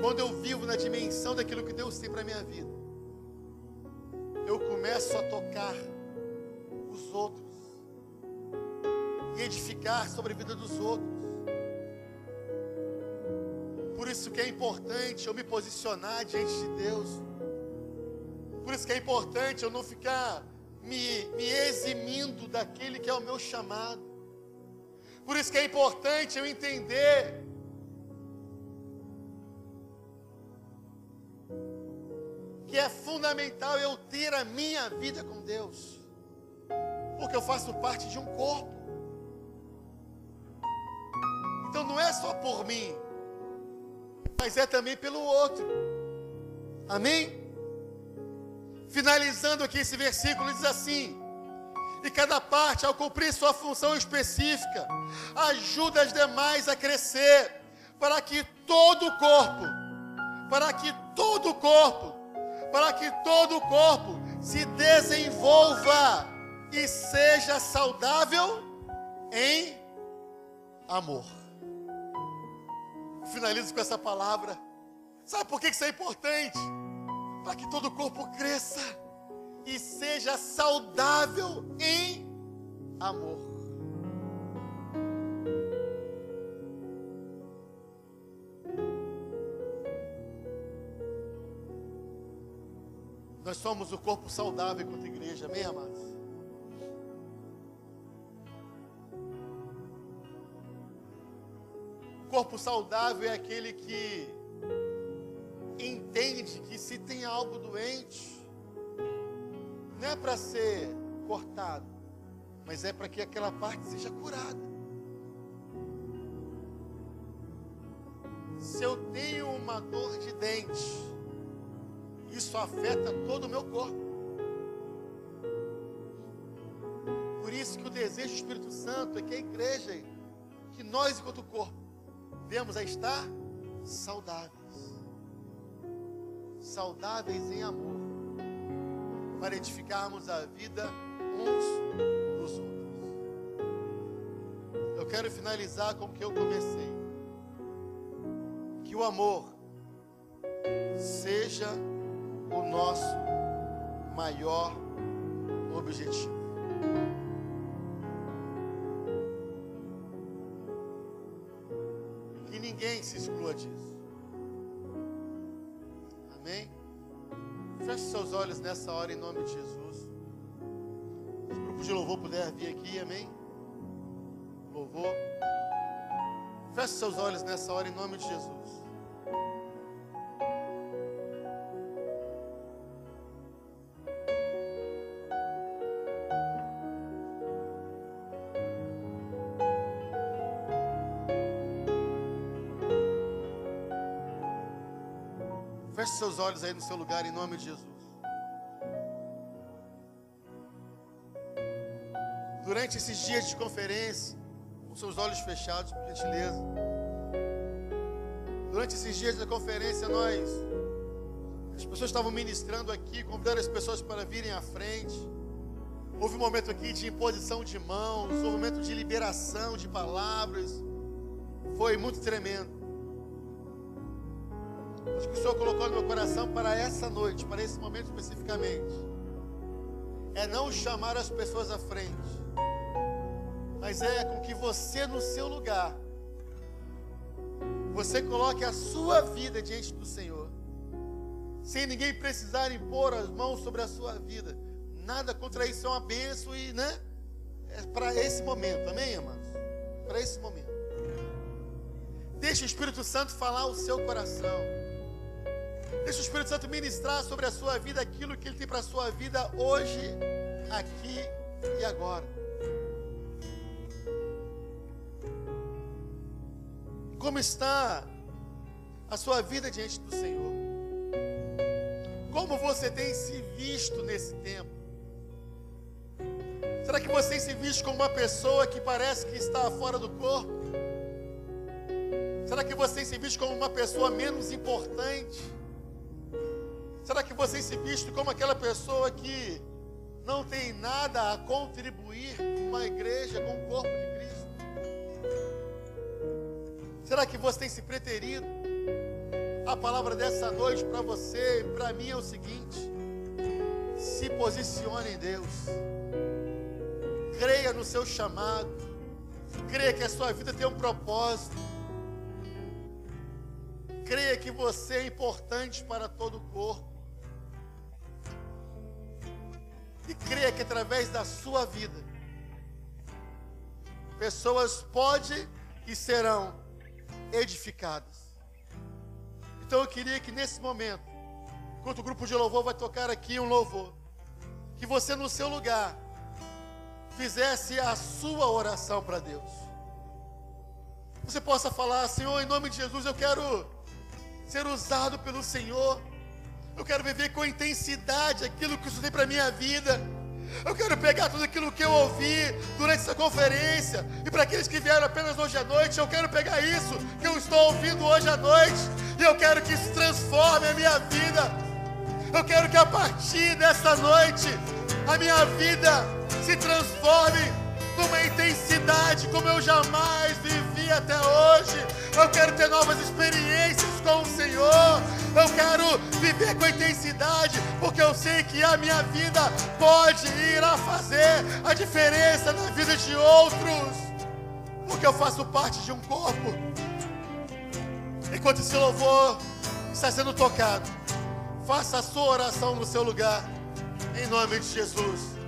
quando 0.00 0.18
eu 0.18 0.28
vivo 0.40 0.66
na 0.66 0.76
dimensão 0.76 1.34
daquilo 1.34 1.64
que 1.64 1.72
Deus 1.72 1.98
tem 1.98 2.10
para 2.10 2.24
minha 2.24 2.42
vida, 2.42 2.70
eu 4.46 4.58
começo 4.58 5.16
a 5.16 5.22
tocar 5.24 5.74
os 6.90 7.12
outros 7.14 7.42
e 9.38 9.42
edificar 9.42 10.08
sobre 10.08 10.32
a 10.32 10.36
vida 10.36 10.54
dos 10.54 10.78
outros. 10.78 11.22
Por 13.96 14.08
isso 14.08 14.30
que 14.30 14.40
é 14.40 14.48
importante 14.48 15.26
eu 15.26 15.34
me 15.34 15.44
posicionar 15.44 16.24
diante 16.24 16.52
de 16.52 16.82
Deus. 16.82 17.08
Por 18.64 18.74
isso 18.74 18.86
que 18.86 18.92
é 18.92 18.96
importante 18.96 19.62
eu 19.62 19.70
não 19.70 19.82
ficar 19.82 20.44
me, 20.82 21.24
me 21.36 21.48
eximindo 21.48 22.48
daquele 22.48 22.98
que 22.98 23.08
é 23.08 23.14
o 23.14 23.20
meu 23.20 23.38
chamado. 23.38 24.11
Por 25.24 25.36
isso 25.36 25.52
que 25.52 25.58
é 25.58 25.64
importante 25.64 26.38
eu 26.38 26.44
entender 26.44 27.42
que 32.66 32.78
é 32.78 32.88
fundamental 32.88 33.78
eu 33.78 33.96
ter 33.96 34.32
a 34.32 34.44
minha 34.44 34.88
vida 34.88 35.22
com 35.22 35.42
Deus, 35.42 36.00
porque 37.18 37.36
eu 37.36 37.42
faço 37.42 37.72
parte 37.74 38.08
de 38.08 38.18
um 38.18 38.24
corpo. 38.24 38.72
Então 41.68 41.84
não 41.84 42.00
é 42.00 42.12
só 42.12 42.34
por 42.34 42.66
mim, 42.66 42.94
mas 44.40 44.56
é 44.56 44.66
também 44.66 44.96
pelo 44.96 45.20
outro. 45.20 45.64
Amém? 46.88 47.42
Finalizando 48.88 49.64
aqui 49.64 49.78
esse 49.78 49.96
versículo, 49.96 50.52
diz 50.52 50.64
assim: 50.64 51.21
e 52.02 52.10
cada 52.10 52.40
parte, 52.40 52.84
ao 52.84 52.94
cumprir 52.94 53.32
sua 53.32 53.54
função 53.54 53.96
específica, 53.96 54.86
ajuda 55.36 56.02
as 56.02 56.12
demais 56.12 56.68
a 56.68 56.74
crescer, 56.74 57.60
para 57.98 58.20
que 58.20 58.42
todo 58.66 59.06
o 59.06 59.18
corpo, 59.18 59.64
para 60.50 60.72
que 60.72 60.92
todo 61.14 61.50
o 61.50 61.54
corpo, 61.54 62.12
para 62.72 62.92
que 62.92 63.08
todo 63.22 63.56
o 63.56 63.60
corpo 63.60 64.20
se 64.40 64.64
desenvolva 64.64 66.26
e 66.72 66.88
seja 66.88 67.60
saudável 67.60 68.62
em 69.30 69.78
amor. 70.88 71.24
Finalizo 73.32 73.72
com 73.72 73.80
essa 73.80 73.96
palavra. 73.96 74.58
Sabe 75.24 75.44
por 75.44 75.60
que 75.60 75.68
isso 75.68 75.84
é 75.84 75.90
importante? 75.90 76.58
Para 77.44 77.54
que 77.54 77.70
todo 77.70 77.86
o 77.86 77.90
corpo 77.92 78.26
cresça 78.36 78.80
e 79.64 79.78
seja 79.78 80.36
saudável 80.36 81.64
em 81.78 82.26
amor. 83.00 83.52
Nós 93.44 93.56
somos 93.56 93.92
o 93.92 93.98
corpo 93.98 94.30
saudável 94.30 94.86
enquanto 94.86 95.04
igreja, 95.04 95.46
amém, 95.46 95.64
amados? 95.64 96.00
O 102.24 102.30
corpo 102.30 102.56
saudável 102.56 103.28
é 103.28 103.34
aquele 103.34 103.74
que 103.74 104.26
entende 105.78 106.60
que 106.60 106.78
se 106.78 106.98
tem 106.98 107.24
algo 107.24 107.58
doente, 107.58 108.41
não 110.02 110.08
é 110.08 110.16
para 110.16 110.36
ser 110.36 110.88
cortado, 111.28 111.86
mas 112.66 112.84
é 112.84 112.92
para 112.92 113.08
que 113.08 113.22
aquela 113.22 113.52
parte 113.52 113.86
seja 113.86 114.10
curada. 114.10 114.72
Se 118.58 118.82
eu 118.82 118.96
tenho 119.12 119.48
uma 119.48 119.80
dor 119.80 120.18
de 120.18 120.32
dente, 120.34 120.90
isso 122.32 122.58
afeta 122.58 123.12
todo 123.28 123.44
o 123.44 123.48
meu 123.48 123.62
corpo. 123.62 124.02
Por 127.40 127.52
isso 127.52 127.78
que 127.78 127.86
o 127.86 127.90
desejo 127.90 128.30
do 128.30 128.34
Espírito 128.34 128.72
Santo 128.72 129.18
é 129.18 129.22
que 129.22 129.34
a 129.34 129.38
igreja, 129.38 129.92
que 130.72 130.82
nós 130.82 131.20
enquanto 131.20 131.44
corpo, 131.44 131.78
demos 132.48 132.76
a 132.76 132.82
estar 132.82 133.24
saudáveis. 133.84 134.52
Saudáveis 136.60 137.52
em 137.52 137.62
amor 137.62 137.91
para 139.42 139.56
edificarmos 139.56 140.28
a 140.28 140.46
vida 140.46 140.88
uns 141.34 141.64
dos 142.38 142.60
outros. 142.60 142.70
Eu 144.96 145.04
quero 145.06 145.28
finalizar 145.32 145.96
com 145.96 146.04
o 146.04 146.12
que 146.12 146.22
eu 146.22 146.32
comecei. 146.32 146.92
Que 148.84 148.94
o 148.94 149.02
amor 149.02 149.52
seja 150.96 151.66
o 152.52 152.62
nosso 152.70 153.16
maior 154.14 154.76
objetivo. 155.76 156.40
Que 162.46 162.60
ninguém 162.60 163.02
se 163.02 163.16
exclua 163.16 163.52
disso. 163.54 163.96
Amém? 166.38 166.70
Feche 167.84 168.04
seus 168.04 168.32
olhos 168.32 168.60
nessa 168.60 168.92
hora 168.92 169.12
em 169.12 169.16
nome 169.16 169.42
de 169.42 169.52
Jesus. 169.52 169.96
Se 171.48 171.52
o 171.52 171.62
grupo 171.64 171.82
de 171.82 171.92
louvor 171.92 172.18
puder 172.18 172.52
vir 172.52 172.68
aqui, 172.68 172.98
amém? 173.00 173.28
Louvor. 174.72 175.14
Feche 176.74 176.94
seus 176.94 177.18
olhos 177.18 177.42
nessa 177.42 177.72
hora 177.72 177.88
em 177.88 177.94
nome 177.94 178.16
de 178.18 178.24
Jesus. 178.24 178.81
Olhos 196.52 196.64
aí 196.64 196.74
no 196.74 196.82
seu 196.82 196.96
lugar 196.96 197.24
em 197.24 197.32
nome 197.32 197.56
de 197.56 197.64
Jesus. 197.64 197.86
Durante 202.62 202.98
esses 202.98 203.18
dias 203.26 203.48
de 203.48 203.56
conferência, 203.56 204.38
com 204.86 204.94
seus 204.94 205.16
olhos 205.16 205.40
fechados, 205.40 205.92
por 205.92 206.06
gentileza. 206.08 206.62
Durante 208.70 208.94
esses 208.94 209.16
dias 209.16 209.36
da 209.36 209.46
conferência, 209.46 210.08
nós, 210.08 210.48
as 211.74 211.84
pessoas 211.86 212.10
estavam 212.10 212.30
ministrando 212.30 212.92
aqui, 212.92 213.24
convidando 213.24 213.58
as 213.58 213.68
pessoas 213.68 214.02
para 214.02 214.24
virem 214.24 214.52
à 214.52 214.60
frente. 214.60 215.18
Houve 216.20 216.36
um 216.36 216.38
momento 216.38 216.70
aqui 216.70 216.92
de 216.92 217.06
imposição 217.06 217.64
de 217.64 217.78
mãos, 217.78 218.30
um 218.34 218.52
momento 218.52 218.80
de 218.82 218.92
liberação 218.94 219.76
de 219.76 219.88
palavras. 219.88 220.70
Foi 221.78 221.96
muito 221.96 222.20
tremendo. 222.20 222.81
Acho 225.22 225.30
que 225.30 225.38
o 225.38 225.40
Senhor 225.40 225.54
colocou 225.54 225.86
no 225.86 226.00
meu 226.00 226.02
coração 226.02 226.52
para 226.52 226.74
essa 226.74 227.08
noite, 227.08 227.44
para 227.44 227.62
esse 227.62 227.78
momento 227.78 228.06
especificamente. 228.06 228.92
É 230.34 230.48
não 230.48 230.72
chamar 230.72 231.16
as 231.16 231.30
pessoas 231.30 231.70
à 231.70 231.78
frente, 231.78 232.10
mas 233.78 234.02
é 234.02 234.24
com 234.24 234.40
que 234.40 234.52
você, 234.52 235.06
no 235.06 235.20
seu 235.20 235.46
lugar, 235.46 235.96
você 237.94 238.20
coloque 238.20 238.64
a 238.64 238.72
sua 238.72 239.20
vida 239.20 239.62
diante 239.62 239.94
do 239.94 240.04
Senhor, 240.04 240.48
sem 241.62 241.86
ninguém 241.86 242.12
precisar 242.18 242.72
impor 242.72 243.14
as 243.14 243.28
mãos 243.28 243.60
sobre 243.60 243.80
a 243.80 243.86
sua 243.86 244.14
vida. 244.14 244.58
Nada 245.04 245.32
contra 245.32 245.64
isso 245.66 245.86
é 245.86 245.90
uma 245.90 246.00
benção 246.00 246.56
e, 246.56 246.72
né? 246.72 246.98
É 247.68 247.82
para 247.82 248.12
esse 248.12 248.42
momento, 248.42 248.88
amém, 248.90 249.14
amados? 249.14 249.46
Para 250.04 250.20
esse 250.20 250.40
momento. 250.40 250.72
Deixe 252.40 252.64
o 252.64 252.66
Espírito 252.66 253.04
Santo 253.04 253.30
falar 253.30 253.66
o 253.66 253.74
seu 253.76 254.04
coração. 254.04 254.81
Deixa 256.04 256.18
o 256.18 256.22
Espírito 256.22 256.48
Santo 256.48 256.68
ministrar 256.68 257.22
sobre 257.22 257.46
a 257.46 257.50
sua 257.50 257.78
vida 257.78 258.00
aquilo 258.00 258.36
que 258.36 258.48
Ele 258.48 258.56
tem 258.56 258.66
para 258.66 258.80
a 258.80 258.82
sua 258.82 259.10
vida 259.10 259.50
hoje, 259.56 260.00
aqui 260.70 261.18
e 261.80 261.84
agora. 261.84 262.24
Como 267.18 267.38
está 267.38 268.04
a 269.08 269.16
sua 269.16 269.42
vida 269.42 269.70
diante 269.70 270.00
do 270.00 270.10
Senhor? 270.10 270.52
Como 272.32 272.58
você 272.58 272.90
tem 272.90 273.14
se 273.14 273.40
visto 273.56 274.02
nesse 274.02 274.34
tempo? 274.36 274.70
Será 276.84 277.00
que 277.00 277.08
você 277.08 277.38
se 277.38 277.54
visto 277.54 277.84
como 277.84 277.96
uma 277.96 278.08
pessoa 278.08 278.66
que 278.66 278.80
parece 278.80 279.26
que 279.26 279.36
está 279.36 279.70
fora 279.70 279.98
do 279.98 280.08
corpo? 280.08 280.50
Será 282.48 282.64
que 282.64 282.74
você 282.74 283.04
se 283.04 283.16
visto 283.18 283.38
como 283.38 283.54
uma 283.54 283.70
pessoa 283.70 284.10
menos 284.10 284.50
importante? 284.50 285.40
Será 287.04 287.22
que 287.22 287.34
você 287.34 287.60
se 287.60 287.76
visto 287.78 288.12
como 288.12 288.30
aquela 288.30 288.54
pessoa 288.54 289.10
que 289.10 289.60
não 290.24 290.44
tem 290.44 290.72
nada 290.74 291.32
a 291.32 291.38
contribuir 291.38 292.36
com 292.36 292.68
uma 292.68 292.86
igreja, 292.86 293.40
com 293.40 293.52
o 293.52 293.66
corpo 293.68 293.88
de 293.88 294.06
Cristo? 294.16 294.46
Será 297.04 297.26
que 297.26 297.36
você 297.36 297.58
tem 297.58 297.68
se 297.68 297.82
preterido? 297.82 298.46
A 299.66 299.76
palavra 299.76 300.14
dessa 300.14 300.52
noite 300.52 300.84
para 300.84 301.02
você, 301.02 301.64
para 301.74 301.92
mim 301.92 302.08
é 302.08 302.16
o 302.16 302.22
seguinte: 302.22 302.78
se 303.96 304.30
posicione 304.30 305.10
em 305.10 305.18
Deus, 305.18 305.66
creia 307.38 307.72
no 307.72 307.84
seu 307.84 308.06
chamado, 308.06 308.70
creia 309.68 309.92
que 309.92 310.04
a 310.04 310.08
sua 310.08 310.32
vida 310.32 310.54
tem 310.54 310.66
um 310.66 310.74
propósito, 310.74 311.56
creia 314.04 314.36
que 314.36 314.52
você 314.52 314.94
é 314.94 315.06
importante 315.06 315.82
para 315.82 316.08
todo 316.08 316.38
o 316.38 316.40
corpo. 316.40 316.91
E 320.08 320.14
creia 320.14 320.50
que 320.52 320.62
através 320.62 321.08
da 321.08 321.24
sua 321.24 321.64
vida, 321.64 322.02
pessoas 324.18 324.82
podem 324.92 325.48
e 325.86 325.94
serão 325.94 326.54
edificadas. 327.32 328.34
Então 329.62 329.80
eu 329.80 329.86
queria 329.86 330.20
que 330.20 330.30
nesse 330.30 330.60
momento, 330.60 331.02
enquanto 331.80 332.00
o 332.00 332.02
grupo 332.02 332.26
de 332.26 332.34
louvor 332.34 332.62
vai 332.62 332.74
tocar 332.74 333.10
aqui 333.10 333.40
um 333.40 333.48
louvor, 333.48 333.94
que 334.78 334.86
você 334.86 335.14
no 335.14 335.28
seu 335.28 335.48
lugar 335.48 335.96
fizesse 337.16 337.78
a 337.78 337.94
sua 337.94 338.50
oração 338.50 339.02
para 339.02 339.18
Deus. 339.18 339.50
Você 341.24 341.40
possa 341.40 341.70
falar, 341.70 342.08
Senhor, 342.08 342.40
em 342.42 342.46
nome 342.46 342.68
de 342.68 342.76
Jesus, 342.76 343.06
eu 343.06 343.14
quero 343.14 343.66
ser 344.46 344.66
usado 344.66 345.18
pelo 345.20 345.42
Senhor 345.42 346.02
eu 346.76 346.84
quero 346.84 347.04
viver 347.04 347.30
com 347.30 347.44
intensidade 347.44 348.44
aquilo 348.44 348.78
que 348.78 348.88
isso 348.88 349.00
tem 349.00 349.10
para 349.10 349.24
a 349.24 349.26
minha 349.26 349.50
vida. 349.50 350.00
Eu 350.64 350.74
quero 350.74 350.96
pegar 350.96 351.28
tudo 351.28 351.44
aquilo 351.44 351.72
que 351.72 351.82
eu 351.82 351.90
ouvi 351.90 352.54
durante 352.78 353.00
essa 353.00 353.14
conferência. 353.14 354.06
E 354.24 354.30
para 354.30 354.42
aqueles 354.42 354.68
que 354.68 354.78
vieram 354.80 355.06
apenas 355.06 355.38
hoje 355.38 355.56
à 355.56 355.64
noite, 355.64 355.98
eu 355.98 356.06
quero 356.06 356.28
pegar 356.28 356.60
isso 356.60 356.94
que 357.20 357.26
eu 357.26 357.36
estou 357.38 357.58
ouvindo 357.66 358.04
hoje 358.04 358.28
à 358.28 358.36
noite. 358.36 358.80
E 359.18 359.22
eu 359.22 359.34
quero 359.36 359.62
que 359.62 359.72
isso 359.72 359.90
transforme 359.92 360.68
a 360.68 360.74
minha 360.74 360.98
vida. 360.98 361.52
Eu 362.32 362.44
quero 362.44 362.68
que 362.68 362.76
a 362.76 362.86
partir 362.86 363.54
dessa 363.56 363.96
noite, 363.96 364.48
a 365.06 365.18
minha 365.18 365.44
vida 365.44 366.04
se 366.44 366.56
transforme 366.56 367.40
numa 367.96 368.22
intensidade 368.22 369.28
como 369.28 369.48
eu 369.48 369.60
jamais 369.60 370.36
vivi 370.38 370.71
até 370.92 371.16
hoje. 371.16 371.86
Eu 372.16 372.28
quero 372.28 372.52
ter 372.52 372.68
novas 372.68 372.98
experiências 373.00 374.00
com 374.04 374.22
o 374.22 374.26
Senhor. 374.26 375.02
Eu 375.34 375.48
quero 375.54 375.98
viver 376.20 376.54
com 376.56 376.66
intensidade, 376.66 377.58
porque 377.80 378.02
eu 378.02 378.14
sei 378.14 378.42
que 378.44 378.62
a 378.62 378.76
minha 378.76 379.02
vida 379.04 379.40
pode 379.78 380.26
ir 380.28 380.62
a 380.62 380.76
fazer 380.76 381.44
a 381.64 381.72
diferença 381.72 382.52
na 382.52 382.70
vida 382.72 382.94
de 382.96 383.16
outros, 383.16 383.96
porque 384.86 385.06
eu 385.06 385.12
faço 385.12 385.44
parte 385.46 385.78
de 385.80 385.92
um 385.92 385.98
corpo. 386.00 386.54
Enquanto 388.34 388.60
esse 388.60 388.76
louvor 388.76 389.38
está 389.92 390.10
sendo 390.10 390.34
tocado, 390.34 390.88
faça 391.66 391.98
a 391.98 392.02
sua 392.02 392.24
oração 392.24 392.74
no 392.74 392.84
seu 392.84 393.02
lugar, 393.02 393.42
em 394.22 394.26
nome 394.26 394.58
de 394.60 394.68
Jesus. 394.68 395.41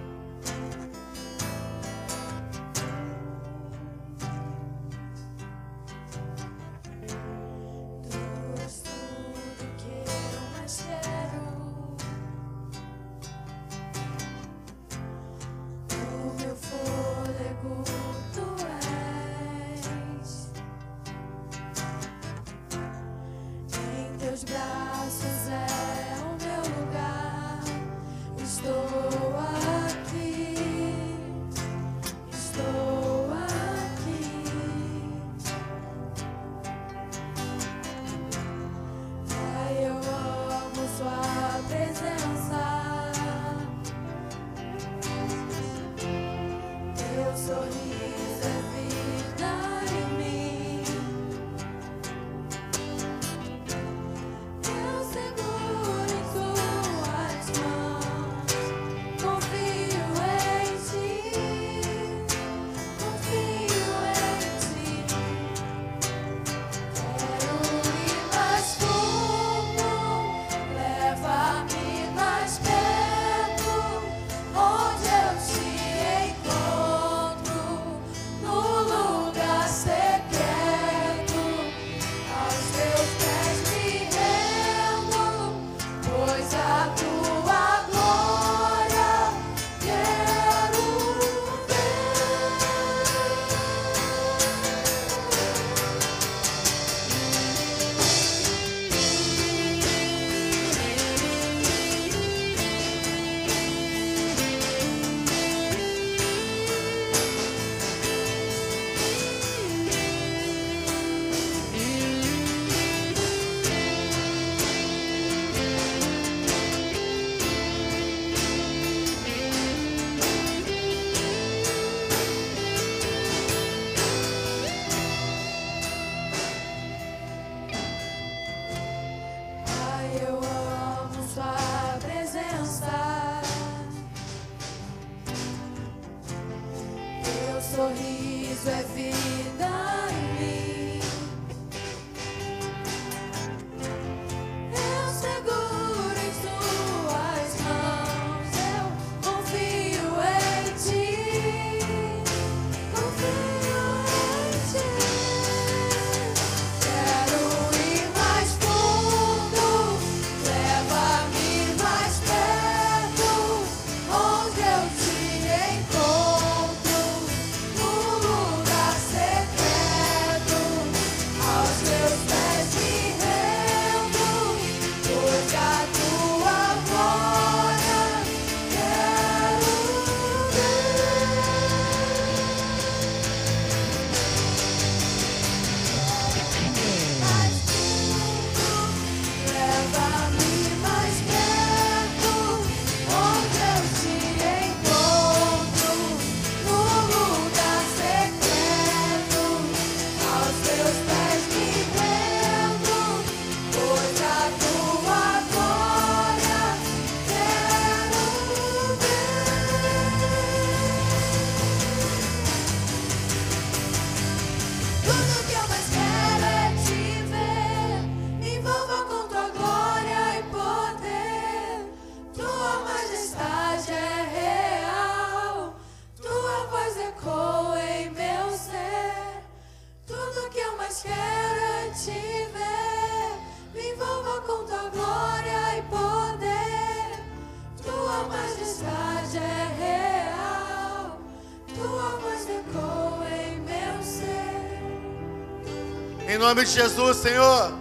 Nome 246.55 246.67
de 246.67 246.73
Jesus, 246.73 247.17
Senhor. 247.17 247.73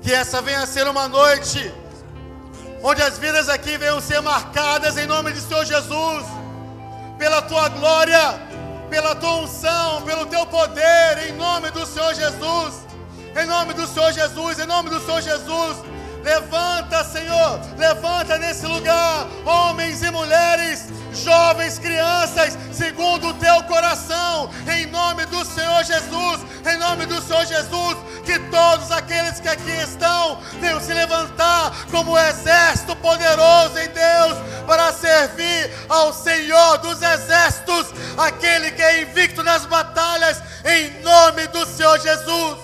Que 0.00 0.14
essa 0.14 0.40
venha 0.40 0.60
a 0.60 0.66
ser 0.66 0.88
uma 0.88 1.06
noite 1.06 1.70
onde 2.82 3.02
as 3.02 3.18
vidas 3.18 3.50
aqui 3.50 3.76
venham 3.76 4.00
ser 4.00 4.22
marcadas 4.22 4.96
em 4.96 5.04
nome 5.04 5.30
de 5.30 5.42
Senhor 5.42 5.64
Jesus, 5.66 6.24
pela 7.18 7.42
tua 7.42 7.68
glória, 7.68 8.40
pela 8.88 9.14
tua 9.14 9.42
unção, 9.42 10.00
pelo 10.02 10.24
teu 10.24 10.46
poder, 10.46 11.28
em 11.28 11.32
nome 11.32 11.70
do 11.70 11.84
Senhor 11.84 12.14
Jesus. 12.14 12.76
Em 13.36 13.46
nome 13.46 13.74
do 13.74 13.86
Senhor 13.86 14.12
Jesus, 14.12 14.58
em 14.58 14.66
nome 14.66 14.88
do 14.88 15.00
Senhor 15.00 15.20
Jesus. 15.20 15.76
Levanta, 16.22 17.04
Senhor, 17.04 17.60
levanta 17.76 18.38
nesse 18.38 18.64
lugar, 18.64 19.26
homens 19.44 20.02
e 20.02 20.10
mulheres, 20.10 20.86
jovens, 21.12 21.78
crianças, 21.78 22.56
segundo 22.72 23.28
o 23.28 23.34
teu 23.34 23.62
coração, 23.64 24.50
em 24.66 24.86
nome 24.86 25.26
do 25.26 25.44
Senhor 25.44 25.84
Jesus, 25.84 26.40
em 26.66 26.78
nome 26.78 27.06
do 27.06 27.20
Senhor 27.20 27.44
Jesus, 27.44 27.96
que 28.24 28.38
todos 28.50 28.90
aqueles 28.90 29.38
que 29.40 29.48
aqui 29.48 29.70
estão 29.70 30.40
venham 30.60 30.80
se 30.80 30.92
levantar 30.92 31.72
como 31.90 32.12
um 32.12 32.18
exército 32.18 32.96
poderoso 32.96 33.78
em 33.78 33.88
Deus 33.88 34.38
para 34.66 34.92
servir 34.92 35.70
ao 35.88 36.12
Senhor 36.12 36.78
dos 36.78 37.00
exércitos, 37.02 37.86
aquele 38.16 38.70
que 38.70 38.82
é 38.82 39.02
invicto 39.02 39.42
nas 39.42 39.66
batalhas, 39.66 40.42
em 40.64 41.02
nome 41.02 41.46
do 41.48 41.66
Senhor 41.66 41.98
Jesus. 42.00 42.58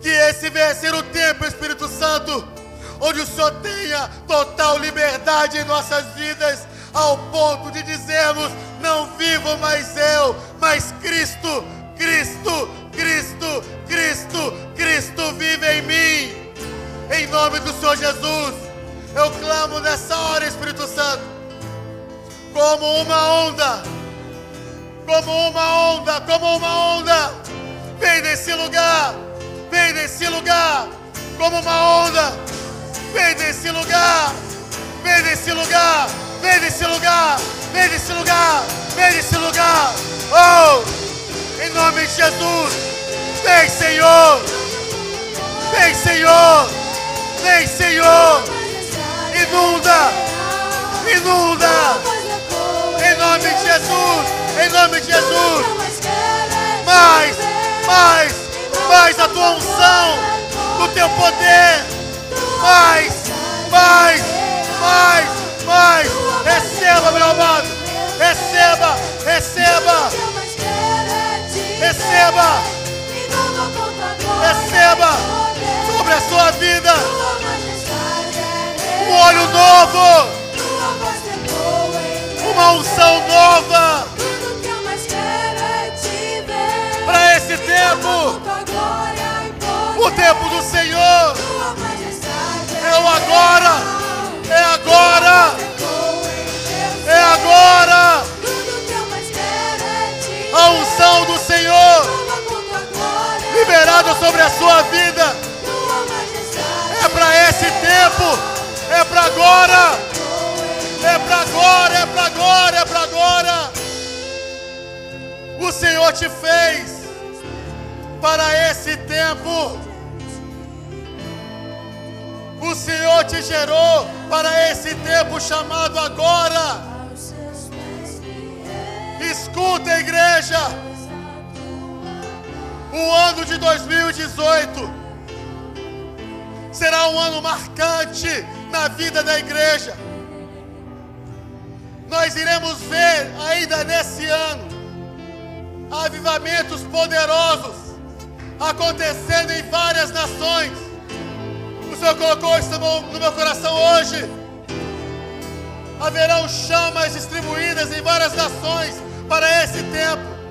Que 0.00 0.08
esse 0.08 0.50
venha 0.50 0.74
ser 0.74 0.94
o 0.94 1.02
tempo, 1.02 1.44
Espírito 1.44 1.86
Santo, 1.88 2.46
onde 3.00 3.20
o 3.20 3.26
Senhor 3.26 3.52
tenha 3.60 4.08
total 4.26 4.78
liberdade 4.78 5.58
em 5.58 5.64
nossas 5.64 6.04
vidas, 6.14 6.66
ao 6.94 7.18
ponto 7.30 7.70
de 7.70 7.82
dizermos: 7.82 8.50
não 8.80 9.06
vivo 9.16 9.56
mais 9.58 9.96
eu, 9.96 10.36
mas 10.58 10.92
Cristo, 11.00 11.64
Cristo, 11.96 12.81
Cristo, 12.92 13.64
Cristo, 13.88 14.52
Cristo 14.76 15.32
vive 15.34 15.66
em 15.66 15.82
mim. 15.82 16.42
Em 17.10 17.26
nome 17.26 17.58
do 17.60 17.72
Senhor 17.72 17.96
Jesus, 17.96 18.54
eu 19.14 19.30
clamo 19.32 19.80
nessa 19.80 20.16
hora, 20.16 20.46
Espírito 20.46 20.86
Santo, 20.86 21.22
como 22.52 23.02
uma 23.02 23.32
onda, 23.44 23.82
como 25.06 25.48
uma 25.48 25.92
onda, 25.92 26.20
como 26.22 26.56
uma 26.56 26.96
onda, 26.96 27.34
vem 27.98 28.22
nesse 28.22 28.54
lugar, 28.54 29.14
vem 29.70 29.92
nesse 29.92 30.26
lugar, 30.28 30.88
como 31.36 31.58
uma 31.58 32.04
onda, 32.06 32.32
vem 33.12 33.34
nesse 33.34 33.70
lugar, 33.70 34.32
vem 35.02 35.22
nesse 35.22 35.52
lugar, 35.52 36.08
vem 36.40 36.60
nesse 36.60 36.84
lugar, 36.84 37.38
vem 37.72 37.88
nesse 37.88 38.12
lugar, 38.12 38.64
vem 38.96 39.12
nesse 39.12 39.36
lugar, 39.36 39.94
oh, 40.30 41.11
em 41.62 41.70
nome 41.70 42.04
de 42.06 42.14
Jesus, 42.14 42.74
vem 43.44 43.68
Senhor, 43.68 44.42
vem 45.70 45.94
Senhor, 45.94 46.70
vem 47.40 47.66
Senhor, 47.68 48.42
inunda, 49.40 50.12
inunda. 51.16 52.02
Em 52.98 53.16
nome 53.16 53.54
de 53.54 53.62
Jesus, 53.62 54.26
em 54.60 54.68
nome 54.70 55.00
de 55.00 55.12
Jesus, 55.12 55.66
mais, 56.84 57.36
mais, 57.86 58.32
mais 58.88 59.18
a 59.20 59.28
tua 59.28 59.50
unção, 59.50 60.18
do 60.78 60.88
teu 60.88 61.08
poder, 61.10 61.84
mais, 62.60 63.12
mais, 63.70 64.22
mais, 64.80 65.28
mais. 65.64 66.08
Receba, 66.44 67.12
meu 67.12 67.30
amado, 67.30 67.68
receba, 68.18 68.96
receba, 69.24 70.31
receba, 71.92 72.62
receba! 74.40 75.12
Sobre 75.86 76.14
a 76.14 76.20
sua 76.22 76.50
vida! 76.52 76.94
Um 79.08 79.14
olho 79.14 79.48
novo, 79.50 80.28
uma 82.50 82.72
unção 82.72 83.28
nova! 83.28 84.06
Para 87.04 87.36
esse 87.36 87.58
tempo, 87.58 88.40
o 89.98 90.10
tempo 90.12 90.48
do 90.48 90.62
Senhor. 90.62 91.34
É 92.84 92.98
o 92.98 93.08
agora, 93.08 93.74
é 94.50 94.64
agora, 94.74 95.54
Unção 101.12 101.24
do 101.26 101.38
Senhor 101.38 102.02
liberada 103.52 104.14
sobre 104.14 104.40
a 104.40 104.48
sua 104.48 104.82
vida 104.82 105.36
é 107.04 107.08
para 107.08 107.48
esse 107.48 107.64
tempo, 107.64 108.38
é 108.90 109.04
para 109.04 109.24
agora, 109.24 109.98
é 111.04 111.18
para 111.18 111.36
agora, 111.40 111.94
é 111.94 112.06
para 112.06 112.24
agora, 112.24 112.76
é 112.78 112.84
para 112.86 113.00
agora. 113.02 113.72
O 115.60 115.70
Senhor 115.70 116.12
te 116.14 116.30
fez 116.30 117.02
para 118.22 118.70
esse 118.70 118.96
tempo. 118.96 119.78
O 122.58 122.74
Senhor 122.74 123.24
te 123.24 123.42
gerou 123.42 124.08
para 124.30 124.70
esse 124.70 124.94
tempo 124.94 125.38
chamado 125.38 125.98
agora. 125.98 126.80
Escuta, 129.20 129.98
igreja. 129.98 130.91
O 132.92 133.10
ano 133.10 133.44
de 133.46 133.56
2018 133.56 135.02
será 136.70 137.08
um 137.08 137.18
ano 137.18 137.40
marcante 137.40 138.28
na 138.70 138.88
vida 138.88 139.22
da 139.22 139.38
igreja. 139.38 139.96
Nós 142.08 142.36
iremos 142.36 142.78
ver 142.82 143.32
ainda 143.48 143.82
nesse 143.84 144.26
ano 144.26 144.68
avivamentos 145.90 146.82
poderosos 146.82 147.76
acontecendo 148.60 149.52
em 149.52 149.62
várias 149.70 150.10
nações. 150.10 150.72
O 151.90 151.96
Senhor 151.96 152.14
colocou 152.16 152.58
isso 152.58 152.70
no 152.78 153.18
meu 153.18 153.32
coração 153.32 153.74
hoje. 153.74 154.28
Haverão 155.98 156.46
chamas 156.46 157.14
distribuídas 157.14 157.90
em 157.90 158.02
várias 158.02 158.34
nações 158.34 158.94
para 159.28 159.64
esse 159.64 159.82
tempo. 159.84 160.41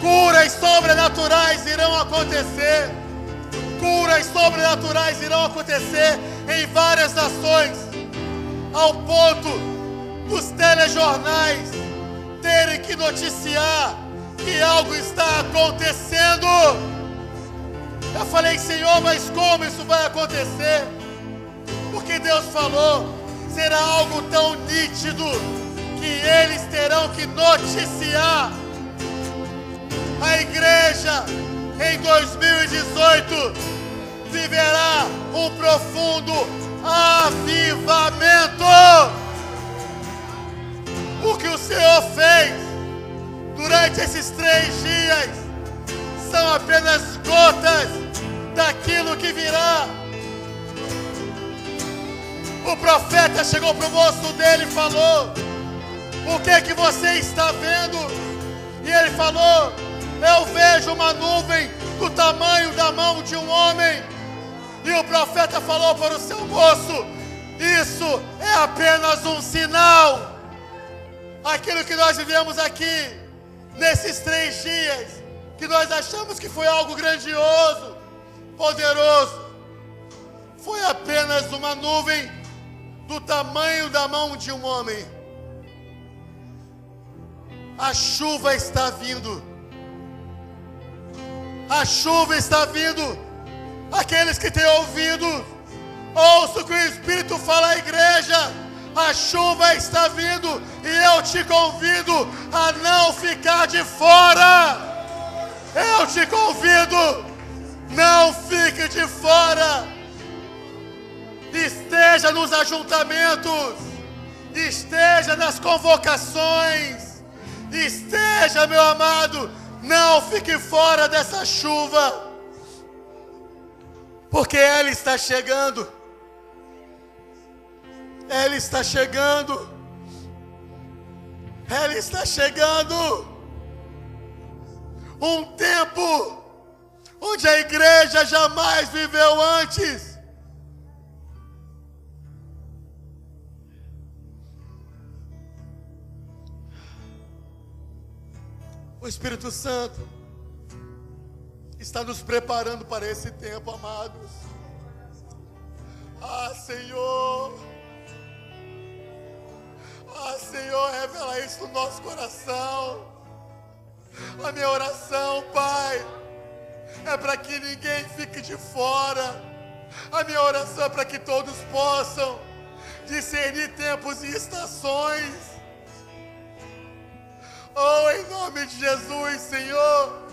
Curas 0.00 0.52
sobrenaturais 0.52 1.66
irão 1.66 1.94
acontecer. 2.00 2.90
Curas 3.78 4.26
sobrenaturais 4.26 5.22
irão 5.22 5.44
acontecer 5.44 6.18
em 6.48 6.66
várias 6.66 7.14
nações, 7.14 7.76
ao 8.72 8.94
ponto 8.94 9.48
dos 10.28 10.46
telejornais 10.52 11.70
terem 12.40 12.80
que 12.80 12.96
noticiar 12.96 13.96
que 14.38 14.60
algo 14.62 14.94
está 14.94 15.40
acontecendo. 15.40 16.46
Eu 18.18 18.26
falei, 18.26 18.58
Senhor, 18.58 19.00
mas 19.02 19.30
como 19.30 19.64
isso 19.64 19.84
vai 19.84 20.06
acontecer? 20.06 20.86
Porque 21.92 22.18
Deus 22.18 22.44
falou, 22.46 23.14
será 23.54 23.78
algo 23.78 24.22
tão 24.22 24.54
nítido 24.66 25.24
que 25.98 26.06
eles 26.06 26.62
terão 26.70 27.08
que 27.10 27.26
noticiar. 27.26 28.52
A 30.20 30.40
igreja 30.42 31.24
em 31.80 31.98
2018 31.98 33.34
viverá 34.30 35.06
um 35.34 35.50
profundo 35.56 36.32
avivamento. 36.84 38.64
O 41.24 41.36
que 41.36 41.48
o 41.48 41.56
Senhor 41.56 42.02
fez 42.14 42.54
durante 43.56 44.00
esses 44.00 44.30
três 44.30 44.82
dias 44.82 45.30
são 46.30 46.54
apenas 46.54 47.16
gotas 47.26 47.88
daquilo 48.54 49.16
que 49.16 49.32
virá. 49.32 49.86
O 52.66 52.76
profeta 52.76 53.42
chegou 53.42 53.74
para 53.74 53.86
o 53.86 53.90
moço 53.90 54.32
dele 54.34 54.64
e 54.64 54.66
falou: 54.66 55.32
O 56.26 56.38
que 56.40 56.60
que 56.60 56.74
você 56.74 57.14
está 57.14 57.52
vendo? 57.52 57.98
E 58.84 58.92
ele 58.92 59.10
falou: 59.10 59.89
Eu 60.22 60.44
vejo 60.46 60.92
uma 60.92 61.12
nuvem 61.14 61.68
do 61.98 62.10
tamanho 62.10 62.72
da 62.74 62.92
mão 62.92 63.22
de 63.22 63.34
um 63.36 63.48
homem. 63.48 64.02
E 64.84 64.92
o 64.92 65.04
profeta 65.04 65.60
falou 65.60 65.94
para 65.94 66.16
o 66.16 66.20
seu 66.20 66.46
moço: 66.46 67.06
Isso 67.58 68.22
é 68.40 68.54
apenas 68.54 69.24
um 69.24 69.40
sinal. 69.40 70.38
Aquilo 71.42 71.84
que 71.84 71.96
nós 71.96 72.16
vivemos 72.18 72.58
aqui, 72.58 73.18
nesses 73.76 74.20
três 74.20 74.62
dias, 74.62 75.22
que 75.56 75.66
nós 75.66 75.90
achamos 75.90 76.38
que 76.38 76.48
foi 76.48 76.66
algo 76.66 76.94
grandioso, 76.94 77.96
poderoso, 78.58 79.40
foi 80.58 80.84
apenas 80.84 81.50
uma 81.52 81.74
nuvem 81.74 82.30
do 83.08 83.20
tamanho 83.22 83.88
da 83.88 84.06
mão 84.06 84.36
de 84.36 84.52
um 84.52 84.62
homem. 84.64 85.02
A 87.78 87.94
chuva 87.94 88.54
está 88.54 88.90
vindo. 88.90 89.49
A 91.70 91.84
chuva 91.84 92.36
está 92.36 92.64
vindo. 92.64 93.16
Aqueles 93.92 94.38
que 94.38 94.50
têm 94.50 94.66
ouvido, 94.78 95.26
ouçam 96.14 96.62
o 96.62 96.64
que 96.64 96.72
o 96.72 96.86
Espírito 96.88 97.38
fala 97.38 97.68
à 97.68 97.78
igreja. 97.78 98.52
A 98.96 99.14
chuva 99.14 99.72
está 99.76 100.08
vindo 100.08 100.60
e 100.82 101.14
eu 101.14 101.22
te 101.22 101.44
convido 101.44 102.28
a 102.52 102.72
não 102.72 103.12
ficar 103.12 103.68
de 103.68 103.84
fora. 103.84 104.78
Eu 105.72 106.08
te 106.08 106.26
convido, 106.26 107.24
não 107.90 108.34
fique 108.34 108.88
de 108.88 109.06
fora. 109.06 109.86
Esteja 111.52 112.32
nos 112.32 112.52
ajuntamentos, 112.52 113.74
esteja 114.54 115.36
nas 115.36 115.60
convocações, 115.60 117.22
esteja, 117.70 118.66
meu 118.66 118.82
amado, 118.82 119.59
não 119.82 120.22
fique 120.22 120.58
fora 120.58 121.08
dessa 121.08 121.44
chuva, 121.44 122.30
porque 124.30 124.56
ela 124.56 124.90
está 124.90 125.16
chegando. 125.18 125.90
Ela 128.28 128.56
está 128.56 128.82
chegando. 128.82 129.68
Ela 131.68 131.94
está 131.94 132.24
chegando. 132.24 133.28
Um 135.20 135.44
tempo 135.56 136.42
onde 137.20 137.46
a 137.46 137.58
igreja 137.60 138.24
jamais 138.24 138.88
viveu 138.88 139.40
antes. 139.40 140.09
O 149.02 149.08
Espírito 149.08 149.50
Santo 149.50 150.06
está 151.78 152.04
nos 152.04 152.20
preparando 152.20 152.84
para 152.84 153.10
esse 153.10 153.30
tempo, 153.30 153.70
amados. 153.70 154.30
Ah, 156.20 156.54
Senhor. 156.54 157.58
Ah, 160.06 160.36
Senhor, 160.38 160.90
revela 160.90 161.40
isso 161.40 161.66
no 161.66 161.72
nosso 161.72 162.02
coração. 162.02 163.10
A 164.44 164.52
minha 164.52 164.68
oração, 164.68 165.44
Pai, 165.54 166.04
é 167.06 167.16
para 167.16 167.38
que 167.38 167.58
ninguém 167.58 168.04
fique 168.10 168.42
de 168.42 168.58
fora. 168.58 169.42
A 170.12 170.22
minha 170.24 170.42
oração 170.42 170.84
é 170.84 170.88
para 170.90 171.06
que 171.06 171.18
todos 171.18 171.56
possam 171.72 172.38
discernir 173.06 173.74
tempos 173.76 174.22
e 174.22 174.26
estações. 174.26 175.49
Em 178.12 178.28
nome 178.28 178.66
de 178.66 178.78
Jesus, 178.78 179.40
Senhor. 179.40 180.28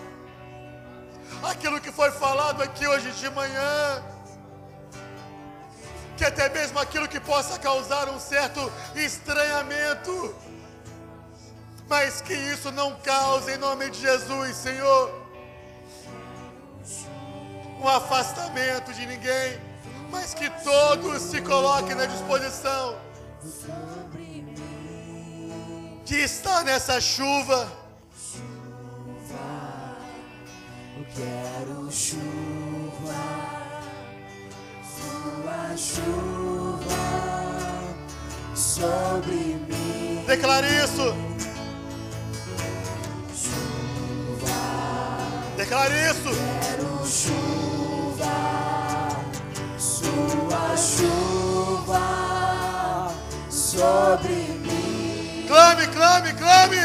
Aquilo 1.44 1.80
que 1.80 1.92
foi 1.92 2.12
falado 2.12 2.62
aqui 2.64 2.88
hoje 2.88 3.12
de 3.12 3.30
manhã 3.30 4.04
que 6.18 6.26
até 6.26 6.50
mesmo 6.50 6.80
aquilo 6.80 7.08
que 7.08 7.20
possa 7.20 7.60
causar 7.60 8.10
um 8.10 8.20
certo 8.20 8.72
estranhamento, 8.96 10.36
mas 11.88 12.22
que 12.22 12.34
isso 12.34 12.72
não 12.72 12.96
cause 12.96 13.54
em 13.54 13.58
nome 13.58 13.92
de 13.92 14.00
Jesus, 14.02 14.58
Senhor, 14.58 15.14
um 17.80 17.88
afastamento 17.88 18.92
de 18.94 19.06
ninguém, 19.06 19.62
mas 20.10 20.34
que 20.34 20.50
todos 20.64 21.22
se 21.22 21.40
coloquem 21.42 21.94
na 21.94 22.08
disposição 22.08 22.98
de 26.08 26.16
estar 26.24 26.64
nessa 26.64 27.02
chuva. 27.02 27.70
Eu 30.98 31.06
quero 31.14 31.92
chuva 31.92 33.58
sua 34.82 35.76
chuva 35.76 36.96
sobre 38.56 39.36
mim. 39.36 40.24
Declare 40.26 40.68
isso. 40.86 41.14
Chuva. 43.36 44.56
Declare 45.58 46.10
isso. 46.10 46.32
Quero 46.62 47.06
chuva, 47.06 48.38
sua 49.78 50.78
chuva 50.78 52.08
sobre 53.50 54.34
mim. 54.34 54.57
Clame, 55.48 55.88
clame, 55.88 56.34
clame. 56.34 56.78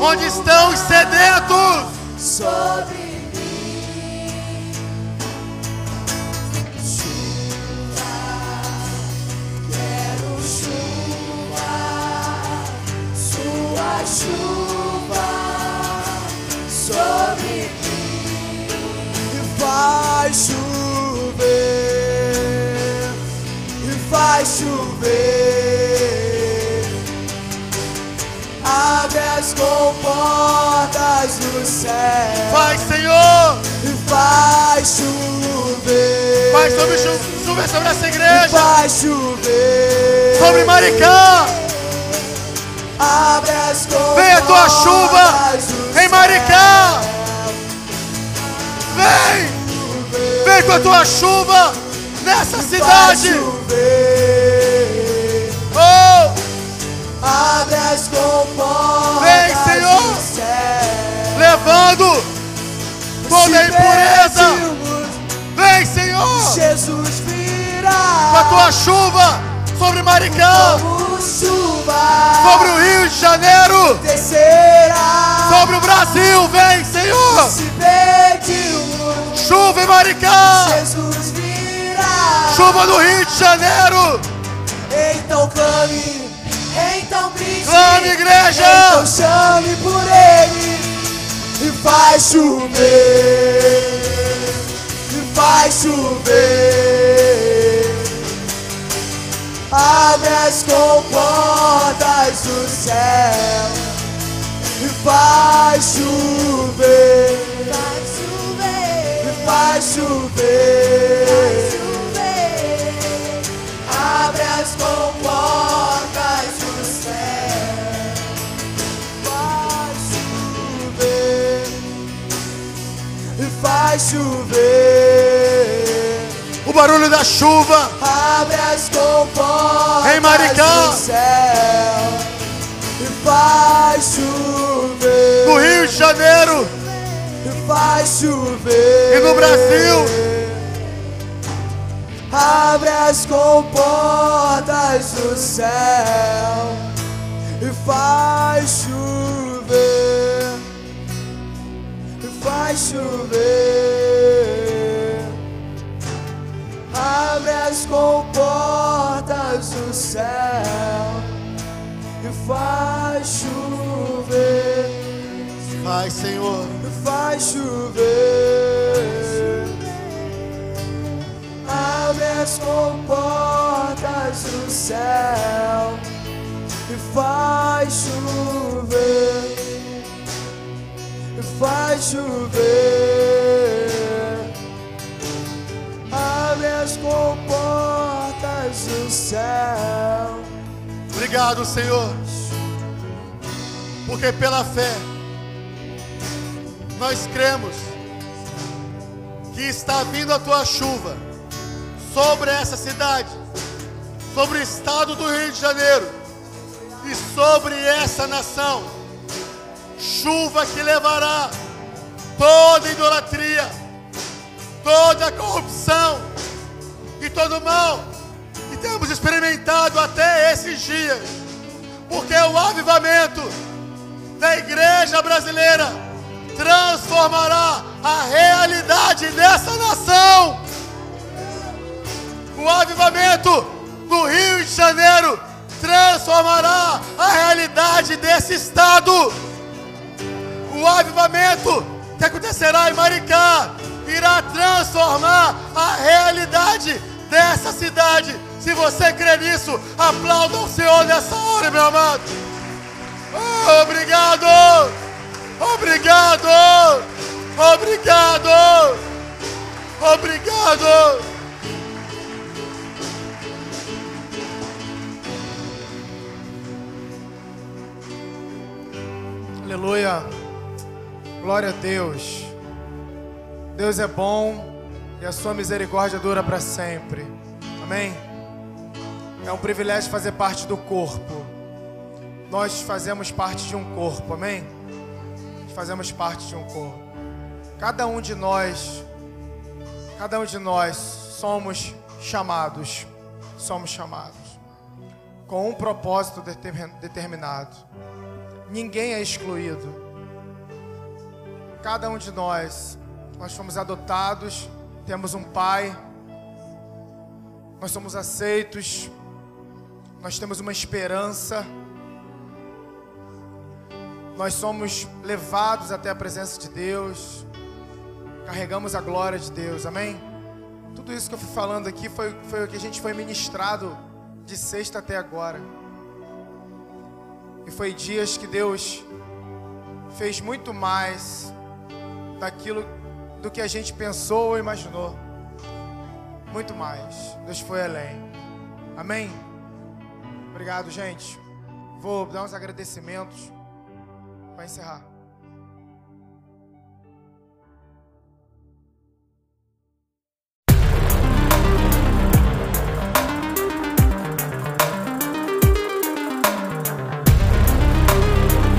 Onde 0.00 0.26
estão 0.26 0.70
os 0.70 0.78
sedentos? 0.80 1.86
Sobre 2.18 2.96
mim. 3.32 4.72
Chuva, 6.82 8.02
quero 9.70 10.42
chuva, 10.42 11.70
sua 13.14 14.06
chuva 14.06 14.69
E 19.70 19.72
vai 19.72 20.34
chover, 20.34 21.44
e 23.84 24.10
vai 24.10 24.44
chover 24.44 25.90
abre 28.64 29.18
as 29.38 29.54
comportas 29.54 31.38
do 31.38 31.64
céu. 31.66 31.90
Vai, 32.52 32.78
Senhor. 32.78 33.58
E 33.84 33.88
vai 34.08 34.84
chover. 34.84 36.52
Vai 36.52 36.70
sobre, 36.70 36.98
chover 37.44 37.68
sobre 37.68 37.88
essa 37.88 38.06
e 38.06 38.08
igreja. 38.08 38.48
faz 38.48 38.92
chover. 39.00 40.38
Sobre 40.38 40.64
Maricá. 40.64 41.46
Abre 42.98 43.50
as 43.70 43.86
Vem 44.16 44.32
a 44.32 44.40
tua 44.42 44.68
chuva 44.68 45.34
comportas 45.54 46.02
em 46.02 46.08
Maricá. 46.08 47.00
Vem. 48.96 49.59
Vem 50.44 50.62
com 50.64 50.72
a 50.72 50.80
tua 50.80 51.04
chuva 51.04 51.72
nessa 52.24 52.58
cidade. 52.62 53.34
Oh, 55.74 56.30
Abre 57.22 57.74
as 57.76 58.08
comportas 58.08 59.22
Vem, 59.22 59.54
Senhor. 59.64 60.12
levando 61.38 62.22
toda 63.28 63.58
a 63.58 63.64
impureza. 63.64 64.48
Vem, 65.56 65.86
Senhor, 65.86 66.54
Jesus 66.54 67.20
virá 67.26 68.30
com 68.30 68.36
a 68.38 68.44
tua 68.44 68.72
chuva 68.72 69.40
sobre 69.78 70.02
Maricá, 70.02 70.78
sobre 71.20 72.68
o 72.68 72.78
Rio 72.80 73.08
de 73.08 73.18
Janeiro, 73.20 73.94
descerá. 74.02 75.48
sobre 75.50 75.76
o 75.76 75.80
Brasil. 75.80 76.48
Vem, 76.48 76.84
Senhor, 76.84 77.50
Se 77.50 77.62
pedirmos, 77.78 78.89
chuva 79.50 79.82
em 79.82 79.86
Maricá, 79.86 80.68
Jesus 80.78 81.32
virá. 81.32 82.52
chuva 82.54 82.86
no 82.86 82.98
Rio 82.98 83.26
de 83.26 83.36
Janeiro. 83.36 84.20
Então 85.16 85.48
clame, 85.48 86.30
então 86.96 87.32
grite. 87.32 87.64
Clame, 87.64 88.10
igreja. 88.10 88.62
Então 88.62 89.04
chame 89.04 89.74
por 89.82 90.04
ele 90.04 90.78
e 91.62 91.72
faz 91.82 92.30
chover. 92.30 92.70
E 95.10 95.34
faz 95.34 95.74
chover. 95.82 97.10
Abre 99.72 100.28
as 100.46 100.62
comportas 100.62 102.42
do 102.44 102.68
céu 102.68 103.72
e 104.80 104.88
faz 105.04 105.96
chover. 105.96 107.49
Vai 109.50 109.82
chover, 109.82 111.26
faz 111.26 111.72
chover. 111.72 113.42
Abre 114.22 114.42
as 114.42 114.70
comportas 114.76 116.52
do 116.60 116.84
céu, 116.84 118.14
faz 119.24 119.98
chover 120.12 121.66
e 123.40 123.40
faz 123.60 124.02
chover. 124.10 125.08
O 126.66 126.72
barulho 126.72 127.08
da 127.10 127.24
chuva 127.24 127.90
Abre 128.00 128.54
as 128.72 128.88
comportas 128.88 130.14
Em 130.14 130.20
Maricá. 130.20 130.86
do 130.86 130.92
céu 130.94 131.14
e 133.00 133.06
faz 133.24 134.04
chover. 134.14 135.46
no 135.48 135.58
Rio 135.58 135.86
de 135.88 135.96
Janeiro 135.96 136.68
faz 137.66 138.20
chover. 138.20 139.16
e 139.16 139.20
no 139.20 139.34
Brasil. 139.34 140.04
Abre 142.32 142.88
as 142.88 143.26
comportas 143.26 145.12
do 145.12 145.36
céu 145.36 145.66
e 147.60 147.72
faz 147.84 148.84
chover, 148.84 150.42
e 152.22 152.26
faz 152.40 152.78
chover. 152.78 154.00
Abre 156.94 157.50
as 157.50 157.84
comportas 157.86 159.70
do 159.70 159.92
céu 159.92 160.22
e 162.22 162.46
faz 162.46 163.26
chover, 163.26 164.99
Vai, 165.82 166.10
Senhor. 166.10 166.66
faz 167.02 167.52
chover. 167.52 169.00
Abre 171.66 172.24
as 172.24 172.58
comportas 172.58 174.42
do 174.42 174.70
céu 174.70 175.98
e 176.90 176.96
faz 177.14 178.04
chover, 178.04 179.56
e 181.38 181.42
faz 181.58 182.10
chover. 182.10 183.90
Abre 186.12 186.66
as 186.66 186.96
comportas 186.96 188.86
do 188.86 189.10
céu. 189.10 190.40
Obrigado, 191.14 191.64
Senhor. 191.64 192.14
Porque 194.06 194.32
pela 194.32 194.64
fé 194.64 194.92
nós 197.00 197.26
cremos 197.32 197.74
que 199.54 199.62
está 199.62 200.04
vindo 200.04 200.34
a 200.34 200.38
tua 200.38 200.66
chuva 200.66 201.16
sobre 202.12 202.50
essa 202.50 202.76
cidade, 202.76 203.30
sobre 204.34 204.58
o 204.58 204.62
estado 204.62 205.16
do 205.16 205.26
Rio 205.26 205.50
de 205.50 205.58
Janeiro 205.58 206.06
e 207.06 207.14
sobre 207.34 207.74
essa 207.74 208.26
nação. 208.26 208.84
Chuva 209.98 210.66
que 210.66 210.82
levará 210.82 211.50
toda 212.36 212.92
idolatria, 212.92 213.66
toda 214.84 215.32
corrupção 215.32 216.20
e 217.22 217.30
todo 217.30 217.62
mal 217.62 218.04
que 218.70 218.76
temos 218.76 219.08
experimentado 219.08 219.98
até 219.98 220.52
esses 220.52 220.82
dias. 220.82 221.22
Porque 222.10 222.34
o 222.34 222.58
avivamento 222.58 223.40
da 224.38 224.58
igreja 224.58 225.22
brasileira 225.22 226.09
transformará 226.60 227.82
a 228.04 228.22
realidade 228.24 229.28
dessa 229.28 229.74
nação. 229.78 230.60
O 232.58 232.68
avivamento 232.68 233.62
do 234.06 234.26
Rio 234.26 234.62
de 234.62 234.74
Janeiro 234.74 235.40
transformará 235.80 237.00
a 237.16 237.28
realidade 237.28 238.16
desse 238.16 238.54
estado. 238.54 239.32
O 240.74 240.86
avivamento 240.86 241.82
que 242.18 242.24
acontecerá 242.26 242.90
em 242.90 242.94
Maricá 242.94 243.70
irá 244.06 244.42
transformar 244.42 245.56
a 245.74 245.94
realidade 245.94 247.00
dessa 247.30 247.72
cidade. 247.72 248.38
Se 248.60 248.74
você 248.74 249.14
crê 249.14 249.38
nisso, 249.38 249.80
aplauda 249.96 250.58
o 250.58 250.68
Senhor 250.68 251.06
nessa 251.06 251.34
hora, 251.34 251.70
meu 251.70 251.86
amado. 251.86 252.20
Oh, 253.32 253.82
obrigado! 253.82 255.09
Obrigado! 255.60 256.48
Obrigado! 257.74 258.48
Obrigado! 260.00 261.30
Aleluia. 269.62 270.24
Glória 271.42 271.68
a 271.68 271.72
Deus. 271.72 272.44
Deus 273.76 273.98
é 273.98 274.06
bom 274.06 274.82
e 275.20 275.26
a 275.26 275.32
sua 275.32 275.52
misericórdia 275.52 276.18
dura 276.18 276.42
para 276.42 276.58
sempre. 276.58 277.26
Amém. 277.82 278.14
É 279.44 279.52
um 279.52 279.58
privilégio 279.58 280.10
fazer 280.10 280.32
parte 280.32 280.66
do 280.66 280.76
corpo. 280.76 281.44
Nós 282.50 282.80
fazemos 282.80 283.30
parte 283.30 283.68
de 283.68 283.76
um 283.76 283.94
corpo, 283.94 284.34
amém? 284.34 284.79
Fazemos 285.74 286.12
parte 286.12 286.46
de 286.46 286.54
um 286.56 286.64
corpo. 286.64 286.98
Cada 287.78 288.06
um 288.06 288.20
de 288.20 288.34
nós, 288.34 289.04
cada 290.18 290.38
um 290.38 290.44
de 290.44 290.58
nós 290.58 290.96
somos 290.96 291.94
chamados, 292.20 293.06
somos 293.56 293.90
chamados 293.90 294.36
com 295.46 295.68
um 295.68 295.74
propósito 295.74 296.42
determin- 296.42 296.92
determinado. 297.00 297.74
Ninguém 298.70 299.14
é 299.14 299.20
excluído. 299.20 300.00
Cada 301.82 302.08
um 302.10 302.18
de 302.18 302.30
nós, 302.30 302.98
nós 303.38 303.52
fomos 303.54 303.76
adotados, 303.76 304.68
temos 305.06 305.34
um 305.34 305.42
pai, 305.42 305.96
nós 307.80 307.90
somos 307.90 308.14
aceitos, 308.14 309.10
nós 310.20 310.38
temos 310.38 310.60
uma 310.60 310.70
esperança, 310.70 311.66
nós 314.40 314.54
somos 314.54 315.06
levados 315.22 315.92
até 315.92 316.08
a 316.08 316.14
presença 316.14 316.58
de 316.58 316.70
Deus, 316.70 317.44
carregamos 318.46 318.94
a 318.94 319.00
glória 319.02 319.38
de 319.38 319.52
Deus, 319.52 319.84
amém? 319.84 320.18
Tudo 320.96 321.12
isso 321.12 321.28
que 321.28 321.34
eu 321.34 321.38
fui 321.38 321.54
falando 321.54 321.86
aqui 321.86 322.08
foi, 322.08 322.34
foi 322.44 322.64
o 322.64 322.66
que 322.66 322.74
a 322.74 322.80
gente 322.80 323.02
foi 323.02 323.12
ministrado 323.12 323.94
de 324.46 324.56
sexta 324.56 324.98
até 324.98 325.18
agora. 325.18 325.60
E 327.66 327.70
foi 327.70 327.92
dias 327.92 328.38
que 328.38 328.46
Deus 328.46 329.04
fez 330.16 330.40
muito 330.40 330.72
mais 330.72 331.52
daquilo 332.38 332.82
do 333.42 333.50
que 333.50 333.60
a 333.60 333.66
gente 333.66 333.92
pensou 333.92 334.52
ou 334.52 334.58
imaginou. 334.58 335.14
muito 336.50 336.74
mais. 336.74 337.14
Deus 337.44 337.60
foi 337.60 337.82
além. 337.82 338.18
Amém? 338.96 339.30
Obrigado, 340.48 340.90
gente. 340.90 341.38
Vou 342.00 342.24
dar 342.24 342.42
uns 342.42 342.54
agradecimentos 342.54 343.59
para 344.60 344.66
encerrar. 344.66 345.09